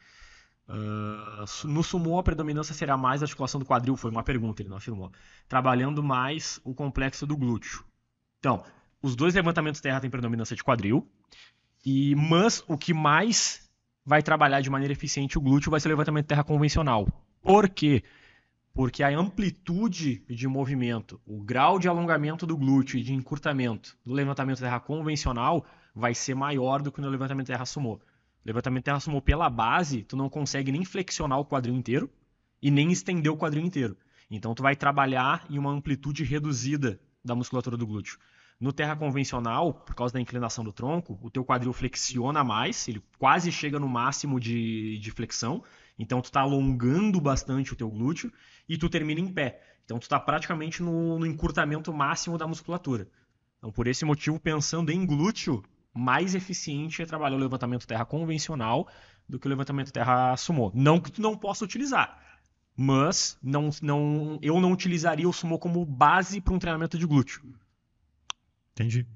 Uh, 0.68 1.68
no 1.68 1.84
sumô, 1.84 2.20
a 2.20 2.24
predominância 2.24 2.74
será 2.74 2.98
mais 2.98 3.22
a 3.22 3.26
articulação 3.26 3.60
do 3.60 3.66
quadril, 3.66 3.96
foi 3.96 4.12
uma 4.12 4.24
pergunta, 4.24 4.62
ele 4.62 4.70
não 4.70 4.78
afirmou. 4.78 5.12
Trabalhando 5.48 6.04
mais 6.04 6.60
o 6.64 6.74
complexo 6.74 7.26
do 7.26 7.38
glúteo. 7.38 7.84
Então, 8.40 8.64
os 9.02 9.16
dois 9.16 9.34
levantamentos 9.34 9.82
terra 9.82 10.00
têm 10.00 10.10
predominância 10.10 10.56
de 10.56 10.64
quadril, 10.64 11.08
e 11.86 12.16
mas 12.16 12.64
o 12.68 12.78
que 12.78 12.94
mais 12.94 13.70
vai 14.06 14.22
trabalhar 14.22 14.62
de 14.62 14.70
maneira 14.70 14.94
eficiente 14.94 15.38
o 15.38 15.42
glúteo 15.42 15.72
vai 15.72 15.80
ser 15.80 15.88
o 15.88 15.92
levantamento 15.92 16.28
terra 16.28 16.44
convencional. 16.44 17.08
Por 17.42 17.70
quê? 17.70 18.04
porque 18.04 18.04
a 19.04 19.20
amplitude 19.20 20.24
de 20.30 20.48
movimento, 20.48 21.20
o 21.26 21.42
grau 21.42 21.80
de 21.80 21.88
alongamento 21.88 22.46
do 22.46 22.56
glúteo 22.56 23.00
e 23.00 23.04
de 23.04 23.12
encurtamento 23.12 23.98
do 24.06 24.14
levantamento 24.14 24.60
terra 24.60 24.80
convencional 24.80 25.66
vai 25.96 26.14
ser 26.14 26.36
maior 26.36 26.84
do 26.84 26.92
que 26.92 27.02
no 27.02 27.10
levantamento 27.10 27.48
terra 27.48 27.66
sumô. 27.66 28.00
Levantamento 28.46 28.84
terra 28.84 29.00
sumô 29.00 29.20
pela 29.20 29.50
base, 29.50 30.04
tu 30.04 30.16
não 30.16 30.30
consegue 30.30 30.72
nem 30.72 30.86
flexionar 30.86 31.40
o 31.40 31.46
quadril 31.46 31.74
inteiro 31.74 32.08
e 32.62 32.70
nem 32.70 32.92
estender 32.92 33.32
o 33.32 33.36
quadril 33.36 33.66
inteiro. 33.66 33.98
Então 34.30 34.54
tu 34.54 34.62
vai 34.62 34.76
trabalhar 34.76 35.48
em 35.50 35.58
uma 35.58 35.72
amplitude 35.72 36.24
reduzida 36.24 37.00
da 37.26 37.34
musculatura 37.34 37.76
do 37.76 37.88
glúteo. 37.88 38.20
No 38.60 38.72
terra 38.72 38.96
convencional, 38.96 39.74
por 39.74 39.96
causa 39.96 40.14
da 40.14 40.22
inclinação 40.22 40.64
do 40.64 40.72
tronco, 40.72 41.20
o 41.22 41.32
teu 41.32 41.44
quadril 41.44 41.74
flexiona 41.74 42.44
mais, 42.44 42.88
ele 42.88 43.02
quase 43.18 43.52
chega 43.52 43.80
no 43.80 43.88
máximo 43.88 44.40
de, 44.40 45.00
de 45.00 45.12
flexão, 45.12 45.64
Então 45.98 46.22
tu 46.22 46.32
tá 46.32 46.42
alongando 46.42 47.20
bastante 47.20 47.74
o 47.74 47.76
teu 47.76 47.90
glúteo 47.90 48.32
e 48.70 48.78
tu 48.78 48.90
termina 48.90 49.20
em 49.20 49.28
pé. 49.28 49.62
Então 49.84 49.98
tu 49.98 50.08
tá 50.08 50.20
praticamente 50.20 50.84
no, 50.84 51.18
no 51.18 51.26
encurtamento 51.26 51.94
máximo 51.94 52.38
da 52.38 52.48
musculatura. 52.48 53.08
Então 53.58 53.72
por 53.72 53.88
esse 53.88 54.06
motivo, 54.06 54.40
pensando 54.40 54.92
em 54.92 55.06
glúteo, 55.06 55.64
mais 55.94 56.36
eficiente 56.36 57.02
é 57.02 57.06
trabalhar 57.06 57.36
o 57.36 57.40
levantamento 57.40 57.88
terra 57.88 58.06
convencional 58.06 58.88
do 59.28 59.40
que 59.40 59.48
o 59.48 59.50
levantamento 59.50 59.92
terra 59.92 60.38
sumô. 60.38 60.72
Não 60.76 61.00
que 61.00 61.12
tu 61.12 61.22
não 61.22 61.36
possa 61.36 61.66
utilizar, 61.66 62.22
mas 62.76 63.38
não, 63.42 63.70
não, 63.82 64.38
eu 64.42 64.62
não 64.62 64.72
utilizaria 64.72 65.28
o 65.28 65.34
sumô 65.34 65.58
como 65.58 65.84
base 65.84 66.40
para 66.40 66.54
um 66.54 66.60
treinamento 66.60 66.98
de 66.98 67.08
glúteo. 67.08 67.42
Entendi. 68.74 69.08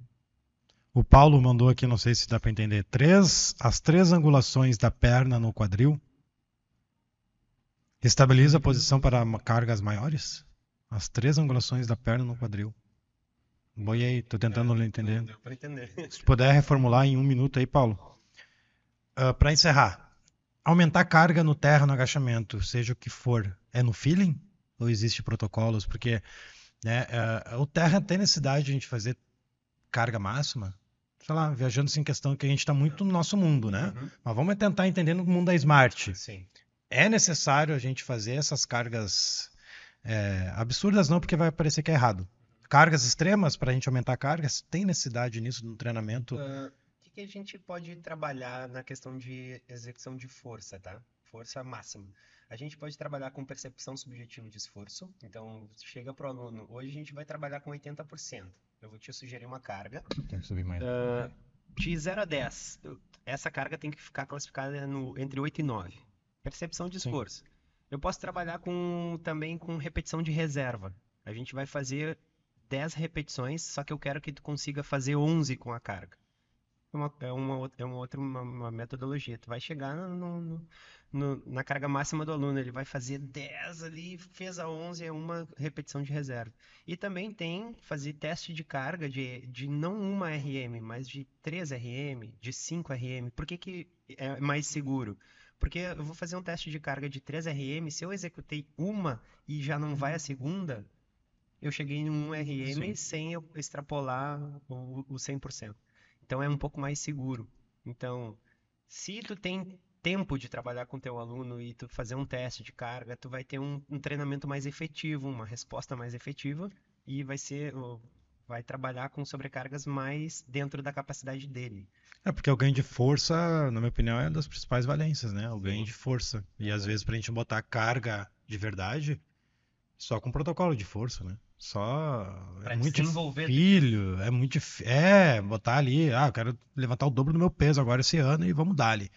O 0.94 1.04
Paulo 1.04 1.40
mandou 1.42 1.70
aqui, 1.70 1.86
não 1.86 1.98
sei 1.98 2.16
se 2.16 2.28
dá 2.28 2.40
para 2.40 2.52
entender, 2.52 2.84
três, 2.86 3.56
as 3.60 3.80
três 3.80 4.12
angulações 4.12 4.78
da 4.78 4.92
perna 4.92 5.40
no 5.40 5.54
quadril 5.54 6.02
estabiliza 8.08 8.58
a 8.58 8.62
posição 8.62 8.99
para 8.99 9.24
cargas 9.39 9.82
maiores? 9.82 10.45
As 10.89 11.08
três 11.08 11.38
angulações 11.38 11.88
da 11.88 11.95
perna 11.95 12.26
no 12.26 12.36
quadril. 12.36 12.74
Boiei, 13.76 14.22
tô 14.22 14.38
tentando 14.38 14.80
é, 14.82 14.86
entender. 14.86 15.22
Deu 15.22 15.39
para 15.39 15.54
entender. 15.54 15.91
Se 16.10 16.22
puder 16.24 16.52
reformular 16.52 17.06
em 17.06 17.18
um 17.18 17.24
minuto 17.24 17.60
aí, 17.60 17.66
Paulo. 17.66 17.93
Uh, 19.18 19.28
ah, 19.28 19.34
para 19.34 19.54
encerrar, 19.54 20.12
aumentar 20.64 21.06
carga 21.06 21.43
no 21.43 21.56
terra 21.56 21.86
no 21.86 21.93
agachamento, 21.93 22.62
seja 22.62 22.93
o 22.93 22.95
que 22.95 23.10
for, 23.10 23.58
é 23.72 23.82
no 23.82 23.93
feeling 23.93 24.39
ou 24.78 24.89
existe 24.89 25.24
protocolos? 25.24 25.86
Porque 25.86 26.22
né, 26.84 27.08
uh, 27.54 27.62
o 27.62 27.66
terra 27.66 28.02
tem 28.02 28.18
necessidade 28.18 28.66
de 28.66 28.72
a 28.72 28.74
gente 28.74 28.88
fazer 28.88 29.18
carga 29.91 30.20
máxima, 30.20 30.74
sei 31.26 31.36
lá, 31.36 31.49
viajando 31.52 31.89
sem 31.89 32.04
questão 32.04 32.36
que 32.36 32.45
a 32.45 32.49
gente 32.49 32.60
está 32.60 32.74
muito 32.74 33.06
no 33.06 33.12
nosso 33.12 33.38
mundo, 33.38 33.70
né? 33.70 33.93
Uhum. 33.95 34.10
Mas 34.24 34.36
vamos 34.36 34.56
tentar 34.56 34.88
entender 34.88 35.14
no 35.14 35.26
mundo 35.26 35.47
da 35.47 35.56
Smart. 35.56 36.16
Sim. 36.16 36.45
É 36.92 37.08
necessário 37.08 37.74
a 37.74 37.80
gente 37.80 38.04
fazer 38.04 38.34
essas 38.34 38.66
cargas 38.66 39.50
é, 40.04 40.52
absurdas, 40.56 41.08
não, 41.08 41.22
porque 41.22 41.38
vai 41.38 41.50
parecer 41.50 41.82
que 41.82 41.89
é 41.89 41.94
errado. 41.94 42.28
Cargas 42.70 43.06
extremas 43.06 43.56
para 43.56 43.72
a 43.72 43.74
gente 43.74 43.88
aumentar 43.88 44.18
cargas, 44.18 44.62
tem 44.70 44.84
necessidade 44.84 45.39
nisso 45.39 45.66
no 45.66 45.78
treinamento? 45.78 46.36
Uh, 46.36 46.68
o 46.68 47.02
que, 47.02 47.10
que 47.12 47.22
a 47.22 47.28
gente 47.28 47.58
pode 47.58 47.96
trabalhar 47.96 48.68
na 48.68 48.84
questão 48.84 49.18
de 49.18 49.62
execução 49.70 50.18
de 50.18 50.28
força, 50.28 50.82
tá? 50.82 51.02
Força 51.24 51.64
máxima. 51.64 52.06
A 52.50 52.58
gente 52.58 52.78
pode 52.78 52.98
trabalhar 52.98 53.32
com 53.32 53.46
percepção 53.46 53.96
subjetiva 53.96 54.50
de 54.50 54.58
esforço. 54.58 55.10
Então, 55.24 55.70
chega 55.78 56.14
para 56.14 56.28
o 56.28 56.30
aluno, 56.30 56.68
hoje 56.70 56.89
a 56.89 56.94
gente 56.94 57.14
vai 57.14 57.24
trabalhar 57.24 57.62
com 57.62 57.72
80%. 57.72 58.46
Eu 58.82 58.89
vou 58.89 59.00
te 59.00 59.14
sugerir 59.14 59.46
uma 59.46 59.62
carga. 59.62 60.04
Tem 60.28 60.42
que 60.42 60.46
subir 60.46 60.66
mais. 60.66 60.84
Uh, 60.84 61.34
de 61.78 61.98
0 61.98 62.22
a 62.22 62.26
10. 62.26 62.82
Essa 63.26 63.50
carga 63.50 63.78
tem 63.78 63.92
que 63.92 64.02
ficar 64.02 64.26
classificada 64.26 64.86
no, 64.86 65.18
entre 65.18 65.39
8 65.39 65.60
e 65.60 65.64
9. 65.64 66.11
Percepção 66.44 66.89
de 66.89 66.98
esforço. 66.98 67.39
Sim. 67.39 67.52
Eu 67.89 68.00
posso 68.00 68.20
trabalhar 68.20 68.60
com, 68.60 69.20
também 69.24 69.58
com 69.58 69.78
repetição 69.78 70.22
de 70.24 70.32
reserva. 70.32 70.96
A 71.26 71.34
gente 71.34 71.54
vai 71.54 71.66
fazer 71.66 72.18
10 72.70 72.94
repetições, 72.94 73.62
só 73.62 73.84
que 73.84 73.92
eu 73.92 74.00
quero 74.00 74.22
que 74.22 74.32
tu 74.32 74.42
consiga 74.42 74.82
fazer 74.82 75.16
11 75.16 75.58
com 75.58 75.74
a 75.74 75.80
carga. 75.80 76.18
É 76.94 76.98
uma, 76.98 77.14
é 77.22 77.32
uma, 77.32 77.72
é 77.78 77.86
uma 77.86 77.96
outra 77.98 78.20
uma, 78.20 78.42
uma 78.42 78.72
metodologia. 78.72 79.38
Tu 79.38 79.48
vai 79.48 79.60
chegar 79.60 79.96
no, 79.96 80.42
no, 80.42 80.68
no, 81.12 81.44
na 81.46 81.64
carga 81.64 81.88
máxima 81.88 82.26
do 82.26 82.34
aluno, 82.34 82.60
ele 82.60 82.72
vai 82.72 82.84
fazer 82.84 83.18
10 83.18 83.84
ali, 83.84 84.18
fez 84.18 84.60
a 84.60 84.70
11, 84.70 85.06
é 85.06 85.12
uma 85.12 85.48
repetição 85.58 86.02
de 86.02 86.12
reserva. 86.12 86.54
E 86.86 86.98
também 86.98 87.32
tem 87.32 87.74
fazer 87.82 88.14
teste 88.14 88.54
de 88.54 88.64
carga 88.64 89.10
de, 89.10 89.46
de 89.48 89.68
não 89.68 90.00
uma 90.00 90.30
RM, 90.30 90.82
mas 90.82 91.08
de 91.08 91.26
3 91.42 91.72
RM, 91.72 92.32
de 92.39 92.52
5 92.52 92.94
RM. 92.94 93.30
Por 93.36 93.46
que, 93.46 93.58
que 93.58 93.88
é 94.18 94.39
mais 94.39 94.68
seguro? 94.68 95.18
Porque 95.62 95.78
eu 95.78 96.03
vou 96.03 96.16
fazer 96.16 96.36
um 96.36 96.41
teste 96.41 96.72
de 96.72 96.80
carga 96.80 97.07
de 97.07 97.22
3 97.22 97.45
RM, 97.45 97.91
se 97.91 98.03
eu 98.03 98.12
executei 98.12 98.66
uma 98.76 99.22
e 99.47 99.62
já 99.62 99.78
não 99.78 99.95
vai 99.95 100.16
a 100.16 100.20
segunda, 100.20 100.84
eu 101.62 101.72
cheguei 101.72 101.97
em 101.97 102.09
um 102.09 102.32
RM 102.34 102.74
Sim. 102.74 102.95
sem 102.95 103.34
eu 103.34 103.47
extrapolar 103.55 104.41
o, 104.68 105.05
o 105.07 105.16
100%. 105.18 105.76
Então 106.24 106.41
é 106.41 106.49
um 106.49 106.57
pouco 106.57 106.80
mais 106.80 106.97
seguro. 106.97 107.47
Então, 107.86 108.36
se 108.88 109.20
tu 109.20 109.36
tem 109.36 109.80
tempo 110.01 110.36
de 110.36 110.49
trabalhar 110.49 110.88
com 110.88 110.99
teu 110.99 111.20
aluno 111.20 111.62
e 111.62 111.76
tu 111.76 111.88
fazer 111.88 112.16
um 112.16 112.26
teste 112.26 112.64
de 112.64 112.72
carga, 112.72 113.16
tu 113.16 113.30
vai 113.30 113.43
ter 113.43 113.59
um, 113.59 113.80
um 113.88 113.99
treinamento 113.99 114.47
mais 114.47 114.66
efetivo, 114.66 115.30
uma 115.30 115.45
resposta 115.45 115.95
mais 115.95 116.16
efetiva 116.16 116.72
e 117.05 117.24
vai 117.24 117.38
ser 117.38 117.76
vai 118.52 118.62
trabalhar 118.62 119.10
com 119.10 119.24
sobrecargas 119.24 119.86
mais 119.86 120.43
dentro 120.45 120.84
da 120.84 120.91
capacidade 120.91 121.47
dele. 121.47 121.88
É 122.24 122.34
porque 122.34 122.52
o 122.52 122.58
ganho 122.58 122.74
de 122.74 122.84
força, 122.84 123.72
na 123.72 123.80
minha 123.80 123.89
opinião, 123.89 124.20
é 124.20 124.24
uma 124.26 124.32
das 124.32 124.47
principais 124.47 124.86
valências, 124.86 125.32
né? 125.32 125.49
O 125.49 125.60
ganho 125.60 125.80
Sim. 125.80 125.86
de 125.86 125.93
força. 125.93 126.45
E 126.60 126.70
às 126.70 126.86
vezes 126.86 127.04
pra 127.04 127.16
gente 127.16 127.32
botar 127.32 127.62
carga 127.62 128.30
de 128.45 128.58
verdade, 128.58 129.22
só 129.97 130.20
com 130.20 130.32
protocolo 130.32 130.76
de 130.76 130.84
força, 130.84 131.24
né? 131.24 131.38
Só 131.58 132.26
pra 132.62 132.74
é 132.74 132.76
muito 132.76 133.02
filho, 133.47 134.20
é 134.20 134.30
muito 134.30 134.60
é 134.84 135.41
botar 135.41 135.78
ali, 135.78 136.12
ah, 136.12 136.28
eu 136.28 136.34
quero 136.34 136.60
levantar 136.76 137.06
o 137.06 137.12
dobro 137.12 137.32
do 137.32 137.39
meu 137.39 137.49
peso 137.49 137.80
agora 137.80 138.02
esse 138.02 138.18
ano 138.18 138.45
e 138.45 138.52
vamos 138.52 138.76
dar 138.76 138.89
ali. 138.89 139.10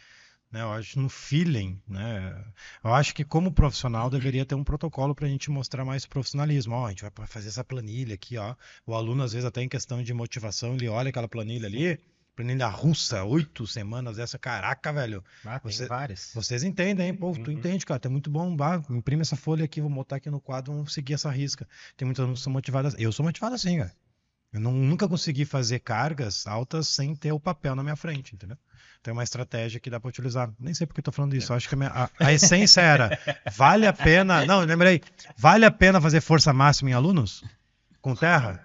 Né, 0.55 0.63
eu 0.63 0.71
acho 0.71 1.01
no 1.01 1.09
feeling, 1.09 1.83
né? 1.89 2.45
Eu 2.85 2.95
acho 2.95 3.13
que 3.13 3.25
como 3.25 3.51
profissional 3.51 4.09
deveria 4.09 4.47
ter 4.47 4.55
um 4.55 4.63
protocolo 4.63 5.13
para 5.13 5.27
a 5.27 5.29
gente 5.29 5.51
mostrar 5.51 5.85
mais 5.85 6.07
profissionalismo. 6.07 6.77
Ó, 6.77 6.87
a 6.87 6.91
gente 6.91 7.03
vai 7.03 7.27
fazer 7.27 7.49
essa 7.49 7.65
planilha 7.65 8.15
aqui, 8.15 8.39
ó. 8.39 8.55
O 8.87 8.95
aluno 8.95 9.25
às 9.25 9.33
vezes 9.33 9.45
até 9.45 9.63
em 9.63 9.69
questão 9.69 10.01
de 10.01 10.15
motivação 10.15 10.75
ele 10.75 10.89
olha 10.89 11.09
aquela 11.09 11.27
planilha 11.27 11.67
ali, 11.67 11.99
planilha 12.37 12.69
russa, 12.69 13.25
oito 13.25 13.67
semanas 13.67 14.17
dessa, 14.17 14.39
caraca, 14.39 14.93
velho. 14.93 15.25
Ah, 15.45 15.59
tem 15.59 15.73
Você, 15.73 15.87
várias. 15.89 16.31
Vocês 16.33 16.63
entendem, 16.63 17.09
hein? 17.09 17.15
Pô, 17.15 17.31
uhum. 17.31 17.43
tu 17.43 17.51
entende, 17.51 17.85
cara, 17.85 17.99
tá 17.99 18.09
muito 18.09 18.31
bom. 18.31 18.55
Bah, 18.55 18.81
imprime 18.91 19.23
essa 19.23 19.35
folha 19.35 19.65
aqui, 19.65 19.81
vou 19.81 19.91
botar 19.91 20.17
aqui 20.17 20.31
no 20.31 20.41
quadro, 20.41 20.73
vamos 20.73 20.95
seguir 20.95 21.15
essa 21.15 21.33
risca. 21.33 21.67
Tem 21.97 22.07
muitas 22.07 22.23
pessoas 22.23 22.39
que 22.39 22.45
são 22.45 22.53
motivadas. 22.53 22.95
Eu 22.97 23.11
sou 23.11 23.27
motivado 23.27 23.57
assim, 23.57 23.79
cara. 23.79 23.93
Eu 24.53 24.61
não, 24.61 24.71
nunca 24.73 25.09
consegui 25.09 25.45
fazer 25.45 25.81
cargas 25.81 26.47
altas 26.47 26.87
sem 26.87 27.17
ter 27.17 27.33
o 27.33 27.41
papel 27.41 27.75
na 27.75 27.83
minha 27.83 27.97
frente, 27.97 28.37
entendeu? 28.37 28.57
Tem 29.05 29.13
uma 29.13 29.23
estratégia 29.23 29.79
que 29.79 29.91
dá 29.91 30.01
para 30.01 30.09
utilizar. 30.09 30.51
Nem 30.59 30.73
sei 30.73 30.87
porque 30.87 31.01
eu 31.01 31.05
tô 31.05 31.13
falando 31.13 31.35
isso. 31.35 31.53
É. 31.53 31.57
Acho 31.57 31.69
que 31.69 31.75
a, 31.75 31.77
minha, 31.77 31.91
a, 31.91 32.09
a, 32.19 32.33
essência 32.33 32.81
era: 32.81 33.19
vale 33.53 33.87
a 33.87 33.93
pena. 33.93 34.47
Não, 34.47 34.61
lembrei. 34.61 35.03
Vale 35.37 35.67
a 35.67 35.71
pena 35.71 36.01
fazer 36.01 36.23
força 36.23 36.55
máxima 36.55 36.89
em 36.89 36.95
alunos? 36.95 37.45
Com 38.01 38.17
terra? 38.17 38.65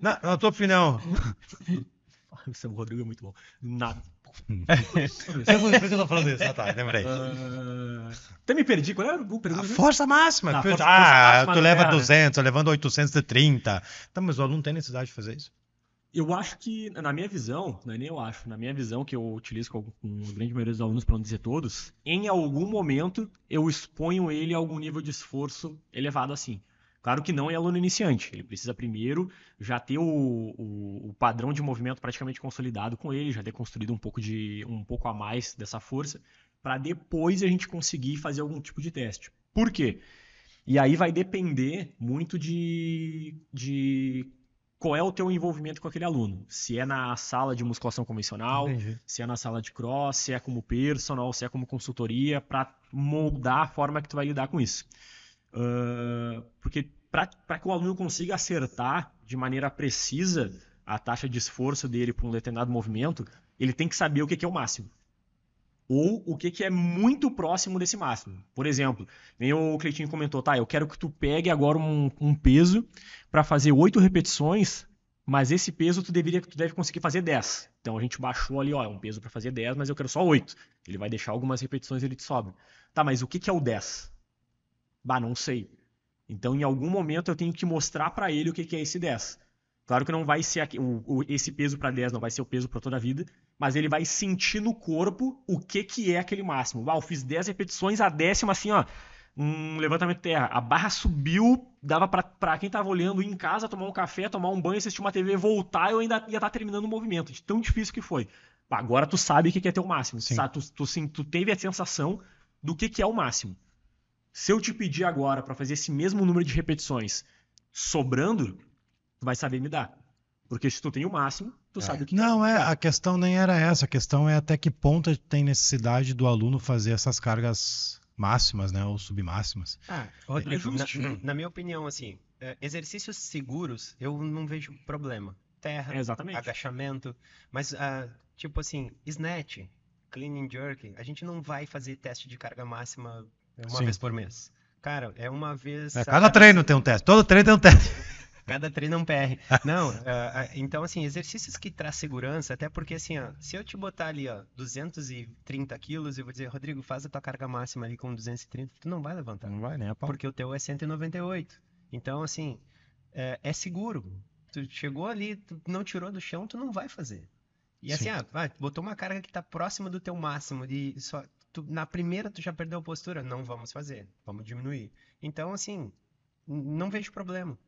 Na, 0.00 0.18
na 0.20 0.36
tua 0.36 0.48
opinião, 0.48 1.00
o 2.64 2.68
Rodrigo 2.70 3.02
é 3.02 3.04
muito 3.04 3.22
bom. 3.22 3.32
Nada. 3.62 4.02
Por 4.48 5.88
que 5.88 5.94
eu 5.94 5.98
tô 5.98 6.06
falando 6.08 6.30
isso? 6.30 6.42
Ah, 6.42 6.52
tá, 6.52 6.64
lembrei. 6.72 7.04
Uh... 7.04 8.10
Até 8.42 8.54
me 8.54 8.64
perdi. 8.64 8.92
Qual 8.92 9.06
era 9.06 9.22
o 9.22 9.40
pergunta? 9.40 9.68
Força 9.68 10.04
máxima. 10.04 10.50
Não, 10.50 10.62
força, 10.64 10.84
ah, 10.84 10.96
força 10.96 11.36
máxima 11.36 11.54
tu 11.54 11.60
leva 11.60 11.84
200, 11.84 12.34
tô 12.34 12.42
levando 12.42 12.68
830. 12.68 13.82
Tá, 14.12 14.20
mas 14.20 14.40
o 14.40 14.42
aluno 14.42 14.62
tem 14.62 14.72
necessidade 14.72 15.06
de 15.06 15.12
fazer 15.12 15.36
isso? 15.36 15.52
Eu 16.12 16.34
acho 16.34 16.58
que, 16.58 16.90
na 16.90 17.12
minha 17.12 17.28
visão, 17.28 17.78
não 17.84 17.94
é 17.94 17.98
nem 17.98 18.08
eu 18.08 18.18
acho, 18.18 18.48
na 18.48 18.56
minha 18.56 18.74
visão, 18.74 19.04
que 19.04 19.14
eu 19.14 19.34
utilizo 19.34 19.70
com, 19.70 19.78
a 19.78 20.32
grande 20.32 20.52
maioria 20.52 20.72
dos 20.72 20.80
alunos, 20.80 21.04
para 21.04 21.14
não 21.14 21.22
dizer 21.22 21.38
todos, 21.38 21.94
em 22.04 22.26
algum 22.26 22.66
momento 22.66 23.30
eu 23.48 23.68
exponho 23.68 24.30
ele 24.30 24.52
a 24.52 24.56
algum 24.56 24.78
nível 24.80 25.00
de 25.00 25.10
esforço 25.10 25.78
elevado 25.92 26.32
assim. 26.32 26.60
Claro 27.00 27.22
que 27.22 27.32
não 27.32 27.50
é 27.50 27.54
aluno 27.54 27.78
iniciante, 27.78 28.30
ele 28.32 28.42
precisa 28.42 28.74
primeiro 28.74 29.30
já 29.58 29.78
ter 29.78 29.98
o, 29.98 30.04
o, 30.04 31.10
o, 31.10 31.14
padrão 31.14 31.52
de 31.52 31.62
movimento 31.62 32.00
praticamente 32.00 32.40
consolidado 32.40 32.96
com 32.96 33.12
ele, 33.12 33.32
já 33.32 33.42
ter 33.42 33.52
construído 33.52 33.92
um 33.92 33.96
pouco, 33.96 34.20
de, 34.20 34.66
um 34.68 34.84
pouco 34.84 35.08
a 35.08 35.14
mais 35.14 35.54
dessa 35.54 35.80
força, 35.80 36.20
para 36.60 36.76
depois 36.76 37.42
a 37.42 37.46
gente 37.46 37.68
conseguir 37.68 38.16
fazer 38.16 38.42
algum 38.42 38.60
tipo 38.60 38.82
de 38.82 38.90
teste. 38.90 39.30
Por 39.54 39.70
quê? 39.70 40.00
E 40.66 40.78
aí 40.78 40.94
vai 40.94 41.10
depender 41.10 41.94
muito 41.98 42.38
de, 42.38 43.34
de 43.52 44.30
qual 44.80 44.96
é 44.96 45.02
o 45.02 45.12
teu 45.12 45.30
envolvimento 45.30 45.78
com 45.78 45.88
aquele 45.88 46.06
aluno. 46.06 46.42
Se 46.48 46.78
é 46.78 46.86
na 46.86 47.14
sala 47.14 47.54
de 47.54 47.62
musculação 47.62 48.02
convencional, 48.02 48.66
Entendi. 48.66 48.98
se 49.04 49.20
é 49.20 49.26
na 49.26 49.36
sala 49.36 49.60
de 49.60 49.70
cross, 49.72 50.16
se 50.16 50.32
é 50.32 50.40
como 50.40 50.62
personal, 50.62 51.30
se 51.34 51.44
é 51.44 51.50
como 51.50 51.66
consultoria, 51.66 52.40
para 52.40 52.74
moldar 52.90 53.58
a 53.58 53.66
forma 53.68 54.00
que 54.00 54.08
tu 54.08 54.16
vai 54.16 54.24
lidar 54.24 54.48
com 54.48 54.58
isso. 54.58 54.86
Uh, 55.52 56.42
porque 56.62 56.88
para 57.10 57.58
que 57.58 57.68
o 57.68 57.72
aluno 57.72 57.94
consiga 57.94 58.36
acertar 58.36 59.12
de 59.22 59.36
maneira 59.36 59.70
precisa 59.70 60.50
a 60.86 60.98
taxa 60.98 61.28
de 61.28 61.36
esforço 61.36 61.86
dele 61.86 62.14
para 62.14 62.26
um 62.26 62.30
determinado 62.30 62.72
movimento, 62.72 63.26
ele 63.58 63.74
tem 63.74 63.86
que 63.86 63.94
saber 63.94 64.22
o 64.22 64.26
que, 64.26 64.36
que 64.36 64.46
é 64.46 64.48
o 64.48 64.52
máximo. 64.52 64.90
Ou 65.92 66.22
o 66.24 66.36
que, 66.36 66.52
que 66.52 66.62
é 66.62 66.70
muito 66.70 67.32
próximo 67.32 67.76
desse 67.76 67.96
máximo. 67.96 68.44
Por 68.54 68.64
exemplo, 68.64 69.08
nem 69.36 69.52
o 69.52 69.76
Cleitinho 69.76 70.08
comentou, 70.08 70.40
tá, 70.40 70.56
eu 70.56 70.64
quero 70.64 70.86
que 70.86 70.96
tu 70.96 71.10
pegue 71.10 71.50
agora 71.50 71.76
um, 71.78 72.08
um 72.20 72.32
peso 72.32 72.88
para 73.28 73.42
fazer 73.42 73.72
oito 73.72 73.98
repetições, 73.98 74.86
mas 75.26 75.50
esse 75.50 75.72
peso 75.72 76.00
tu, 76.00 76.12
deveria, 76.12 76.40
tu 76.40 76.56
deve 76.56 76.74
conseguir 76.74 77.00
fazer 77.00 77.22
10. 77.22 77.68
Então 77.80 77.98
a 77.98 78.00
gente 78.00 78.20
baixou 78.20 78.60
ali, 78.60 78.72
ó, 78.72 78.84
é 78.84 78.86
um 78.86 79.00
peso 79.00 79.20
para 79.20 79.28
fazer 79.28 79.50
10, 79.50 79.74
mas 79.74 79.88
eu 79.88 79.96
quero 79.96 80.08
só 80.08 80.24
8. 80.24 80.54
Ele 80.86 80.96
vai 80.96 81.10
deixar 81.10 81.32
algumas 81.32 81.60
repetições 81.60 82.04
ele 82.04 82.14
te 82.14 82.22
sobra. 82.22 82.54
Tá, 82.94 83.02
mas 83.02 83.20
o 83.20 83.26
que, 83.26 83.40
que 83.40 83.50
é 83.50 83.52
o 83.52 83.58
10? 83.58 84.12
Bah, 85.02 85.18
não 85.18 85.34
sei. 85.34 85.68
Então, 86.28 86.54
em 86.54 86.62
algum 86.62 86.88
momento, 86.88 87.32
eu 87.32 87.34
tenho 87.34 87.52
que 87.52 87.66
mostrar 87.66 88.10
para 88.10 88.30
ele 88.30 88.50
o 88.50 88.52
que, 88.52 88.64
que 88.64 88.76
é 88.76 88.80
esse 88.80 88.96
10. 88.96 89.40
Claro 89.86 90.04
que 90.04 90.12
não 90.12 90.24
vai 90.24 90.40
ser 90.40 90.60
aqui, 90.60 90.78
o, 90.78 91.02
o, 91.04 91.24
esse 91.28 91.50
peso 91.50 91.76
para 91.76 91.90
10 91.90 92.12
não 92.12 92.20
vai 92.20 92.30
ser 92.30 92.42
o 92.42 92.46
peso 92.46 92.68
para 92.68 92.80
toda 92.80 92.94
a 92.94 93.00
vida, 93.00 93.26
mas 93.60 93.76
ele 93.76 93.90
vai 93.90 94.06
sentir 94.06 94.58
no 94.58 94.74
corpo 94.74 95.38
o 95.46 95.60
que 95.60 95.84
que 95.84 96.14
é 96.14 96.18
aquele 96.18 96.42
máximo. 96.42 96.90
Ah, 96.90 96.96
eu 96.96 97.02
fiz 97.02 97.22
10 97.22 97.48
repetições, 97.48 98.00
a 98.00 98.08
décima 98.08 98.52
assim, 98.52 98.70
ó, 98.70 98.86
um 99.36 99.76
levantamento 99.76 100.16
de 100.16 100.22
terra. 100.22 100.46
A 100.46 100.62
barra 100.62 100.88
subiu, 100.88 101.70
dava 101.82 102.08
pra, 102.08 102.22
pra 102.22 102.56
quem 102.56 102.70
tava 102.70 102.88
olhando 102.88 103.22
ir 103.22 103.26
em 103.26 103.36
casa, 103.36 103.68
tomar 103.68 103.86
um 103.86 103.92
café, 103.92 104.30
tomar 104.30 104.48
um 104.48 104.58
banho, 104.58 104.78
assistir 104.78 105.02
uma 105.02 105.12
TV, 105.12 105.36
voltar, 105.36 105.90
eu 105.90 105.98
ainda 105.98 106.24
ia 106.26 106.38
estar 106.38 106.48
terminando 106.48 106.86
o 106.86 106.88
movimento, 106.88 107.32
de 107.32 107.42
tão 107.42 107.60
difícil 107.60 107.92
que 107.92 108.00
foi. 108.00 108.26
Agora 108.70 109.06
tu 109.06 109.18
sabe 109.18 109.50
o 109.50 109.52
que 109.52 109.60
que 109.60 109.68
é 109.68 109.72
teu 109.72 109.84
máximo. 109.84 110.22
Sim. 110.22 110.36
Sabe? 110.36 110.54
Tu, 110.54 110.72
tu, 110.72 110.86
sim, 110.86 111.06
tu 111.06 111.22
teve 111.22 111.52
a 111.52 111.58
sensação 111.58 112.18
do 112.62 112.74
que 112.74 112.88
que 112.88 113.02
é 113.02 113.06
o 113.06 113.12
máximo. 113.12 113.54
Se 114.32 114.52
eu 114.52 114.58
te 114.58 114.72
pedir 114.72 115.04
agora 115.04 115.42
pra 115.42 115.54
fazer 115.54 115.74
esse 115.74 115.92
mesmo 115.92 116.24
número 116.24 116.46
de 116.46 116.54
repetições 116.54 117.26
sobrando, 117.70 118.54
tu 119.18 119.24
vai 119.26 119.36
saber 119.36 119.60
me 119.60 119.68
dar. 119.68 119.98
Porque 120.48 120.70
se 120.70 120.80
tu 120.80 120.90
tem 120.90 121.04
o 121.04 121.12
máximo, 121.12 121.52
tu 121.72 121.80
sabe 121.80 122.02
o 122.02 122.06
que 122.06 122.14
Não, 122.14 122.44
é, 122.44 122.56
a 122.62 122.76
questão 122.76 123.16
nem 123.16 123.36
era 123.38 123.56
essa, 123.58 123.84
a 123.84 123.88
questão 123.88 124.28
é 124.28 124.36
até 124.36 124.56
que 124.56 124.70
ponto 124.70 125.16
tem 125.16 125.44
necessidade 125.44 126.14
do 126.14 126.26
aluno 126.26 126.58
fazer 126.58 126.92
essas 126.92 127.18
cargas 127.20 128.00
máximas, 128.16 128.70
né, 128.70 128.84
ou 128.84 128.98
submáximas. 128.98 129.78
Ah, 129.88 130.06
É 130.06 130.08
Rodrigo, 130.26 130.70
na, 130.72 130.84
justo. 130.84 131.20
na 131.22 131.32
minha 131.34 131.48
opinião, 131.48 131.86
assim, 131.86 132.18
é, 132.40 132.56
exercícios 132.60 133.16
seguros, 133.16 133.96
eu 133.98 134.20
não 134.22 134.46
vejo 134.46 134.72
problema. 134.84 135.34
Terra, 135.60 135.94
É, 135.94 135.98
exatamente. 135.98 136.36
agachamento, 136.36 137.14
mas, 137.50 137.74
ah, 137.74 138.08
tipo 138.36 138.60
assim, 138.60 138.90
snatch, 139.06 139.58
clean 140.10 140.32
and 140.32 140.48
jerk, 140.50 140.92
a 140.96 141.02
gente 141.02 141.24
não 141.24 141.40
vai 141.40 141.66
fazer 141.66 141.96
teste 141.96 142.28
de 142.28 142.36
carga 142.36 142.64
máxima 142.64 143.26
uma 143.58 143.78
Sim. 143.78 143.84
vez 143.84 143.98
por 143.98 144.12
mês. 144.12 144.50
Cara, 144.82 145.12
é 145.16 145.28
uma 145.28 145.54
vez... 145.54 145.94
É, 145.96 146.04
cada 146.04 146.30
treino 146.30 146.64
tem 146.64 146.74
um 146.74 146.80
teste, 146.80 147.04
todo 147.04 147.22
treino 147.24 147.44
tem 147.44 147.54
um 147.54 147.58
teste. 147.58 147.90
Cada 148.46 148.70
treino 148.70 148.94
é 148.96 148.98
um 148.98 149.04
PR. 149.04 149.38
Não, 149.64 149.90
ah, 150.06 150.48
então 150.54 150.82
assim, 150.82 151.04
exercícios 151.04 151.56
que 151.56 151.70
traz 151.70 151.96
segurança, 151.96 152.54
até 152.54 152.68
porque 152.68 152.94
assim, 152.94 153.18
ó, 153.18 153.32
se 153.38 153.56
eu 153.56 153.64
te 153.64 153.76
botar 153.76 154.06
ali, 154.06 154.28
ó, 154.28 154.44
230 154.56 155.78
quilos, 155.78 156.18
eu 156.18 156.24
vou 156.24 156.32
dizer, 156.32 156.46
Rodrigo, 156.46 156.82
faz 156.82 157.04
a 157.06 157.08
tua 157.08 157.20
carga 157.20 157.46
máxima 157.48 157.86
ali 157.86 157.96
com 157.96 158.14
230, 158.14 158.72
tu 158.80 158.88
não 158.88 159.02
vai 159.02 159.14
levantar. 159.14 159.48
Não 159.48 159.60
vai 159.60 159.80
a 159.80 159.94
pau. 159.94 160.08
Porque 160.08 160.26
o 160.26 160.32
teu 160.32 160.54
é 160.54 160.58
198. 160.58 161.60
Então, 161.92 162.22
assim, 162.22 162.58
é, 163.12 163.38
é 163.42 163.52
seguro. 163.52 164.04
Tu 164.52 164.68
chegou 164.70 165.06
ali, 165.06 165.36
tu 165.36 165.60
não 165.68 165.84
tirou 165.84 166.10
do 166.10 166.20
chão, 166.20 166.46
tu 166.46 166.56
não 166.56 166.72
vai 166.72 166.88
fazer. 166.88 167.28
E 167.82 167.92
assim, 167.92 168.04
Sim. 168.04 168.10
ah, 168.10 168.26
vai, 168.30 168.50
botou 168.58 168.82
uma 168.82 168.94
carga 168.94 169.22
que 169.22 169.32
tá 169.32 169.42
próxima 169.42 169.88
do 169.88 170.00
teu 170.00 170.14
máximo 170.14 170.64
e 170.66 171.00
só 171.00 171.24
tu- 171.52 171.64
na 171.68 171.86
primeira 171.86 172.30
tu 172.30 172.42
já 172.42 172.52
perdeu 172.52 172.78
a 172.78 172.82
postura, 172.82 173.22
não 173.22 173.42
vamos 173.42 173.72
fazer, 173.72 174.06
vamos 174.24 174.44
diminuir. 174.44 174.92
Então, 175.22 175.52
assim, 175.52 175.90
não 176.46 176.90
vejo 176.90 177.12
problema. 177.12 177.58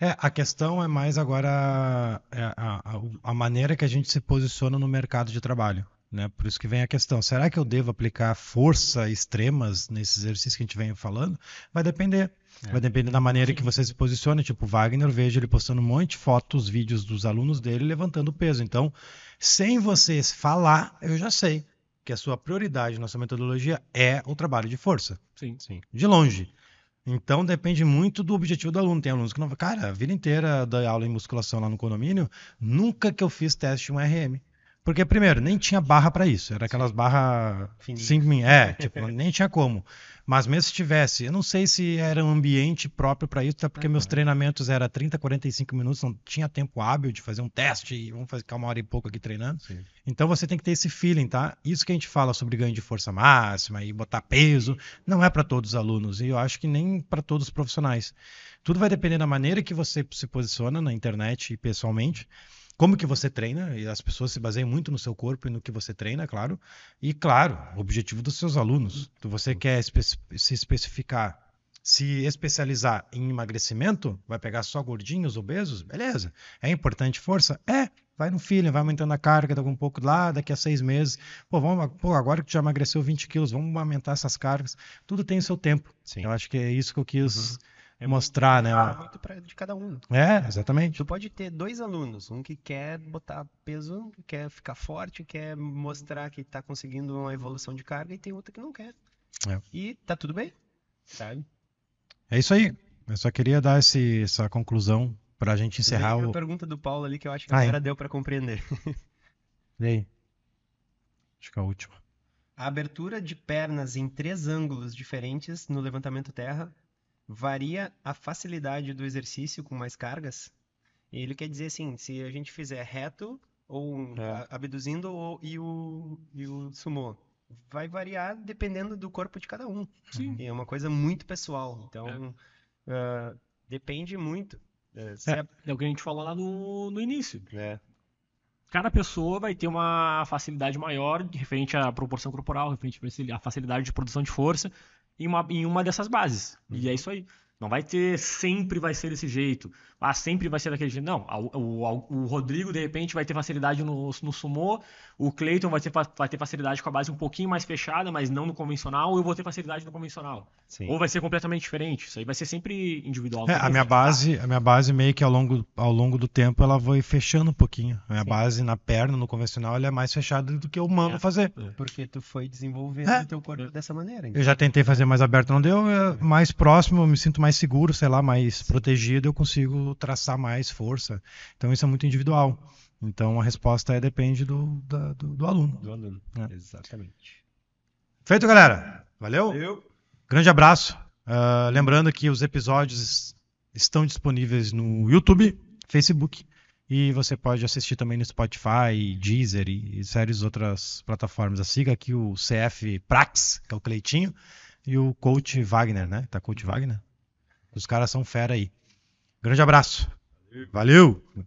É, 0.00 0.16
a 0.18 0.30
questão 0.30 0.82
é 0.82 0.86
mais 0.86 1.18
agora 1.18 2.22
é, 2.30 2.42
a, 2.56 2.80
a, 2.84 3.00
a 3.22 3.34
maneira 3.34 3.76
que 3.76 3.84
a 3.84 3.88
gente 3.88 4.10
se 4.10 4.20
posiciona 4.20 4.78
no 4.78 4.88
mercado 4.88 5.32
de 5.32 5.40
trabalho. 5.40 5.86
Né? 6.10 6.28
Por 6.36 6.46
isso 6.46 6.60
que 6.60 6.68
vem 6.68 6.82
a 6.82 6.86
questão: 6.86 7.22
será 7.22 7.48
que 7.48 7.58
eu 7.58 7.64
devo 7.64 7.90
aplicar 7.90 8.34
força 8.34 9.08
extremas 9.08 9.88
nesses 9.88 10.18
exercícios 10.18 10.56
que 10.56 10.62
a 10.62 10.66
gente 10.66 10.76
vem 10.76 10.94
falando? 10.94 11.38
Vai 11.72 11.82
depender. 11.82 12.30
Vai 12.70 12.80
depender 12.80 13.10
da 13.10 13.20
maneira 13.20 13.52
que 13.54 13.62
você 13.62 13.82
se 13.82 13.94
posiciona. 13.94 14.42
Tipo, 14.42 14.66
Wagner, 14.66 15.08
vejo 15.08 15.40
ele 15.40 15.48
postando 15.48 15.80
um 15.80 15.84
monte 15.84 16.10
de 16.10 16.18
fotos, 16.18 16.68
vídeos 16.68 17.04
dos 17.04 17.24
alunos 17.24 17.60
dele 17.60 17.84
levantando 17.84 18.32
peso. 18.32 18.62
Então, 18.62 18.92
sem 19.38 19.78
você 19.80 20.22
falar, 20.22 20.96
eu 21.00 21.16
já 21.16 21.30
sei 21.30 21.64
que 22.04 22.12
a 22.12 22.16
sua 22.16 22.36
prioridade 22.36 23.00
na 23.00 23.08
sua 23.08 23.20
metodologia 23.20 23.82
é 23.92 24.22
o 24.26 24.36
trabalho 24.36 24.68
de 24.68 24.76
força 24.76 25.18
Sim. 25.34 25.80
de 25.92 26.06
longe. 26.06 26.52
Então 27.04 27.44
depende 27.44 27.84
muito 27.84 28.22
do 28.22 28.34
objetivo 28.34 28.70
do 28.70 28.78
aluno. 28.78 29.00
Tem 29.00 29.10
alunos 29.12 29.32
que 29.32 29.40
não. 29.40 29.48
Cara, 29.50 29.88
a 29.88 29.92
vida 29.92 30.12
inteira 30.12 30.64
da 30.64 30.88
aula 30.88 31.04
em 31.04 31.08
musculação 31.08 31.58
lá 31.60 31.68
no 31.68 31.76
condomínio, 31.76 32.30
nunca 32.60 33.12
que 33.12 33.24
eu 33.24 33.30
fiz 33.30 33.54
teste 33.54 33.86
de 33.86 33.92
um 33.92 33.98
RM. 33.98 34.40
Porque, 34.84 35.04
primeiro, 35.04 35.40
nem 35.40 35.56
tinha 35.58 35.80
barra 35.80 36.10
para 36.10 36.26
isso. 36.26 36.52
Era 36.52 36.66
aquelas 36.66 36.90
barras. 36.90 37.68
5 37.78 38.26
min. 38.26 38.42
É, 38.42 38.72
tipo, 38.80 39.06
nem 39.06 39.30
tinha 39.30 39.48
como. 39.48 39.84
Mas 40.24 40.46
mesmo 40.46 40.62
se 40.62 40.72
tivesse, 40.72 41.24
eu 41.24 41.32
não 41.32 41.42
sei 41.42 41.66
se 41.66 41.96
era 41.96 42.24
um 42.24 42.30
ambiente 42.30 42.88
próprio 42.88 43.28
para 43.28 43.42
isso, 43.42 43.56
até 43.58 43.68
porque 43.68 43.88
meus 43.88 44.06
treinamentos 44.06 44.68
eram 44.68 44.88
30, 44.88 45.18
45 45.18 45.74
minutos, 45.74 46.02
não 46.02 46.16
tinha 46.24 46.48
tempo 46.48 46.80
hábil 46.80 47.10
de 47.10 47.20
fazer 47.20 47.42
um 47.42 47.48
teste 47.48 47.94
e 47.94 48.12
vamos 48.12 48.28
ficar 48.30 48.54
uma 48.56 48.68
hora 48.68 48.78
e 48.78 48.84
pouco 48.84 49.08
aqui 49.08 49.18
treinando. 49.18 49.60
Sim. 49.62 49.84
Então 50.06 50.28
você 50.28 50.46
tem 50.46 50.56
que 50.56 50.62
ter 50.62 50.70
esse 50.70 50.88
feeling, 50.88 51.26
tá? 51.26 51.56
Isso 51.64 51.84
que 51.84 51.90
a 51.90 51.94
gente 51.94 52.06
fala 52.06 52.32
sobre 52.32 52.56
ganho 52.56 52.72
de 52.72 52.80
força 52.80 53.10
máxima 53.10 53.82
e 53.84 53.92
botar 53.92 54.22
peso, 54.22 54.76
não 55.04 55.24
é 55.24 55.28
para 55.28 55.42
todos 55.42 55.70
os 55.70 55.74
alunos 55.74 56.20
e 56.20 56.28
eu 56.28 56.38
acho 56.38 56.60
que 56.60 56.68
nem 56.68 57.00
para 57.00 57.20
todos 57.20 57.48
os 57.48 57.50
profissionais. 57.50 58.14
Tudo 58.62 58.78
vai 58.78 58.88
depender 58.88 59.18
da 59.18 59.26
maneira 59.26 59.60
que 59.60 59.74
você 59.74 60.06
se 60.12 60.26
posiciona 60.28 60.80
na 60.80 60.92
internet 60.92 61.52
e 61.52 61.56
pessoalmente, 61.56 62.28
como 62.82 62.96
que 62.96 63.06
você 63.06 63.30
treina, 63.30 63.78
e 63.78 63.86
as 63.86 64.00
pessoas 64.00 64.32
se 64.32 64.40
baseiam 64.40 64.68
muito 64.68 64.90
no 64.90 64.98
seu 64.98 65.14
corpo 65.14 65.46
e 65.46 65.50
no 65.52 65.60
que 65.60 65.70
você 65.70 65.94
treina, 65.94 66.26
claro. 66.26 66.58
E 67.00 67.14
claro, 67.14 67.56
o 67.76 67.80
objetivo 67.80 68.20
dos 68.20 68.36
seus 68.36 68.56
alunos. 68.56 69.08
Se 69.20 69.28
você 69.28 69.54
quer 69.54 69.78
espe- 69.78 70.02
se 70.02 70.52
especificar, 70.52 71.38
se 71.80 72.24
especializar 72.24 73.06
em 73.12 73.30
emagrecimento, 73.30 74.18
vai 74.26 74.36
pegar 74.36 74.64
só 74.64 74.82
gordinhos, 74.82 75.36
obesos, 75.36 75.80
beleza. 75.80 76.32
É 76.60 76.70
importante 76.72 77.20
força? 77.20 77.60
É. 77.68 77.88
Vai 78.18 78.30
no 78.30 78.40
feeling, 78.40 78.72
vai 78.72 78.80
aumentando 78.80 79.12
a 79.12 79.18
carga, 79.18 79.54
daqui 79.54 79.68
um 79.68 79.76
pouco 79.76 80.04
lá, 80.04 80.32
daqui 80.32 80.52
a 80.52 80.56
seis 80.56 80.80
meses. 80.80 81.16
Pô, 81.48 81.60
vamos, 81.60 81.88
pô, 82.00 82.12
agora 82.14 82.40
que 82.42 82.48
tu 82.48 82.52
já 82.54 82.58
emagreceu 82.58 83.00
20 83.00 83.28
quilos, 83.28 83.52
vamos 83.52 83.76
aumentar 83.76 84.10
essas 84.10 84.36
cargas. 84.36 84.76
Tudo 85.06 85.22
tem 85.22 85.38
o 85.38 85.42
seu 85.42 85.56
tempo. 85.56 85.94
Sim. 86.02 86.24
Eu 86.24 86.32
acho 86.32 86.50
que 86.50 86.58
é 86.58 86.72
isso 86.72 86.92
que 86.92 86.98
eu 86.98 87.04
quis 87.04 87.60
É 88.02 88.06
mostrar, 88.08 88.60
né? 88.64 88.70
É 88.70 88.96
muito 88.96 89.16
pra, 89.20 89.38
de 89.38 89.54
cada 89.54 89.76
um. 89.76 89.96
É, 90.10 90.44
exatamente. 90.48 90.96
Tu 90.96 91.04
pode 91.04 91.30
ter 91.30 91.50
dois 91.50 91.80
alunos, 91.80 92.32
um 92.32 92.42
que 92.42 92.56
quer 92.56 92.98
botar 92.98 93.46
peso, 93.64 94.10
quer 94.26 94.50
ficar 94.50 94.74
forte, 94.74 95.22
quer 95.22 95.56
mostrar 95.56 96.28
que 96.28 96.42
tá 96.42 96.60
conseguindo 96.60 97.16
uma 97.16 97.32
evolução 97.32 97.72
de 97.72 97.84
carga, 97.84 98.12
e 98.12 98.18
tem 98.18 98.32
outro 98.32 98.52
que 98.52 98.60
não 98.60 98.72
quer. 98.72 98.92
É. 99.48 99.60
E 99.72 99.94
tá 100.04 100.16
tudo 100.16 100.34
bem, 100.34 100.52
sabe? 101.04 101.46
É 102.28 102.40
isso 102.40 102.52
aí. 102.52 102.76
Eu 103.06 103.16
só 103.16 103.30
queria 103.30 103.60
dar 103.60 103.78
esse, 103.78 104.22
essa 104.22 104.48
conclusão 104.48 105.16
para 105.38 105.52
a 105.52 105.56
gente 105.56 105.80
encerrar 105.80 106.16
o. 106.16 106.30
a 106.30 106.32
pergunta 106.32 106.66
do 106.66 106.76
Paulo 106.76 107.04
ali 107.04 107.20
que 107.20 107.28
eu 107.28 107.32
acho 107.32 107.46
que 107.46 107.54
Ah, 107.54 107.58
a 107.58 107.64
é? 107.66 107.78
deu 107.78 107.94
pra 107.94 108.08
compreender. 108.08 108.60
E 109.78 109.84
aí? 109.86 110.06
Acho 111.40 111.52
que 111.52 111.58
é 111.58 111.62
a 111.62 111.64
última. 111.64 111.94
A 112.56 112.66
abertura 112.66 113.22
de 113.22 113.36
pernas 113.36 113.94
em 113.94 114.08
três 114.08 114.48
ângulos 114.48 114.92
diferentes 114.92 115.68
no 115.68 115.80
levantamento 115.80 116.32
terra 116.32 116.72
varia 117.32 117.92
a 118.04 118.14
facilidade 118.14 118.92
do 118.94 119.04
exercício 119.04 119.62
com 119.64 119.74
mais 119.74 119.96
cargas? 119.96 120.52
Ele 121.12 121.34
quer 121.34 121.48
dizer 121.48 121.66
assim, 121.66 121.96
se 121.96 122.22
a 122.22 122.30
gente 122.30 122.50
fizer 122.52 122.82
reto 122.84 123.40
ou 123.68 124.14
É. 124.18 124.46
abduzindo 124.50 125.12
ou, 125.12 125.38
e, 125.42 125.58
o, 125.58 126.18
e 126.34 126.46
o 126.46 126.72
sumô, 126.72 127.16
vai 127.70 127.86
variar 127.88 128.36
dependendo 128.36 128.96
do 128.96 129.10
corpo 129.10 129.38
de 129.38 129.46
cada 129.46 129.66
um. 129.68 129.86
Sim. 130.10 130.36
E 130.38 130.44
é 130.46 130.52
uma 130.52 130.64
coisa 130.66 130.88
muito 130.88 131.26
pessoal. 131.26 131.78
Então, 131.88 132.34
ah, 132.88 133.34
depende 133.68 134.16
muito. 134.16 134.58
Se 135.16 135.30
É. 135.30 135.40
a- 135.40 135.46
É 135.66 135.72
o 135.72 135.78
que 135.78 135.84
a 135.84 135.88
gente 135.88 136.02
falou 136.02 136.22
lá 136.24 136.34
no, 136.34 136.90
no 136.90 137.00
início. 137.00 137.42
é. 137.52 137.78
Cada 138.70 138.90
pessoa 138.90 139.38
vai 139.38 139.54
ter 139.54 139.66
uma 139.66 140.24
facilidade 140.24 140.78
maior 140.78 141.22
referente 141.30 141.76
à 141.76 141.92
proporção 141.92 142.32
corporal, 142.32 142.70
referente 142.70 143.30
à 143.30 143.38
facilidade 143.38 143.84
de 143.84 143.92
produção 143.92 144.22
de 144.22 144.30
força 144.30 144.72
em 145.22 145.26
uma, 145.26 145.46
em 145.50 145.66
uma 145.66 145.84
dessas 145.84 146.08
bases. 146.08 146.56
E 146.70 146.88
é 146.88 146.94
isso 146.94 147.10
aí. 147.10 147.24
Não 147.62 147.68
vai 147.68 147.80
ter 147.82 148.18
sempre 148.18 148.80
vai 148.80 148.92
ser 148.92 149.10
desse 149.10 149.28
jeito. 149.28 149.70
Ah, 150.00 150.12
sempre 150.12 150.48
vai 150.48 150.58
ser 150.58 150.70
daquele 150.70 150.90
jeito. 150.90 151.04
Não. 151.04 151.24
O, 151.54 151.58
o- 151.58 152.06
o 152.22 152.26
Rodrigo, 152.26 152.72
de 152.72 152.80
repente, 152.80 153.14
vai 153.14 153.24
ter 153.24 153.34
facilidade 153.34 153.84
no, 153.84 154.10
no 154.20 154.32
sumô. 154.32 154.82
O 155.16 155.30
Cleiton 155.30 155.68
vai 155.70 155.80
ter, 155.80 155.92
vai 156.18 156.28
ter 156.28 156.36
facilidade 156.36 156.82
com 156.82 156.88
a 156.88 156.92
base 156.92 157.08
um 157.08 157.14
pouquinho 157.14 157.48
mais 157.48 157.64
fechada, 157.64 158.10
mas 158.10 158.28
não 158.28 158.44
no 158.44 158.52
convencional. 158.52 159.12
Ou 159.12 159.18
eu 159.18 159.22
vou 159.22 159.32
ter 159.32 159.44
facilidade 159.44 159.84
no 159.84 159.92
convencional. 159.92 160.50
Sim. 160.66 160.88
Ou 160.88 160.98
vai 160.98 161.08
ser 161.08 161.20
completamente 161.20 161.60
diferente. 161.62 162.08
Isso 162.08 162.18
aí 162.18 162.24
vai 162.24 162.34
ser 162.34 162.46
sempre 162.46 163.00
individual. 163.06 163.48
É, 163.48 163.54
a 163.54 163.70
minha 163.70 163.84
base, 163.84 164.36
a 164.40 164.46
minha 164.48 164.58
base 164.58 164.92
meio 164.92 165.14
que 165.14 165.22
ao 165.22 165.30
longo, 165.30 165.64
ao 165.76 165.92
longo 165.92 166.18
do 166.18 166.26
tempo 166.26 166.64
ela 166.64 166.80
foi 166.80 167.00
fechando 167.00 167.52
um 167.52 167.54
pouquinho. 167.54 168.00
A 168.08 168.12
minha 168.14 168.24
Sim. 168.24 168.28
base 168.28 168.62
na 168.64 168.76
perna, 168.76 169.16
no 169.16 169.28
convencional, 169.28 169.76
ela 169.76 169.86
é 169.86 169.90
mais 169.92 170.12
fechada 170.12 170.52
do 170.52 170.68
que 170.68 170.80
eu 170.80 170.88
mando 170.88 171.14
É. 171.14 171.18
fazer. 171.20 171.50
Porque 171.76 172.08
tu 172.08 172.20
foi 172.20 172.48
desenvolvendo 172.48 173.08
É. 173.08 173.22
o 173.22 173.26
teu 173.26 173.40
corpo 173.40 173.70
dessa 173.70 173.94
maneira. 173.94 174.28
Eu 174.34 174.42
já 174.42 174.56
tentei 174.56 174.82
fazer 174.82 175.04
mais 175.04 175.22
aberto, 175.22 175.52
não 175.52 175.60
deu. 175.62 175.88
é 175.88 176.16
mais 176.20 176.50
próximo, 176.50 177.02
eu 177.02 177.06
me 177.06 177.16
sinto 177.16 177.40
mais 177.40 177.51
seguro, 177.52 177.92
sei 177.94 178.08
lá, 178.08 178.22
mais 178.22 178.62
protegido, 178.62 179.28
eu 179.28 179.34
consigo 179.34 179.94
traçar 179.94 180.36
mais 180.38 180.70
força. 180.70 181.22
Então 181.56 181.72
isso 181.72 181.84
é 181.84 181.88
muito 181.88 182.06
individual. 182.06 182.58
Então 183.00 183.40
a 183.40 183.44
resposta 183.44 183.94
é 183.94 184.00
depende 184.00 184.44
do, 184.44 184.80
da- 184.86 185.12
do, 185.14 185.34
do 185.34 185.46
aluno. 185.46 185.76
Do 185.82 185.92
aluno. 185.92 186.20
É. 186.38 186.52
Exatamente. 186.54 187.42
Feito, 188.24 188.46
galera. 188.46 189.04
Valeu? 189.18 189.52
Eu. 189.54 189.84
Grande 190.28 190.48
abraço. 190.48 190.96
Ah, 191.26 191.70
lembrando 191.72 192.12
que 192.12 192.30
os 192.30 192.42
episódios 192.42 193.34
estão 193.74 194.04
disponíveis 194.06 194.72
no 194.72 195.08
YouTube, 195.10 195.58
Facebook 195.88 196.44
e 196.88 197.10
você 197.12 197.36
pode 197.36 197.64
assistir 197.64 197.96
também 197.96 198.18
no 198.18 198.24
Spotify, 198.24 199.16
Deezer 199.18 199.68
e, 199.68 200.00
e 200.00 200.04
séries 200.04 200.42
outras 200.42 201.02
plataformas. 201.02 201.66
Siga 201.66 201.92
aqui 201.92 202.12
o 202.14 202.34
CF 202.34 202.98
Prax, 203.08 203.60
que 203.66 203.74
é 203.74 203.76
o 203.76 203.80
Cleitinho, 203.80 204.34
e 204.86 204.98
o 204.98 205.14
Coach 205.14 205.62
Wagner, 205.62 206.06
né? 206.08 206.26
Tá 206.30 206.40
Coach 206.40 206.64
Wagner? 206.66 207.00
Os 207.74 207.86
caras 207.86 208.10
são 208.10 208.24
fera 208.24 208.54
aí. 208.54 208.70
Grande 209.42 209.62
abraço. 209.62 210.10
Valeu! 210.70 211.22